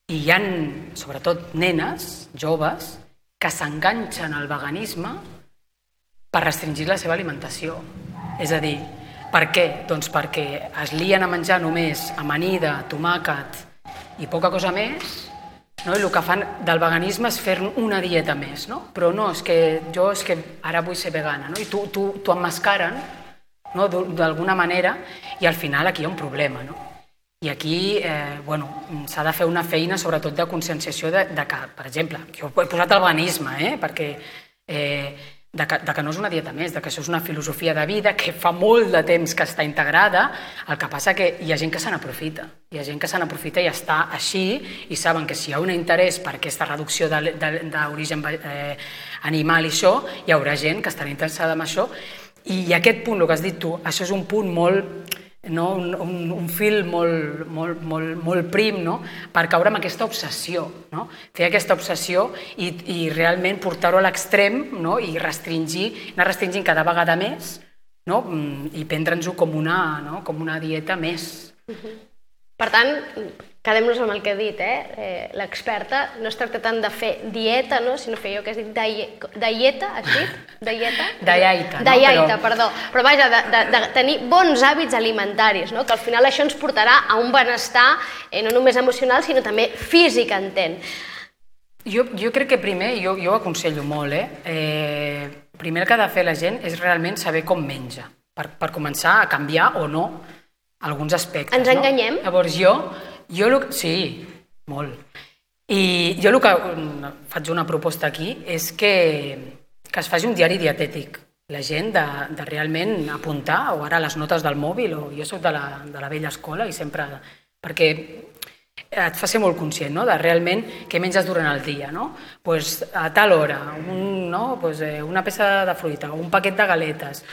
I 0.07 0.17
hi 0.17 0.31
han, 0.31 0.91
sobretot, 0.93 1.55
nenes, 1.55 2.29
joves, 2.39 2.99
que 3.39 3.49
s'enganxen 3.49 4.35
al 4.35 4.47
veganisme 4.47 5.09
per 6.33 6.41
restringir 6.47 6.87
la 6.89 6.97
seva 6.97 7.13
alimentació. 7.13 7.77
És 8.41 8.51
a 8.51 8.59
dir, 8.63 8.77
per 9.33 9.47
què? 9.53 9.67
Doncs 9.89 10.09
perquè 10.13 10.47
es 10.83 10.93
lien 10.97 11.21
a 11.21 11.29
menjar 11.29 11.59
només 11.61 12.07
amanida, 12.17 12.79
tomàquet 12.89 13.61
i 14.21 14.29
poca 14.29 14.49
cosa 14.53 14.71
més, 14.73 15.13
no? 15.85 15.93
i 15.93 16.01
el 16.01 16.11
que 16.13 16.23
fan 16.25 16.43
del 16.65 16.81
veganisme 16.81 17.29
és 17.29 17.39
fer 17.41 17.59
una 17.81 18.01
dieta 18.01 18.35
més, 18.37 18.67
no? 18.69 18.81
però 18.93 19.11
no, 19.13 19.29
és 19.33 19.43
que 19.45 19.57
jo 19.93 20.09
és 20.13 20.23
que 20.25 20.37
ara 20.69 20.81
vull 20.85 20.97
ser 20.97 21.13
vegana, 21.13 21.51
no? 21.53 21.59
i 21.61 21.69
tu, 21.69 21.85
tu, 21.93 22.07
tu 22.25 22.33
emmascaren 22.33 22.97
no? 23.75 23.89
d'alguna 23.89 24.55
manera 24.57 24.95
i 25.41 25.49
al 25.49 25.57
final 25.57 25.89
aquí 25.89 26.01
hi 26.01 26.09
ha 26.09 26.13
un 26.13 26.17
problema. 26.17 26.63
No? 26.65 26.77
I 27.43 27.49
aquí 27.51 27.97
eh, 27.99 28.39
bueno, 28.45 28.85
s'ha 29.09 29.25
de 29.25 29.33
fer 29.35 29.45
una 29.49 29.65
feina 29.67 29.97
sobretot 29.99 30.33
de 30.37 30.47
conscienciació 30.47 31.11
de, 31.11 31.25
de 31.35 31.45
que, 31.45 31.61
per 31.75 31.85
exemple, 31.89 32.21
jo 32.33 32.49
he 32.49 32.67
posat 32.71 32.93
el 32.95 33.03
veganisme, 33.03 33.57
eh, 33.59 33.73
perquè 33.81 34.09
eh, 34.65 35.32
de 35.55 35.67
que, 35.67 35.77
de 35.85 35.93
que 35.93 36.01
no 36.01 36.09
és 36.09 36.17
una 36.17 36.31
dieta 36.33 36.49
més, 36.49 36.71
de 36.73 36.81
que 36.81 36.89
això 36.89 37.03
és 37.03 37.09
una 37.11 37.19
filosofia 37.21 37.75
de 37.77 37.83
vida 37.85 38.15
que 38.17 38.31
fa 38.33 38.49
molt 38.51 38.89
de 38.89 39.03
temps 39.05 39.35
que 39.37 39.45
està 39.45 39.61
integrada, 39.61 40.23
el 40.65 40.79
que 40.81 40.89
passa 40.89 41.13
que 41.13 41.27
hi 41.45 41.53
ha 41.53 41.57
gent 41.61 41.69
que 41.75 41.81
se 41.81 41.93
n'aprofita, 41.93 42.47
hi 42.73 42.81
ha 42.81 42.85
gent 42.87 42.97
que 42.97 43.09
se 43.11 43.21
n'aprofita 43.21 43.61
i 43.61 43.69
està 43.69 43.99
així 44.17 44.57
i 44.89 44.97
saben 44.97 45.27
que 45.29 45.37
si 45.37 45.51
hi 45.51 45.53
ha 45.53 45.61
un 45.61 45.69
interès 45.69 46.17
per 46.25 46.39
aquesta 46.39 46.65
reducció 46.71 47.05
d'origen 47.05 48.25
eh, 48.33 48.75
animal 49.29 49.69
i 49.69 49.73
això, 49.75 49.93
hi 50.25 50.33
haurà 50.33 50.57
gent 50.57 50.81
que 50.81 50.89
estarà 50.89 51.13
interessada 51.13 51.53
en 51.53 51.61
això. 51.61 51.85
I 52.49 52.73
aquest 52.73 53.05
punt, 53.05 53.21
el 53.21 53.29
que 53.29 53.37
has 53.37 53.45
dit 53.45 53.61
tu, 53.61 53.75
això 53.85 54.09
és 54.09 54.11
un 54.11 54.25
punt 54.25 54.49
molt 54.49 55.21
no? 55.49 55.73
un, 55.75 55.91
un, 55.95 56.31
un 56.31 56.47
fil 56.49 56.83
molt, 56.87 57.43
molt, 57.47 57.81
molt, 57.83 58.15
molt 58.23 58.49
prim 58.53 58.79
no? 58.85 58.99
per 59.33 59.47
caure 59.51 59.71
amb 59.71 59.81
aquesta 59.81 60.07
obsessió, 60.07 60.65
no? 60.93 61.07
fer 61.35 61.49
aquesta 61.49 61.75
obsessió 61.75 62.29
i, 62.57 62.71
i 62.95 62.99
realment 63.13 63.59
portar-ho 63.63 63.99
a 63.99 64.05
l'extrem 64.05 64.63
no? 64.79 64.99
i 64.99 65.17
restringir, 65.21 65.91
anar 66.15 66.31
restringint 66.31 66.65
cada 66.67 66.85
vegada 66.87 67.17
més 67.19 67.57
no? 68.09 68.21
Mm, 68.21 68.73
i 68.79 68.85
prendre'ns-ho 68.89 69.35
com, 69.39 69.55
una, 69.55 69.79
no? 70.03 70.21
com 70.27 70.41
una 70.43 70.59
dieta 70.63 70.97
més. 70.99 71.53
Per 72.59 72.69
tant, 72.73 72.93
quedem-nos 73.63 73.99
amb 74.03 74.11
el 74.11 74.19
que 74.21 74.33
he 74.33 74.35
dit, 74.35 74.59
eh? 74.59 74.79
eh 74.97 75.29
L'experta 75.39 76.01
no 76.19 76.27
es 76.27 76.35
tracta 76.35 76.59
tant 76.61 76.81
de 76.83 76.89
fer 76.91 77.13
dieta, 77.31 77.79
no? 77.79 77.95
sinó 77.97 78.17
fer 78.19 78.35
jo 78.35 78.43
que 78.43 78.51
has 78.51 78.59
dit 78.59 78.73
dieta, 78.75 79.93
has 79.95 80.09
dit? 80.09 80.33
Dieta? 80.67 81.05
Dieta, 81.23 81.79
no? 81.79 82.25
Però- 82.27 82.41
perdó. 82.43 82.67
Però 82.91 83.03
vaja, 83.07 83.29
de, 83.31 83.39
de, 83.53 83.63
de 83.71 83.81
tenir 83.95 84.17
bons 84.27 84.61
hàbits 84.63 84.93
alimentaris, 84.99 85.71
no? 85.71 85.85
que 85.87 85.95
al 85.95 86.03
final 86.03 86.27
això 86.27 86.43
ens 86.43 86.57
portarà 86.59 87.05
a 87.07 87.17
un 87.23 87.31
benestar 87.31 87.87
eh, 88.29 88.43
no 88.43 88.51
només 88.51 88.75
emocional, 88.75 89.23
sinó 89.23 89.41
també 89.41 89.69
físic, 89.71 90.35
entenc. 90.35 90.83
Jo, 91.87 92.05
jo 92.19 92.31
crec 92.31 92.53
que 92.53 92.59
primer, 92.59 92.93
jo, 93.03 93.15
jo 93.19 93.31
ho 93.31 93.39
aconsello 93.39 93.83
molt, 93.83 94.13
eh? 94.15 94.27
eh? 94.45 95.29
primer 95.57 95.83
el 95.83 95.87
que 95.87 95.95
ha 95.95 96.03
de 96.03 96.11
fer 96.11 96.23
la 96.27 96.35
gent 96.35 96.61
és 96.63 96.79
realment 96.79 97.15
saber 97.19 97.43
com 97.47 97.59
menja, 97.63 98.09
per, 98.35 98.49
per 98.59 98.71
començar 98.75 99.21
a 99.21 99.27
canviar 99.31 99.73
o 99.79 99.87
no 99.87 100.05
alguns 100.83 101.15
aspectes. 101.15 101.55
Ens 101.55 101.67
enganyem? 101.71 102.19
No? 102.19 102.23
Llavors 102.27 102.55
jo, 102.59 102.73
jo 103.29 103.49
lo, 103.49 103.59
sí, 103.71 104.25
molt. 104.67 105.19
I 105.73 106.17
jo 106.21 106.29
el 106.29 106.39
que 106.43 106.53
faig 107.31 107.51
una 107.53 107.65
proposta 107.65 108.07
aquí 108.07 108.33
és 108.45 108.71
que, 108.75 108.95
que 109.89 110.01
es 110.01 110.09
faci 110.11 110.27
un 110.27 110.35
diari 110.35 110.59
dietètic. 110.59 111.19
La 111.53 111.61
gent 111.63 111.91
de, 111.95 112.03
de 112.35 112.45
realment 112.47 113.09
apuntar, 113.11 113.73
o 113.75 113.83
ara 113.85 113.99
les 113.99 114.15
notes 114.17 114.43
del 114.43 114.55
mòbil, 114.59 114.93
o 114.95 115.07
jo 115.15 115.25
sóc 115.27 115.41
de 115.43 115.51
la, 115.51 115.63
de 115.85 116.03
la 116.03 116.11
vella 116.11 116.31
escola 116.33 116.67
i 116.67 116.75
sempre... 116.75 117.07
Perquè 117.63 117.89
et 118.93 119.17
fa 119.17 119.27
ser 119.29 119.41
molt 119.41 119.57
conscient 119.57 119.93
no? 119.93 120.03
de 120.05 120.15
realment 120.19 120.63
què 120.89 120.99
menges 121.01 121.25
durant 121.25 121.47
el 121.49 121.61
dia. 121.65 121.91
No? 121.93 122.11
Pues, 122.41 122.83
a 122.93 123.07
tal 123.13 123.33
hora, 123.33 123.59
un, 123.79 124.29
no? 124.31 124.57
pues, 124.61 124.81
eh, 124.81 125.01
una 125.03 125.23
peça 125.23 125.65
de 125.65 125.75
fruita, 125.75 126.11
un 126.11 126.29
paquet 126.33 126.57
de 126.57 126.67
galetes, 126.69 127.23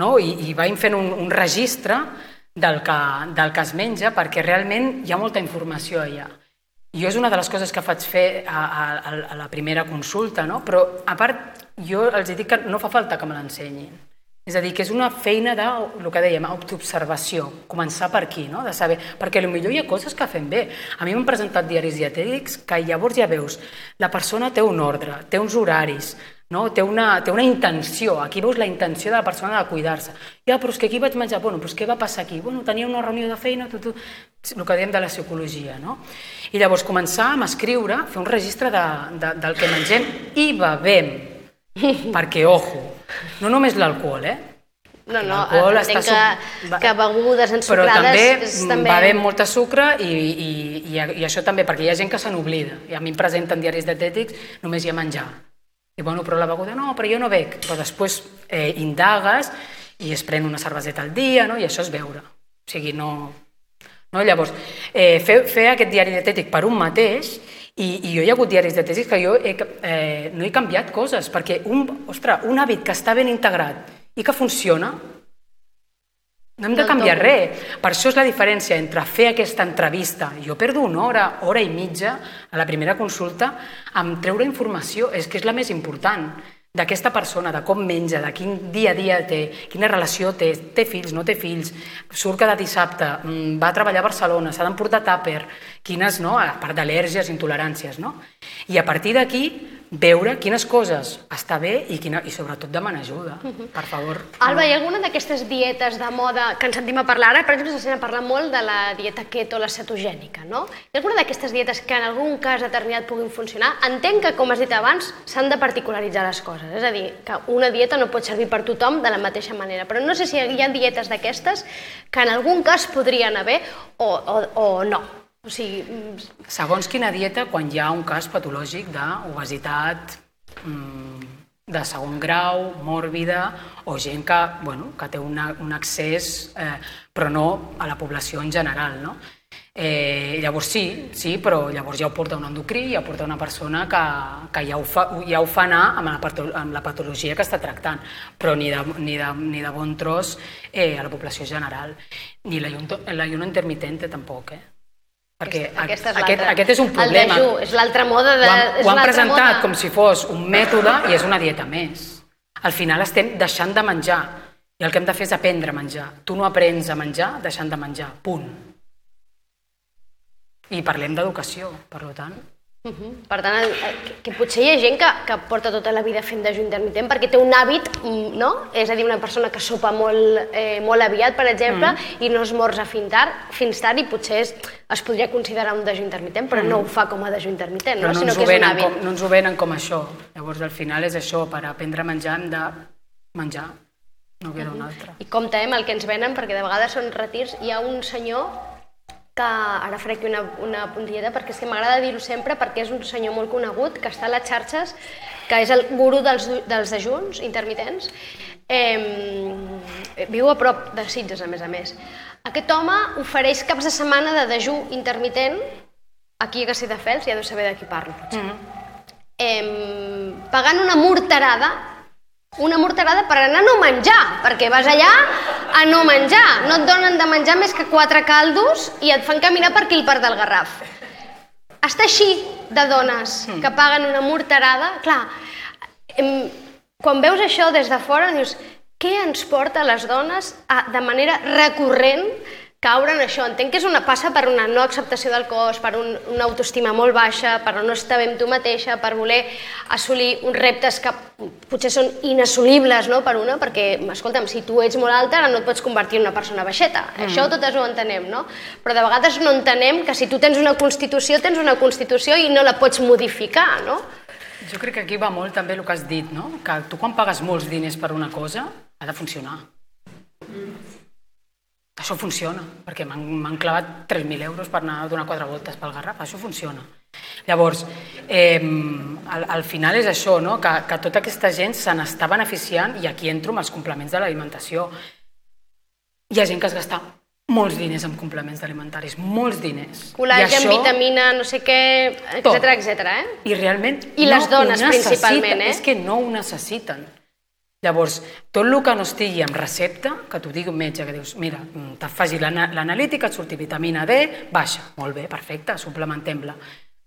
no? 0.00 0.16
I, 0.18 0.32
i 0.48 0.54
vaig 0.56 0.76
fent 0.80 0.96
un, 0.96 1.12
un 1.24 1.30
registre 1.32 1.98
del 2.54 2.82
que, 2.82 2.98
del 3.36 3.52
que 3.52 3.64
es 3.64 3.74
menja 3.78 4.12
perquè 4.16 4.42
realment 4.44 5.02
hi 5.04 5.12
ha 5.12 5.18
molta 5.20 5.42
informació 5.42 6.02
allà. 6.02 6.28
Jo 6.90 7.06
és 7.06 7.16
una 7.16 7.30
de 7.30 7.38
les 7.38 7.48
coses 7.48 7.70
que 7.70 7.82
faig 7.86 8.02
fer 8.02 8.26
a, 8.50 8.60
a, 8.66 9.10
a 9.30 9.36
la 9.38 9.48
primera 9.48 9.84
consulta, 9.86 10.42
no? 10.46 10.64
però 10.66 10.82
a 11.06 11.14
part 11.16 11.66
jo 11.86 12.08
els 12.10 12.32
dic 12.34 12.48
que 12.50 12.64
no 12.66 12.80
fa 12.82 12.90
falta 12.90 13.18
que 13.18 13.28
me 13.30 13.36
l'ensenyin. 13.36 13.92
És 14.50 14.56
a 14.56 14.62
dir, 14.64 14.72
que 14.74 14.82
és 14.82 14.90
una 14.90 15.10
feina 15.12 15.52
de, 15.54 15.66
el 16.00 16.08
que 16.10 16.22
dèiem, 16.24 16.46
autoobservació, 16.48 17.44
començar 17.70 18.08
per 18.10 18.24
aquí, 18.24 18.48
no? 18.50 18.64
de 18.66 18.72
saber, 18.74 18.96
perquè 19.20 19.44
potser 19.44 19.70
hi 19.70 19.78
ha 19.78 19.86
coses 19.86 20.16
que 20.16 20.26
fem 20.26 20.48
bé. 20.50 20.64
A 20.98 21.06
mi 21.06 21.14
m'han 21.14 21.28
presentat 21.28 21.68
diaris 21.68 22.00
dietètics 22.00 22.56
que 22.66 22.80
llavors 22.82 23.20
ja 23.20 23.28
veus, 23.30 23.60
la 24.02 24.10
persona 24.10 24.50
té 24.50 24.64
un 24.64 24.80
ordre, 24.82 25.20
té 25.30 25.38
uns 25.38 25.54
horaris, 25.54 26.16
no? 26.50 26.64
té, 26.74 26.82
una, 26.82 27.22
té 27.24 27.30
una 27.30 27.44
intenció, 27.46 28.18
aquí 28.20 28.40
veus 28.42 28.58
la 28.58 28.66
intenció 28.66 29.10
de 29.10 29.16
la 29.16 29.24
persona 29.24 29.58
de 29.58 29.68
cuidar-se. 29.70 30.12
Ja, 30.46 30.58
però 30.58 30.74
és 30.74 30.78
que 30.78 30.90
aquí 30.90 30.98
vaig 31.02 31.14
menjar, 31.18 31.40
bueno, 31.40 31.60
però 31.62 31.72
què 31.78 31.86
va 31.88 31.96
passar 31.98 32.24
aquí? 32.26 32.40
Bueno, 32.42 32.64
tenia 32.66 32.88
una 32.88 33.02
reunió 33.02 33.28
de 33.30 33.38
feina, 33.38 33.68
tu, 33.70 33.78
tu, 33.78 33.94
el 33.94 34.66
que 34.66 34.76
diem 34.76 34.90
de 34.90 35.00
la 35.00 35.08
psicologia, 35.08 35.78
no? 35.78 35.98
I 36.52 36.58
llavors 36.58 36.84
començar 36.84 37.32
a 37.36 37.44
escriure, 37.46 38.02
fer 38.10 38.20
un 38.22 38.26
registre 38.26 38.70
de, 38.74 38.84
de, 39.22 39.34
del 39.40 39.58
que 39.58 39.70
mengem 39.70 40.06
i 40.34 40.52
bevem, 40.58 41.10
perquè, 42.16 42.46
ojo, 42.50 42.82
no 43.40 43.50
només 43.52 43.78
l'alcohol, 43.78 44.26
eh? 44.26 44.38
No, 45.10 45.22
no, 45.26 45.38
entenc 45.90 46.04
que, 46.06 46.68
suc- 46.68 46.76
que 46.82 46.90
begudes 46.94 47.50
Però 47.50 47.58
ensucrades 47.58 48.04
també, 48.04 48.26
és 48.46 48.58
també 48.70 48.90
va 48.92 48.98
haver 49.00 49.14
molta 49.18 49.46
sucre 49.46 49.96
i, 49.98 50.06
i, 50.06 50.50
i, 50.92 50.98
i 51.18 51.26
això 51.26 51.42
també, 51.42 51.64
perquè 51.66 51.82
hi 51.86 51.90
ha 51.90 51.96
gent 51.98 52.10
que 52.12 52.20
se 52.22 52.30
n'oblida. 52.30 52.76
I 52.90 52.94
a 52.94 53.00
mi 53.02 53.10
em 53.10 53.18
presenten 53.18 53.62
diaris 53.62 53.88
dietètics, 53.88 54.34
només 54.62 54.86
hi 54.86 54.92
ha 54.92 54.94
menjar. 54.94 55.26
I 56.00 56.02
bueno, 56.02 56.22
però 56.24 56.38
la 56.38 56.46
beguda, 56.46 56.74
no, 56.74 56.94
però 56.96 57.08
jo 57.10 57.18
no 57.20 57.28
bec. 57.28 57.58
Però 57.60 57.76
després 57.76 58.22
eh, 58.48 58.72
indagues 58.80 59.50
i 60.00 60.14
es 60.14 60.22
pren 60.24 60.46
una 60.48 60.58
cerveseta 60.58 61.02
al 61.04 61.12
dia, 61.12 61.44
no? 61.44 61.58
i 61.60 61.66
això 61.66 61.84
és 61.84 61.90
beure. 61.92 62.22
O 62.24 62.72
sigui, 62.72 62.94
no... 62.96 63.10
no? 64.08 64.22
Llavors, 64.24 64.54
eh, 64.94 65.20
fer, 65.20 65.42
fer 65.44 65.66
aquest 65.74 65.92
diari 65.92 66.14
dietètic 66.14 66.48
per 66.48 66.64
un 66.64 66.78
mateix 66.80 67.34
i, 67.76 67.90
i 68.08 68.14
jo 68.14 68.24
hi 68.24 68.30
ha 68.30 68.36
hagut 68.38 68.48
diaris 68.48 68.78
dietètics 68.78 69.10
que 69.12 69.20
jo 69.20 69.34
he, 69.36 69.52
eh, 69.84 70.30
no 70.32 70.46
he 70.46 70.52
canviat 70.54 70.88
coses, 70.96 71.28
perquè 71.28 71.60
un, 71.68 71.84
ostres, 72.08 72.48
un 72.48 72.64
hàbit 72.64 72.80
que 72.86 72.96
està 72.96 73.12
ben 73.18 73.28
integrat 73.28 73.92
i 74.16 74.24
que 74.24 74.36
funciona, 74.36 74.94
no 76.60 76.68
hem 76.68 76.76
de 76.76 76.86
canviar 76.86 77.16
res. 77.18 77.64
Per 77.80 77.90
això 77.90 78.12
és 78.12 78.18
la 78.18 78.26
diferència 78.26 78.76
entre 78.76 79.02
fer 79.08 79.30
aquesta 79.32 79.64
entrevista, 79.64 80.30
jo 80.44 80.58
perdo 80.60 80.84
una 80.84 81.02
hora, 81.06 81.26
hora 81.48 81.62
i 81.64 81.70
mitja 81.72 82.18
a 82.50 82.60
la 82.60 82.68
primera 82.68 82.96
consulta, 82.98 83.54
amb 83.96 84.20
treure 84.22 84.44
informació, 84.44 85.10
és 85.16 85.26
que 85.26 85.40
és 85.40 85.48
la 85.48 85.56
més 85.56 85.72
important 85.72 86.28
d'aquesta 86.70 87.10
persona, 87.10 87.50
de 87.50 87.64
com 87.66 87.80
menja, 87.82 88.20
de 88.22 88.30
quin 88.36 88.70
dia 88.70 88.92
a 88.92 88.94
dia 88.94 89.16
té, 89.26 89.40
quina 89.72 89.88
relació 89.90 90.30
té, 90.38 90.52
té 90.76 90.84
fills, 90.86 91.10
no 91.16 91.24
té 91.26 91.34
fills, 91.34 91.72
surt 92.12 92.38
cada 92.44 92.54
dissabte, 92.54 93.08
mm, 93.24 93.58
va 93.58 93.72
a 93.72 93.74
treballar 93.74 94.04
a 94.04 94.06
Barcelona, 94.06 94.52
s'ha 94.52 94.68
d'emportar 94.68 95.02
tàper, 95.02 95.40
quines, 95.82 96.20
no?, 96.20 96.38
a 96.38 96.60
part 96.60 96.76
d'al·lèrgies, 96.76 97.32
intoleràncies, 97.32 97.98
no? 97.98 98.14
I 98.68 98.78
a 98.78 98.84
partir 98.84 99.16
d'aquí, 99.18 99.79
veure 99.90 100.36
quines 100.38 100.62
coses 100.70 101.16
està 101.34 101.58
bé 101.58 101.72
i, 101.90 101.98
quina, 101.98 102.20
i 102.22 102.30
sobretot 102.30 102.70
demanar 102.70 103.02
ajuda, 103.02 103.38
per 103.74 103.82
favor. 103.90 104.20
Alba, 104.46 104.62
hi 104.64 104.72
ha 104.72 104.78
alguna 104.78 105.00
d'aquestes 105.02 105.42
dietes 105.50 105.98
de 105.98 106.10
moda 106.14 106.54
que 106.60 106.68
ens 106.70 106.78
sentim 106.78 107.00
a 107.02 107.04
parlar 107.08 107.32
ara? 107.34 107.42
Per 107.46 107.56
exemple, 107.56 107.74
se 107.74 107.82
sent 107.82 107.96
a 107.96 108.02
parlar 108.02 108.22
molt 108.22 108.54
de 108.54 108.62
la 108.62 108.78
dieta 108.98 109.26
keto, 109.30 109.58
la 109.58 109.68
cetogènica, 109.68 110.44
no? 110.46 110.64
Hi 110.70 110.94
ha 110.94 111.02
alguna 111.02 111.18
d'aquestes 111.18 111.54
dietes 111.56 111.82
que 111.82 111.98
en 111.98 112.06
algun 112.06 112.38
cas 112.42 112.62
determinat 112.62 113.08
puguin 113.10 113.30
funcionar? 113.34 113.74
Entenc 113.90 114.22
que, 114.26 114.34
com 114.38 114.54
has 114.54 114.62
dit 114.62 114.72
abans, 114.72 115.10
s'han 115.26 115.50
de 115.50 115.58
particularitzar 115.58 116.26
les 116.28 116.42
coses, 116.46 116.70
és 116.70 116.86
a 116.86 116.94
dir, 116.94 117.08
que 117.26 117.40
una 117.50 117.72
dieta 117.74 117.98
no 117.98 118.10
pot 118.14 118.26
servir 118.26 118.46
per 118.50 118.62
tothom 118.66 119.02
de 119.02 119.10
la 119.10 119.18
mateixa 119.18 119.58
manera, 119.58 119.88
però 119.90 120.04
no 120.04 120.14
sé 120.14 120.30
si 120.30 120.38
hi 120.38 120.62
ha 120.62 120.70
dietes 120.70 121.10
d'aquestes 121.10 121.66
que 122.10 122.22
en 122.22 122.30
algun 122.30 122.62
cas 122.62 122.86
podrien 122.94 123.36
haver 123.36 123.60
o, 123.98 124.14
o, 124.14 124.44
o 124.54 124.68
no. 124.84 125.19
O 125.40 125.48
sigui, 125.48 125.80
mm, 125.82 126.48
Segons 126.52 126.88
quina 126.92 127.08
dieta, 127.14 127.46
quan 127.48 127.70
hi 127.72 127.78
ha 127.80 127.90
un 127.96 128.02
cas 128.04 128.26
patològic 128.28 128.90
d'obesitat 128.92 130.16
mm, 130.66 131.28
de 131.76 131.82
segon 131.88 132.18
grau, 132.20 132.64
mòrbida, 132.84 133.42
o 133.88 133.94
gent 134.04 134.24
que, 134.28 134.40
bueno, 134.66 134.90
que 135.00 135.08
té 135.08 135.18
una, 135.18 135.46
un 135.64 135.72
accés, 135.72 136.26
eh, 136.60 136.74
però 137.14 137.30
no 137.32 137.44
a 137.78 137.86
la 137.88 137.96
població 137.96 138.42
en 138.42 138.52
general, 138.52 138.98
no? 139.02 139.14
Eh, 139.72 140.36
llavors 140.42 140.66
sí, 140.74 140.82
sí, 141.16 141.32
però 141.38 141.70
llavors 141.72 142.02
ja 142.02 142.10
ho 142.10 142.12
porta 142.12 142.36
un 142.36 142.44
endocrí, 142.44 142.82
ja 142.92 143.00
ho 143.00 143.04
porta 143.06 143.24
una 143.24 143.38
persona 143.40 143.86
que, 143.88 144.02
que 144.52 144.64
ja, 144.68 144.76
ho 144.76 144.84
fa, 144.84 145.06
ja 145.30 145.40
ho 145.40 145.46
fa 145.46 145.64
anar 145.64 145.84
amb 146.02 146.10
la, 146.10 146.50
amb 146.60 146.74
la 146.76 146.82
patologia 146.84 147.38
que 147.38 147.46
està 147.46 147.60
tractant, 147.62 148.02
però 148.36 148.52
ni 148.58 148.68
de, 148.74 148.82
ni 148.98 149.16
de, 149.16 149.30
ni 149.40 149.64
de 149.64 149.72
bon 149.72 149.96
tros 149.96 150.34
eh, 150.72 150.98
a 150.98 151.06
la 151.06 151.14
població 151.14 151.48
general. 151.48 151.96
Ni 152.44 152.60
l'ayuno 152.60 153.48
intermitente 153.48 154.10
tampoc, 154.10 154.52
eh? 154.58 154.79
Perquè 155.40 155.70
aquesta 155.72 156.10
és 156.12 156.18
aquest, 156.20 156.42
l'altra. 156.42 156.52
aquest 156.52 156.70
és 156.74 156.80
un 156.82 156.90
problema. 156.92 157.36
El 157.38 157.40
dejú, 157.40 157.52
és 157.64 157.72
l'altra 157.72 158.04
moda 158.04 158.36
de... 158.36 158.44
Ho 158.44 158.52
han, 158.52 158.74
és 158.82 158.84
ho 158.84 158.90
han 158.92 159.02
presentat 159.06 159.54
moda. 159.54 159.60
com 159.62 159.76
si 159.82 159.88
fos 159.94 160.26
un 160.34 160.42
mètode 160.52 160.92
i 161.08 161.16
és 161.16 161.24
una 161.24 161.38
dieta 161.40 161.64
més. 161.64 162.06
Al 162.60 162.76
final 162.76 163.00
estem 163.00 163.38
deixant 163.40 163.72
de 163.72 163.84
menjar 163.86 164.20
i 164.80 164.84
el 164.84 164.92
que 164.92 165.00
hem 165.00 165.08
de 165.08 165.14
fer 165.16 165.24
és 165.24 165.32
aprendre 165.36 165.72
a 165.72 165.76
menjar. 165.76 166.10
Tu 166.28 166.36
no 166.36 166.44
aprens 166.44 166.92
a 166.92 166.96
menjar 166.96 167.30
deixant 167.40 167.72
de 167.72 167.78
menjar, 167.80 168.10
punt. 168.24 168.48
I 170.70 170.84
parlem 170.86 171.16
d'educació, 171.16 171.72
per 171.88 172.04
tant. 172.16 172.36
Uh 172.82 172.92
-huh. 172.92 173.12
Per 173.28 173.42
tant, 173.42 173.56
el, 173.62 173.72
que, 173.74 174.12
que 174.22 174.32
potser 174.32 174.62
hi 174.64 174.70
ha 174.70 174.78
gent 174.80 174.96
que, 174.98 175.08
que 175.26 175.36
porta 175.50 175.70
tota 175.70 175.92
la 175.92 176.00
vida 176.00 176.22
fent 176.22 176.42
dejú 176.42 176.62
intermitent 176.62 177.10
perquè 177.10 177.28
té 177.28 177.36
un 177.36 177.52
hàbit, 177.52 177.84
mm, 178.02 178.38
no? 178.38 178.70
És 178.72 178.88
a 178.88 178.94
dir, 178.96 179.04
una 179.04 179.18
persona 179.20 179.50
que 179.50 179.60
sopa 179.60 179.92
molt, 179.92 180.48
eh, 180.50 180.80
molt 180.80 181.02
aviat, 181.02 181.36
per 181.36 181.46
exemple, 181.46 181.92
mm. 181.92 182.24
i 182.24 182.30
no 182.30 182.40
esmorza 182.40 182.86
fins 182.86 183.10
tard, 183.10 183.32
fins 183.50 183.80
tard 183.80 183.98
i 183.98 184.04
potser 184.04 184.40
és, 184.40 184.54
es 184.88 185.02
podria 185.02 185.30
considerar 185.30 185.74
un 185.74 185.84
dejú 185.84 186.02
intermitent, 186.02 186.48
però 186.48 186.62
mm. 186.62 186.68
no 186.68 186.78
ho 186.78 186.84
fa 186.86 187.06
com 187.06 187.22
a 187.22 187.30
dejú 187.30 187.50
intermitent, 187.50 188.00
Però 188.00 188.14
no? 188.14 188.14
no, 188.14 188.20
sinó 188.20 188.34
que 188.34 188.50
és 188.50 188.58
un 188.62 188.64
hàbit. 188.64 188.82
com, 188.84 189.04
no 189.04 189.10
ens 189.10 189.22
ho 189.22 189.28
venen 189.28 189.56
com 189.56 189.72
això. 189.72 190.06
Llavors, 190.34 190.62
al 190.62 190.70
final 190.70 191.04
és 191.04 191.14
això, 191.14 191.46
per 191.50 191.66
aprendre 191.66 192.00
a 192.00 192.04
menjar 192.04 192.40
hem 192.40 192.48
de 192.48 192.64
menjar, 193.34 193.68
no 194.40 194.54
queda 194.54 194.70
una 194.70 194.86
altra. 194.86 195.12
I 195.18 195.26
compte 195.26 195.60
eh, 195.60 195.64
amb 195.64 195.74
el 195.74 195.84
que 195.84 195.92
ens 195.92 196.06
venen, 196.06 196.32
perquè 196.32 196.56
de 196.56 196.62
vegades 196.62 196.92
són 196.92 197.12
retirs. 197.12 197.58
Hi 197.60 197.72
ha 197.72 197.80
un 197.80 198.02
senyor 198.02 198.69
que 199.34 199.42
ara 199.42 199.98
faré 199.98 200.16
aquí 200.18 200.26
una, 200.26 200.42
una 200.60 200.86
puntilleta 200.94 201.30
perquè 201.34 201.54
és 201.54 201.60
que 201.62 201.68
m'agrada 201.70 202.00
dir-ho 202.02 202.20
sempre 202.20 202.56
perquè 202.58 202.84
és 202.84 202.90
un 202.94 203.02
senyor 203.06 203.34
molt 203.36 203.50
conegut 203.52 203.98
que 204.02 204.10
està 204.10 204.26
a 204.26 204.32
les 204.34 204.46
xarxes, 204.48 204.94
que 205.48 205.60
és 205.62 205.70
el 205.70 205.86
guru 205.96 206.22
dels, 206.26 206.48
dels 206.70 206.94
dejuns 206.94 207.40
intermitents. 207.44 208.10
Eh, 208.70 210.26
viu 210.30 210.50
a 210.50 210.56
prop 210.58 210.92
de 210.94 211.06
Sitges, 211.10 211.42
a 211.42 211.48
més 211.50 211.62
a 211.62 211.68
més. 211.70 211.94
Aquest 212.46 212.70
home 212.70 212.96
ofereix 213.20 213.64
caps 213.68 213.86
de 213.88 213.94
setmana 213.94 214.34
de 214.36 214.46
dejú 214.50 214.76
intermitent 214.94 215.58
aquí 216.40 216.64
a 216.64 216.70
Castelldefels, 216.70 217.26
ja 217.26 217.36
deu 217.36 217.44
saber 217.44 217.66
de 217.68 217.74
qui 217.76 217.88
parlo, 217.88 218.14
potser. 218.16 218.44
Eh, 219.40 220.34
pagant 220.52 220.80
una 220.82 220.96
morterada 221.00 221.70
una 222.58 222.78
morterada 222.78 223.28
per 223.28 223.38
anar 223.38 223.60
a 223.62 223.66
no 223.66 223.76
menjar, 223.78 224.20
perquè 224.42 224.70
vas 224.72 224.86
allà 224.90 225.10
a 225.78 225.84
no 225.86 226.02
menjar. 226.04 226.66
No 226.66 226.80
et 226.80 226.88
donen 226.88 227.18
de 227.18 227.28
menjar 227.30 227.56
més 227.60 227.74
que 227.76 227.86
quatre 227.86 228.24
caldos 228.26 228.90
i 229.06 229.12
et 229.14 229.22
fan 229.22 229.38
caminar 229.38 229.70
per 229.72 229.84
aquí 229.84 230.00
el 230.00 230.06
parc 230.08 230.24
del 230.24 230.34
Garraf. 230.40 230.80
Està 231.86 232.08
així 232.08 232.28
de 232.74 232.86
dones 232.90 233.46
que 233.62 233.70
paguen 233.70 234.08
una 234.08 234.24
morterada. 234.26 234.96
Clar, 235.04 235.22
quan 237.00 237.22
veus 237.22 237.40
això 237.40 237.70
des 237.70 237.88
de 237.88 238.00
fora 238.02 238.32
dius 238.34 238.56
què 239.00 239.14
ens 239.22 239.46
porta 239.48 239.80
a 239.80 239.86
les 239.88 240.04
dones 240.10 240.50
a, 240.68 240.82
de 240.92 241.00
manera 241.00 241.38
recurrent 241.46 242.26
caure 242.80 243.12
en 243.12 243.20
això. 243.20 243.44
Entenc 243.44 243.74
que 243.74 243.78
és 243.78 243.84
una 243.84 244.00
passa 244.06 244.30
per 244.32 244.46
una 244.48 244.64
no 244.68 244.80
acceptació 244.80 245.30
del 245.34 245.44
cos, 245.50 245.78
per 245.84 245.92
un, 245.98 246.14
una 246.32 246.46
autoestima 246.46 246.94
molt 246.96 247.12
baixa, 247.12 247.58
per 247.64 247.74
no 247.84 247.92
estar 247.92 248.16
bé 248.16 248.30
amb 248.30 248.38
tu 248.40 248.46
mateixa, 248.48 248.96
per 249.02 249.12
voler 249.18 249.42
assolir 249.92 250.38
uns 250.48 250.56
reptes 250.56 251.00
que 251.04 251.12
potser 251.68 251.90
són 251.92 252.08
inassolibles 252.24 253.10
no, 253.12 253.20
per 253.26 253.36
una, 253.36 253.58
perquè, 253.60 253.84
escolta'm, 254.14 254.48
si 254.48 254.62
tu 254.64 254.80
ets 254.80 254.96
molt 255.00 255.12
alta, 255.12 255.42
no 255.52 255.60
et 255.60 255.66
pots 255.68 255.84
convertir 255.84 256.20
en 256.20 256.24
una 256.24 256.32
persona 256.36 256.64
baixeta. 256.64 257.02
Mm. 257.10 257.26
Això 257.28 257.44
totes 257.52 257.76
ho 257.76 257.84
entenem, 257.84 258.30
no? 258.32 258.46
Però 258.84 258.96
de 258.96 259.04
vegades 259.04 259.36
no 259.44 259.52
entenem 259.52 260.00
que 260.08 260.16
si 260.16 260.30
tu 260.30 260.40
tens 260.40 260.56
una 260.60 260.72
constitució, 260.80 261.36
tens 261.44 261.60
una 261.60 261.76
constitució 261.80 262.38
i 262.40 262.48
no 262.48 262.64
la 262.64 262.78
pots 262.80 263.02
modificar, 263.04 263.82
no? 263.84 263.98
Jo 264.70 264.80
crec 264.80 264.96
que 264.96 265.04
aquí 265.04 265.20
va 265.20 265.28
molt 265.32 265.52
també 265.56 265.76
el 265.76 265.84
que 265.84 265.92
has 265.92 266.06
dit, 266.08 266.32
no? 266.32 266.60
que 266.64 266.78
tu 266.88 266.96
quan 267.00 267.16
pagues 267.16 267.40
molts 267.44 267.68
diners 267.68 267.96
per 268.00 268.12
una 268.12 268.28
cosa, 268.32 268.64
ha 269.00 269.08
de 269.08 269.16
funcionar. 269.16 269.58
Això 272.00 272.16
funciona, 272.16 272.62
perquè 272.86 273.04
m'han 273.04 273.58
clavat 273.60 274.06
3.000 274.08 274.46
euros 274.46 274.70
per 274.72 274.80
anar 274.80 275.02
a 275.02 275.08
donar 275.10 275.26
quatre 275.28 275.44
voltes 275.44 275.76
pel 275.76 275.92
Garraf, 275.92 276.22
això 276.24 276.38
funciona. 276.40 276.80
Llavors, 277.46 277.84
eh, 278.28 278.56
al, 279.28 279.44
al 279.48 279.64
final 279.64 279.98
és 280.00 280.06
això, 280.08 280.38
no? 280.40 280.56
que, 280.62 280.72
que 280.88 280.98
tota 281.04 281.20
aquesta 281.20 281.50
gent 281.52 281.74
se 281.76 281.92
n'està 281.92 282.28
beneficiant 282.30 282.96
i 283.02 283.08
aquí 283.10 283.28
entro 283.28 283.52
amb 283.52 283.60
els 283.60 283.72
complements 283.74 284.14
de 284.14 284.22
l'alimentació. 284.22 284.88
Hi 286.30 286.40
ha 286.40 286.46
gent 286.46 286.60
que 286.62 286.70
es 286.70 286.76
gasta 286.78 287.00
molts 287.50 287.76
diners 287.76 288.04
en 288.06 288.14
complements 288.16 288.62
alimentaris, 288.62 289.18
molts 289.18 289.60
diners. 289.60 290.12
Col·làgen, 290.16 290.54
I 290.54 290.60
això- 290.62 290.72
vitamina, 290.78 291.32
no 291.36 291.44
sé 291.44 291.60
què, 291.66 291.80
etc 292.38 292.76
etc. 292.78 293.00
eh? 293.10 293.24
i 293.44 293.54
realment 293.58 294.00
I 294.16 294.26
les 294.30 294.46
no 294.48 294.56
dones, 294.60 294.80
ho 294.80 294.86
necessiten, 294.86 295.18
principalment, 295.18 295.64
eh? 295.66 295.70
És 295.74 295.80
que 295.82 295.96
no 295.98 296.20
ho 296.22 296.30
necessiten. 296.30 297.04
Llavors, 297.82 298.18
tot 298.52 298.66
el 298.68 298.74
que 298.84 298.92
no 298.94 299.06
estigui 299.08 299.40
amb 299.40 299.56
recepta, 299.56 300.10
que 300.28 300.38
t'ho 300.44 300.50
digui 300.52 300.68
un 300.68 300.76
metge, 300.76 301.06
que 301.08 301.14
dius, 301.16 301.30
mira, 301.40 301.56
mm, 301.62 301.94
te 302.02 302.08
faci 302.12 302.38
l'ana- 302.38 302.66
l'analítica, 302.74 303.28
et 303.28 303.32
surti 303.32 303.56
vitamina 303.56 304.04
D, 304.04 304.48
baixa, 304.52 304.82
molt 304.96 305.14
bé, 305.14 305.26
perfecte, 305.26 305.78
suplementem-la. 305.78 306.54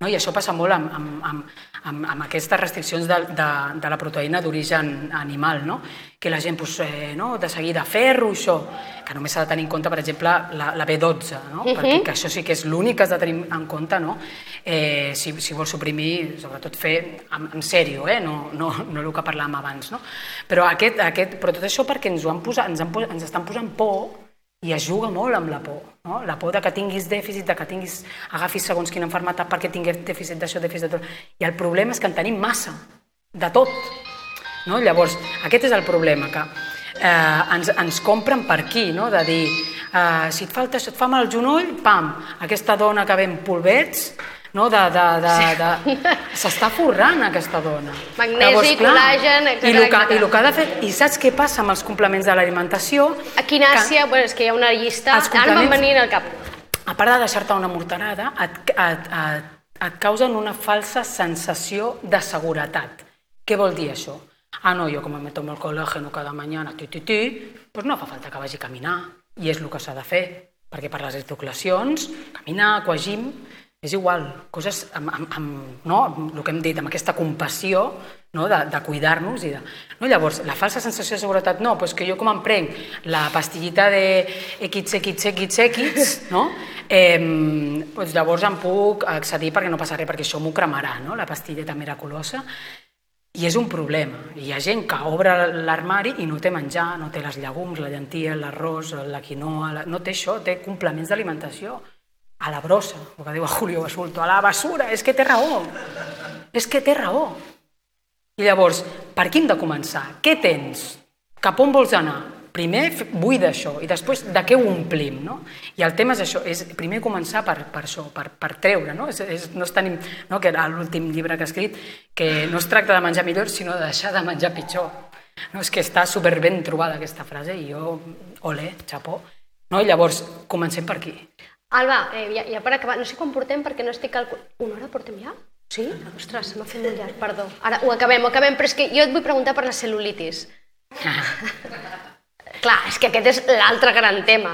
No? 0.03 0.09
I 0.11 0.17
això 0.19 0.33
passa 0.35 0.51
molt 0.51 0.75
amb, 0.75 0.91
amb, 0.91 1.21
amb, 1.23 1.51
amb, 1.87 2.07
amb 2.11 2.25
aquestes 2.25 2.59
restriccions 2.59 3.07
de, 3.07 3.19
de, 3.31 3.47
de 3.79 3.91
la 3.91 3.97
proteïna 3.99 4.41
d'origen 4.43 5.13
animal, 5.15 5.63
no? 5.65 5.79
que 6.19 6.31
la 6.31 6.39
gent, 6.39 6.57
pues, 6.59 6.77
eh, 6.79 7.13
no? 7.15 7.37
de 7.37 7.49
seguida, 7.51 7.83
ferro, 7.83 8.29
això, 8.31 8.57
que 9.03 9.15
només 9.15 9.33
s'ha 9.35 9.43
de 9.43 9.51
tenir 9.51 9.65
en 9.65 9.71
compte, 9.71 9.91
per 9.91 9.99
exemple, 9.99 10.33
la, 10.59 10.69
la 10.75 10.87
B12, 10.87 11.39
no? 11.51 11.65
perquè 11.67 11.97
que 12.03 12.13
això 12.13 12.31
sí 12.31 12.43
que 12.43 12.55
és 12.55 12.63
l'únic 12.67 12.97
que 12.99 13.03
has 13.03 13.11
de 13.11 13.19
tenir 13.19 13.35
en 13.51 13.65
compte, 13.67 13.99
no? 13.99 14.17
eh, 14.63 15.11
si, 15.15 15.33
si 15.43 15.55
vols 15.55 15.75
suprimir, 15.75 16.39
sobretot 16.39 16.79
fer 16.79 16.95
en, 17.35 17.49
en 17.53 17.63
sèrio, 17.63 18.07
eh? 18.07 18.19
no, 18.23 18.49
no, 18.55 18.71
no 18.87 19.03
el 19.03 19.11
que 19.11 19.23
parlàvem 19.23 19.59
abans. 19.59 19.91
No? 19.91 19.99
Però, 20.47 20.67
aquest, 20.71 20.99
aquest, 21.03 21.39
però 21.39 21.55
tot 21.55 21.67
això 21.67 21.87
perquè 21.87 22.11
ens, 22.11 22.23
ho 22.23 22.31
han 22.31 22.43
posat, 22.43 22.71
ens, 22.71 22.83
han, 22.83 22.91
posat- 22.95 23.15
ens 23.15 23.27
estan 23.27 23.43
posant 23.47 23.71
por 23.75 24.22
i 24.63 24.73
es 24.73 24.87
juga 24.87 25.11
molt 25.11 25.35
amb 25.35 25.51
la 25.51 25.59
por. 25.63 25.81
No? 26.07 26.21
La 26.25 26.37
por 26.39 26.53
de 26.55 26.61
que 26.63 26.71
tinguis 26.71 27.07
dèficit, 27.11 27.45
de 27.47 27.55
que 27.55 27.67
tinguis, 27.67 28.01
agafis 28.31 28.65
segons 28.71 28.91
quina 28.91 29.07
malaltia 29.11 29.47
perquè 29.51 29.71
tinguis 29.71 30.03
dèficit 30.07 30.39
d'això, 30.39 30.61
dèficit 30.63 30.89
de 30.89 30.97
tot. 30.97 31.07
I 31.39 31.47
el 31.47 31.55
problema 31.59 31.91
és 31.91 31.99
que 31.99 32.07
en 32.07 32.15
tenim 32.15 32.39
massa, 32.39 32.73
de 33.33 33.49
tot. 33.49 33.69
No? 34.67 34.79
Llavors, 34.79 35.17
aquest 35.43 35.67
és 35.67 35.75
el 35.75 35.83
problema, 35.83 36.29
que 36.31 36.43
eh, 36.99 37.55
ens, 37.55 37.71
ens 37.75 37.99
compren 38.05 38.45
per 38.47 38.61
aquí, 38.63 38.91
no? 38.95 39.09
de 39.11 39.23
dir, 39.27 39.43
eh, 39.91 40.29
si 40.31 40.45
et, 40.45 40.53
falta, 40.53 40.79
si 40.79 40.91
et 40.91 40.97
fa 40.97 41.09
mal 41.11 41.25
el 41.25 41.31
genoll, 41.33 41.73
pam, 41.83 42.13
aquesta 42.45 42.77
dona 42.79 43.05
que 43.05 43.17
ve 43.19 43.27
amb 43.31 43.43
polvets, 43.45 44.13
no? 44.53 44.69
de, 44.69 44.81
de, 44.93 45.05
de, 45.23 45.33
de... 45.59 46.15
s'està 46.37 46.69
forrant 46.73 47.21
aquesta 47.27 47.59
dona. 47.61 47.93
Magnesi, 48.17 48.75
col·lagen, 48.79 49.47
etcètera, 49.53 49.71
I 49.71 49.77
el, 49.83 49.89
que. 49.89 50.01
I 50.15 50.17
el 50.21 50.27
que 50.29 50.37
ha 50.37 50.43
de 50.47 50.53
fer, 50.59 50.67
i 50.87 50.91
saps 50.93 51.17
què 51.21 51.31
passa 51.35 51.61
amb 51.63 51.73
els 51.75 51.83
complements 51.87 52.25
de 52.29 52.35
l'alimentació? 52.37 53.09
Quinàcia, 53.49 54.05
bueno, 54.11 54.25
és 54.29 54.35
que 54.37 54.45
hi 54.45 54.51
ha 54.51 54.57
una 54.57 54.71
llista, 54.73 55.15
Els 55.17 55.29
ara 55.31 55.43
complements- 55.55 55.73
venint 55.77 56.01
al 56.03 56.09
cap. 56.11 56.23
a 56.85 56.93
part 56.99 57.13
de 57.13 57.19
deixar-te 57.23 57.53
una 57.53 57.67
morterada, 57.71 58.33
et, 58.43 58.73
et, 58.75 59.07
et, 59.07 59.49
et 59.87 59.97
causen 60.03 60.35
una 60.35 60.53
falsa 60.53 61.03
sensació 61.07 61.97
de 62.03 62.19
seguretat. 62.21 63.03
Què 63.45 63.55
vol 63.59 63.73
dir 63.75 63.89
això? 63.91 64.17
Ah, 64.63 64.73
no, 64.77 64.85
jo 64.87 65.01
com 65.01 65.15
me 65.19 65.31
tomo 65.31 65.51
el 65.53 65.57
colágeno 65.59 66.11
cada 66.11 66.31
mañana, 66.31 66.73
ti, 66.77 66.87
ti, 66.87 67.01
ti, 67.01 67.19
pues 67.71 67.85
no 67.85 67.97
fa 67.97 68.05
falta 68.05 68.29
que 68.29 68.37
vagi 68.37 68.55
a 68.57 68.59
caminar. 68.59 68.97
I 69.41 69.49
és 69.49 69.57
el 69.59 69.69
que 69.69 69.79
s'ha 69.81 69.95
de 69.97 70.03
fer, 70.05 70.23
perquè 70.69 70.91
per 70.93 71.01
les 71.01 71.15
articulacions, 71.15 72.05
caminar, 72.35 72.83
coagim, 72.85 73.31
és 73.83 73.91
igual, 73.91 74.23
coses 74.49 74.85
amb, 74.95 75.11
amb, 75.11 75.33
amb, 75.35 75.79
no? 75.83 76.03
amb 76.07 76.37
el 76.37 76.43
que 76.43 76.53
hem 76.53 76.61
dit, 76.63 76.77
amb 76.79 76.87
aquesta 76.87 77.11
compassió 77.17 77.81
no? 78.31 78.45
de, 78.47 78.59
de 78.71 78.79
cuidar-nos. 78.85 79.43
i 79.43 79.49
de... 79.51 79.59
No? 79.99 80.07
Llavors, 80.07 80.39
la 80.47 80.55
falsa 80.55 80.79
sensació 80.79 81.17
de 81.17 81.23
seguretat, 81.25 81.59
no, 81.59 81.75
doncs 81.75 81.95
que 81.97 82.07
jo 82.07 82.15
com 82.19 82.31
em 82.31 82.39
prenc 82.45 82.77
la 83.11 83.25
pastillita 83.33 83.89
de 83.91 84.05
equits, 84.63 84.95
equits, 85.01 85.27
equits, 85.33 85.59
equits, 85.65 86.13
no? 86.33 86.45
eh, 86.87 87.19
doncs 87.19 88.15
llavors 88.15 88.47
em 88.47 88.55
puc 88.61 89.03
accedir 89.11 89.51
perquè 89.51 89.71
no 89.73 89.81
passa 89.81 89.99
res, 89.99 90.07
perquè 90.07 90.23
això 90.23 90.39
m'ho 90.39 90.55
cremarà, 90.55 91.01
no? 91.03 91.19
la 91.19 91.27
pastilleta 91.27 91.75
miraculosa. 91.75 92.45
I 93.33 93.47
és 93.49 93.55
un 93.57 93.65
problema. 93.65 94.19
Hi 94.37 94.51
ha 94.53 94.59
gent 94.61 94.83
que 94.87 94.99
obre 95.09 95.33
l'armari 95.65 96.13
i 96.21 96.27
no 96.29 96.37
té 96.39 96.51
menjar, 96.53 96.99
no 97.01 97.09
té 97.11 97.19
les 97.19 97.39
llegums, 97.41 97.81
la 97.81 97.89
llentia, 97.89 98.37
l'arròs, 98.37 98.93
la 99.09 99.19
quinoa, 99.25 99.71
la... 99.73 99.85
no 99.89 99.99
té 100.05 100.13
això, 100.13 100.37
té 100.45 100.61
complements 100.61 101.09
d'alimentació. 101.09 101.79
A 102.43 102.51
la 102.51 102.59
brossa, 102.59 102.97
el 103.17 103.23
que 103.23 103.33
diu 103.37 103.45
el 103.45 103.49
Julio 103.53 103.81
Basulto, 103.85 104.21
a 104.21 104.27
la 104.27 104.41
basura, 104.43 104.89
és 104.91 105.03
que 105.03 105.13
té 105.15 105.23
raó. 105.23 105.61
És 106.51 106.67
que 106.67 106.81
té 106.83 106.93
raó. 106.97 107.29
I 108.37 108.43
llavors, 108.47 108.81
per 109.15 109.29
qui 109.31 109.39
hem 109.43 109.47
de 109.47 109.55
començar? 109.59 110.03
Què 110.25 110.35
tens? 110.41 110.97
Cap 111.43 111.59
on 111.63 111.71
vols 111.71 111.93
anar? 111.95 112.17
Primer 112.53 112.83
buida 113.17 113.47
això 113.49 113.79
i 113.81 113.87
després 113.89 114.27
de 114.29 114.41
què 114.45 114.53
ho 114.53 114.67
omplim, 114.69 115.15
no? 115.25 115.39
I 115.79 115.81
el 115.87 115.95
tema 115.97 116.13
és 116.13 116.19
això, 116.21 116.43
és 116.45 116.59
primer 116.77 116.99
començar 117.01 117.41
per, 117.47 117.55
per 117.73 117.81
això, 117.87 118.03
per, 118.13 118.27
per 118.37 118.51
treure, 118.61 118.93
no? 118.93 119.07
És, 119.09 119.23
és, 119.25 119.47
no 119.57 119.65
és 119.65 119.73
tan, 119.73 119.87
im- 119.89 119.97
no? 120.29 120.37
que 120.39 120.51
l'últim 120.53 121.07
llibre 121.15 121.37
que 121.39 121.47
he 121.47 121.49
escrit, 121.49 121.79
que 122.13 122.27
no 122.51 122.59
es 122.61 122.67
tracta 122.69 122.93
de 122.93 123.01
menjar 123.01 123.25
millor, 123.25 123.49
sinó 123.49 123.73
de 123.73 123.87
deixar 123.87 124.13
de 124.13 124.21
menjar 124.21 124.53
pitjor. 124.53 124.91
No, 125.53 125.63
és 125.65 125.71
que 125.73 125.81
està 125.81 126.03
super 126.05 126.35
ben 126.43 126.59
trobada 126.61 126.99
aquesta 126.99 127.25
frase 127.25 127.55
i 127.57 127.71
jo, 127.71 127.95
ole, 128.45 128.75
xapó. 128.85 129.17
No? 129.73 129.81
I 129.81 129.89
llavors, 129.89 130.21
comencem 130.47 130.85
per 130.85 130.99
aquí. 130.99 131.15
Alba, 131.73 132.11
eh, 132.13 132.27
ja, 132.35 132.43
ja 132.45 132.61
per 132.61 132.75
acabar, 132.75 132.99
no 132.99 133.05
sé 133.09 133.17
com 133.17 133.31
portem 133.33 133.63
perquè 133.65 133.85
no 133.85 133.93
estic 133.93 134.13
calculant... 134.13 134.45
Una 134.61 134.77
hora 134.77 134.91
portem 134.93 135.17
ja? 135.23 135.33
Sí? 135.73 135.87
Ostres, 136.13 136.51
se 136.51 136.59
m'ha 136.59 136.67
fet 136.69 136.83
molt 136.83 136.99
llarg, 136.99 137.15
perdó. 137.17 137.47
Ara 137.65 137.79
ho 137.81 137.89
acabem, 137.93 138.21
ho 138.21 138.29
acabem, 138.29 138.53
però 138.59 138.69
és 138.69 138.75
que 138.77 138.91
jo 138.93 139.01
et 139.01 139.13
vull 139.15 139.25
preguntar 139.25 139.55
per 139.57 139.65
la 139.65 139.73
cel·lulitis. 139.73 140.45
Clar, 142.63 142.77
és 142.91 142.99
que 143.01 143.09
aquest 143.09 143.31
és 143.31 143.41
l'altre 143.49 143.95
gran 143.97 144.21
tema. 144.27 144.53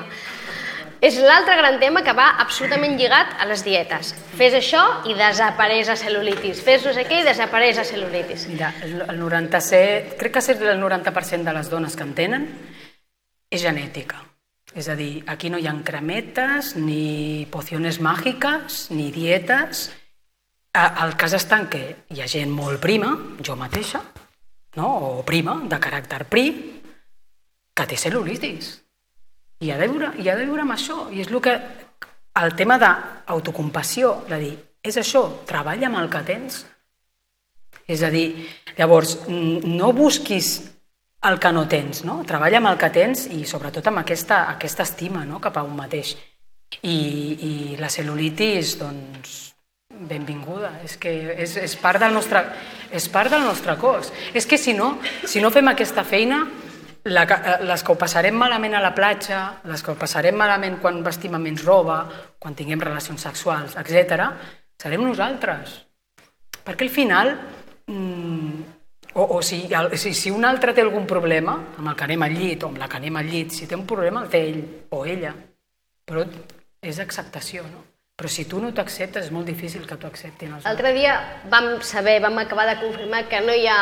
És 1.03 1.19
l'altre 1.19 1.57
gran 1.59 1.77
tema 1.79 2.01
que 2.03 2.15
va 2.15 2.29
absolutament 2.43 2.95
lligat 2.99 3.35
a 3.39 3.45
les 3.51 3.65
dietes. 3.67 4.13
Fes 4.39 4.55
això 4.55 4.81
i 5.07 5.15
desapareix 5.19 5.91
la 5.91 5.99
cel·lulitis. 5.99 6.63
Fes 6.63 6.87
no 6.87 6.95
sé 6.95 7.03
què 7.07 7.19
i 7.21 7.27
desapareix 7.27 7.79
la 7.79 7.87
cel·lulitis. 7.87 8.47
Mira, 8.51 8.71
el 8.87 9.03
el 9.05 9.19
97, 9.19 10.17
crec 10.19 10.37
que 10.39 10.43
és 10.43 10.51
el 10.55 10.79
90% 10.79 11.47
de 11.51 11.59
les 11.59 11.71
dones 11.71 11.95
que 11.99 12.07
en 12.07 12.15
tenen 12.15 12.49
és 13.51 13.63
genètica. 13.63 14.28
És 14.77 14.87
a 14.87 14.95
dir, 14.95 15.23
aquí 15.25 15.49
no 15.49 15.57
hi 15.57 15.65
ha 15.67 15.73
cremetes, 15.85 16.75
ni 16.77 17.47
pociones 17.49 17.97
màgiques, 18.05 18.89
ni 18.93 19.09
dietes. 19.11 19.89
El 20.77 21.15
cas 21.17 21.33
està 21.33 21.57
en 21.57 21.69
què 21.73 21.83
hi 22.13 22.21
ha 22.21 22.29
gent 22.29 22.51
molt 22.53 22.77
prima, 22.83 23.09
jo 23.41 23.57
mateixa, 23.57 24.03
no? 24.77 24.87
o 24.87 25.25
prima, 25.25 25.57
de 25.65 25.79
caràcter 25.81 26.21
prim, 26.29 26.61
que 27.73 27.87
té 27.89 27.97
cel·lulitis. 27.97 28.75
I 29.65 29.73
ha 29.73 29.79
de 29.81 29.89
viure, 29.89 30.13
i 30.21 30.29
ha 30.29 30.37
de 30.37 30.45
viure 30.45 30.63
amb 30.63 30.77
això. 30.77 31.07
I 31.11 31.23
és 31.23 31.31
el 31.33 31.41
que 31.43 31.55
el 32.39 32.55
tema 32.55 32.77
d'autocompassió, 32.79 34.13
de 34.29 34.39
dir, 34.39 34.55
és 34.85 34.99
això, 35.01 35.25
treballa 35.49 35.89
amb 35.89 35.99
el 36.03 36.11
que 36.13 36.21
tens. 36.27 36.61
És 37.89 38.03
a 38.05 38.11
dir, 38.13 38.27
llavors, 38.77 39.17
no 39.27 39.89
busquis 39.97 40.59
el 41.23 41.39
que 41.39 41.51
no 41.51 41.67
tens, 41.67 42.03
no? 42.07 42.21
Treballa 42.27 42.61
amb 42.61 42.71
el 42.71 42.79
que 42.79 42.89
tens 42.95 43.25
i 43.35 43.43
sobretot 43.47 43.87
amb 43.91 44.01
aquesta, 44.03 44.45
aquesta 44.53 44.85
estima 44.87 45.25
no? 45.27 45.41
cap 45.43 45.57
a 45.59 45.65
un 45.67 45.75
mateix. 45.75 46.15
I, 46.85 46.95
i 46.95 47.51
la 47.81 47.89
cel·lulitis, 47.91 48.77
doncs, 48.79 49.37
benvinguda. 49.89 50.71
És 50.85 50.95
que 51.01 51.11
és, 51.33 51.57
és, 51.57 51.75
part 51.81 51.99
del 52.01 52.13
nostre, 52.15 52.43
és 52.95 53.09
part 53.11 53.33
del 53.33 53.43
nostre 53.43 53.75
cos. 53.81 54.13
És 54.33 54.47
que 54.47 54.57
si 54.57 54.73
no, 54.77 54.97
si 55.27 55.41
no 55.43 55.51
fem 55.51 55.67
aquesta 55.71 56.05
feina, 56.07 56.43
la, 57.09 57.25
eh, 57.25 57.57
les 57.67 57.83
que 57.83 57.91
ho 57.93 57.99
passarem 57.99 58.35
malament 58.37 58.77
a 58.77 58.83
la 58.83 58.93
platja, 58.95 59.41
les 59.67 59.83
que 59.83 59.91
ho 59.91 59.99
passarem 59.99 60.37
malament 60.37 60.79
quan 60.79 61.03
vestim 61.03 61.35
amb 61.35 61.49
menys 61.49 61.65
roba, 61.67 62.03
quan 62.39 62.55
tinguem 62.55 62.81
relacions 62.81 63.27
sexuals, 63.27 63.75
etc, 63.81 64.29
serem 64.79 65.03
nosaltres. 65.03 65.79
Perquè 66.63 66.85
al 66.85 66.93
final, 66.93 67.33
mm, 67.87 68.78
o, 69.19 69.37
o 69.37 69.41
si, 69.43 69.67
el, 69.75 69.91
si, 69.97 70.13
si 70.15 70.31
un 70.31 70.47
altre 70.47 70.73
té 70.73 70.83
algun 70.85 71.05
problema, 71.09 71.57
amb 71.77 71.91
el 71.91 71.95
que 71.99 72.07
anem 72.07 72.25
al 72.25 72.35
llit 72.39 72.63
o 72.63 72.71
amb 72.71 72.79
la 72.79 72.87
que 72.87 72.99
anem 73.01 73.19
al 73.19 73.27
llit, 73.27 73.51
si 73.55 73.67
té 73.67 73.75
un 73.75 73.85
problema 73.89 74.23
el 74.23 74.31
té 74.31 74.43
ell 74.47 74.61
o 74.95 75.03
ella, 75.05 75.33
però 76.07 76.23
és 76.81 76.99
acceptació, 77.03 77.65
no? 77.67 77.83
Però 78.19 78.27
si 78.31 78.43
tu 78.51 78.59
no 78.59 78.73
t'acceptes 78.75 79.29
és 79.29 79.31
molt 79.31 79.47
difícil 79.47 79.85
que 79.87 79.95
t'ho 79.95 80.09
acceptin 80.09 80.51
els 80.51 80.65
altres. 80.65 80.67
L'altre 80.67 80.91
dia 80.95 81.13
vam 81.51 81.69
saber, 81.87 82.17
vam 82.23 82.35
acabar 82.41 82.65
de 82.67 82.79
confirmar 82.81 83.21
que 83.31 83.39
no 83.45 83.55
hi 83.55 83.67
ha 83.71 83.79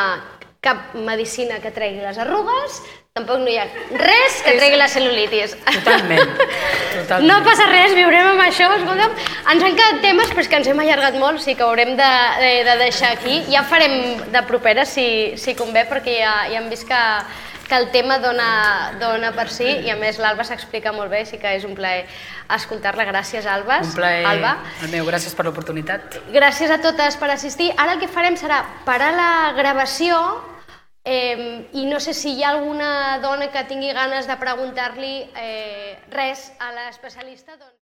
cap 0.64 0.94
medicina 0.94 1.60
que 1.62 1.70
tregui 1.70 2.02
les 2.02 2.18
arrugues, 2.18 2.80
tampoc 3.14 3.40
no 3.42 3.50
hi 3.50 3.56
ha 3.58 3.66
res 3.98 4.38
que 4.44 4.54
tregui 4.58 4.78
la 4.78 4.88
cel·lulitis. 4.90 5.54
Totalment, 5.66 6.32
totalment. 6.94 7.28
No 7.30 7.38
passa 7.46 7.68
res, 7.70 7.94
viurem 7.98 8.32
amb 8.32 8.44
això, 8.46 8.68
escolta'm. 8.78 9.14
Ens 9.54 9.66
han 9.66 9.78
quedat 9.78 10.00
temes, 10.04 10.32
però 10.32 10.44
és 10.44 10.50
que 10.50 10.60
ens 10.60 10.70
hem 10.70 10.82
allargat 10.84 11.18
molt, 11.18 11.42
sí 11.42 11.54
que 11.58 11.66
haurem 11.66 11.94
de, 11.98 12.12
de, 12.42 12.52
de 12.68 12.78
deixar 12.82 13.12
aquí. 13.14 13.42
Ja 13.52 13.64
farem 13.70 14.24
de 14.34 14.44
propera, 14.50 14.86
si, 14.86 15.08
si 15.38 15.54
convé, 15.58 15.86
perquè 15.90 16.18
ja, 16.20 16.34
ja 16.50 16.62
hem 16.62 16.70
vist 16.72 16.88
que, 16.90 17.02
que 17.68 17.76
el 17.76 17.90
tema 17.92 18.18
dona, 18.18 18.96
dona 18.98 19.30
per 19.36 19.48
si, 19.52 19.68
i 19.84 19.92
a 19.92 19.96
més 20.00 20.18
l'Alba 20.18 20.46
s'explica 20.48 20.92
molt 20.96 21.12
bé, 21.12 21.24
sí 21.28 21.38
que 21.38 21.52
és 21.58 21.66
un 21.68 21.76
plaer 21.76 22.06
escoltar-la. 22.56 23.04
Gràcies, 23.08 23.46
Alba. 23.46 23.80
Un 23.84 23.94
plaer 23.94 24.26
Alba. 24.26 24.56
el 24.82 24.92
meu, 24.94 25.06
gràcies 25.06 25.36
per 25.36 25.46
l'oportunitat. 25.46 26.20
Gràcies 26.34 26.72
a 26.72 26.80
totes 26.82 27.20
per 27.20 27.30
assistir. 27.34 27.70
Ara 27.76 27.96
el 27.96 28.00
que 28.00 28.08
farem 28.08 28.38
serà 28.40 28.62
parar 28.88 29.12
la 29.14 29.32
gravació 29.58 30.18
eh, 31.04 31.68
i 31.72 31.84
no 31.86 32.00
sé 32.00 32.14
si 32.14 32.34
hi 32.36 32.42
ha 32.42 32.54
alguna 32.56 33.18
dona 33.22 33.50
que 33.52 33.64
tingui 33.68 33.92
ganes 33.96 34.28
de 34.28 34.36
preguntar-li 34.40 35.14
eh, 35.36 35.98
res 36.12 36.50
a 36.58 36.72
l'especialista. 36.72 37.56
Doncs... 37.56 37.74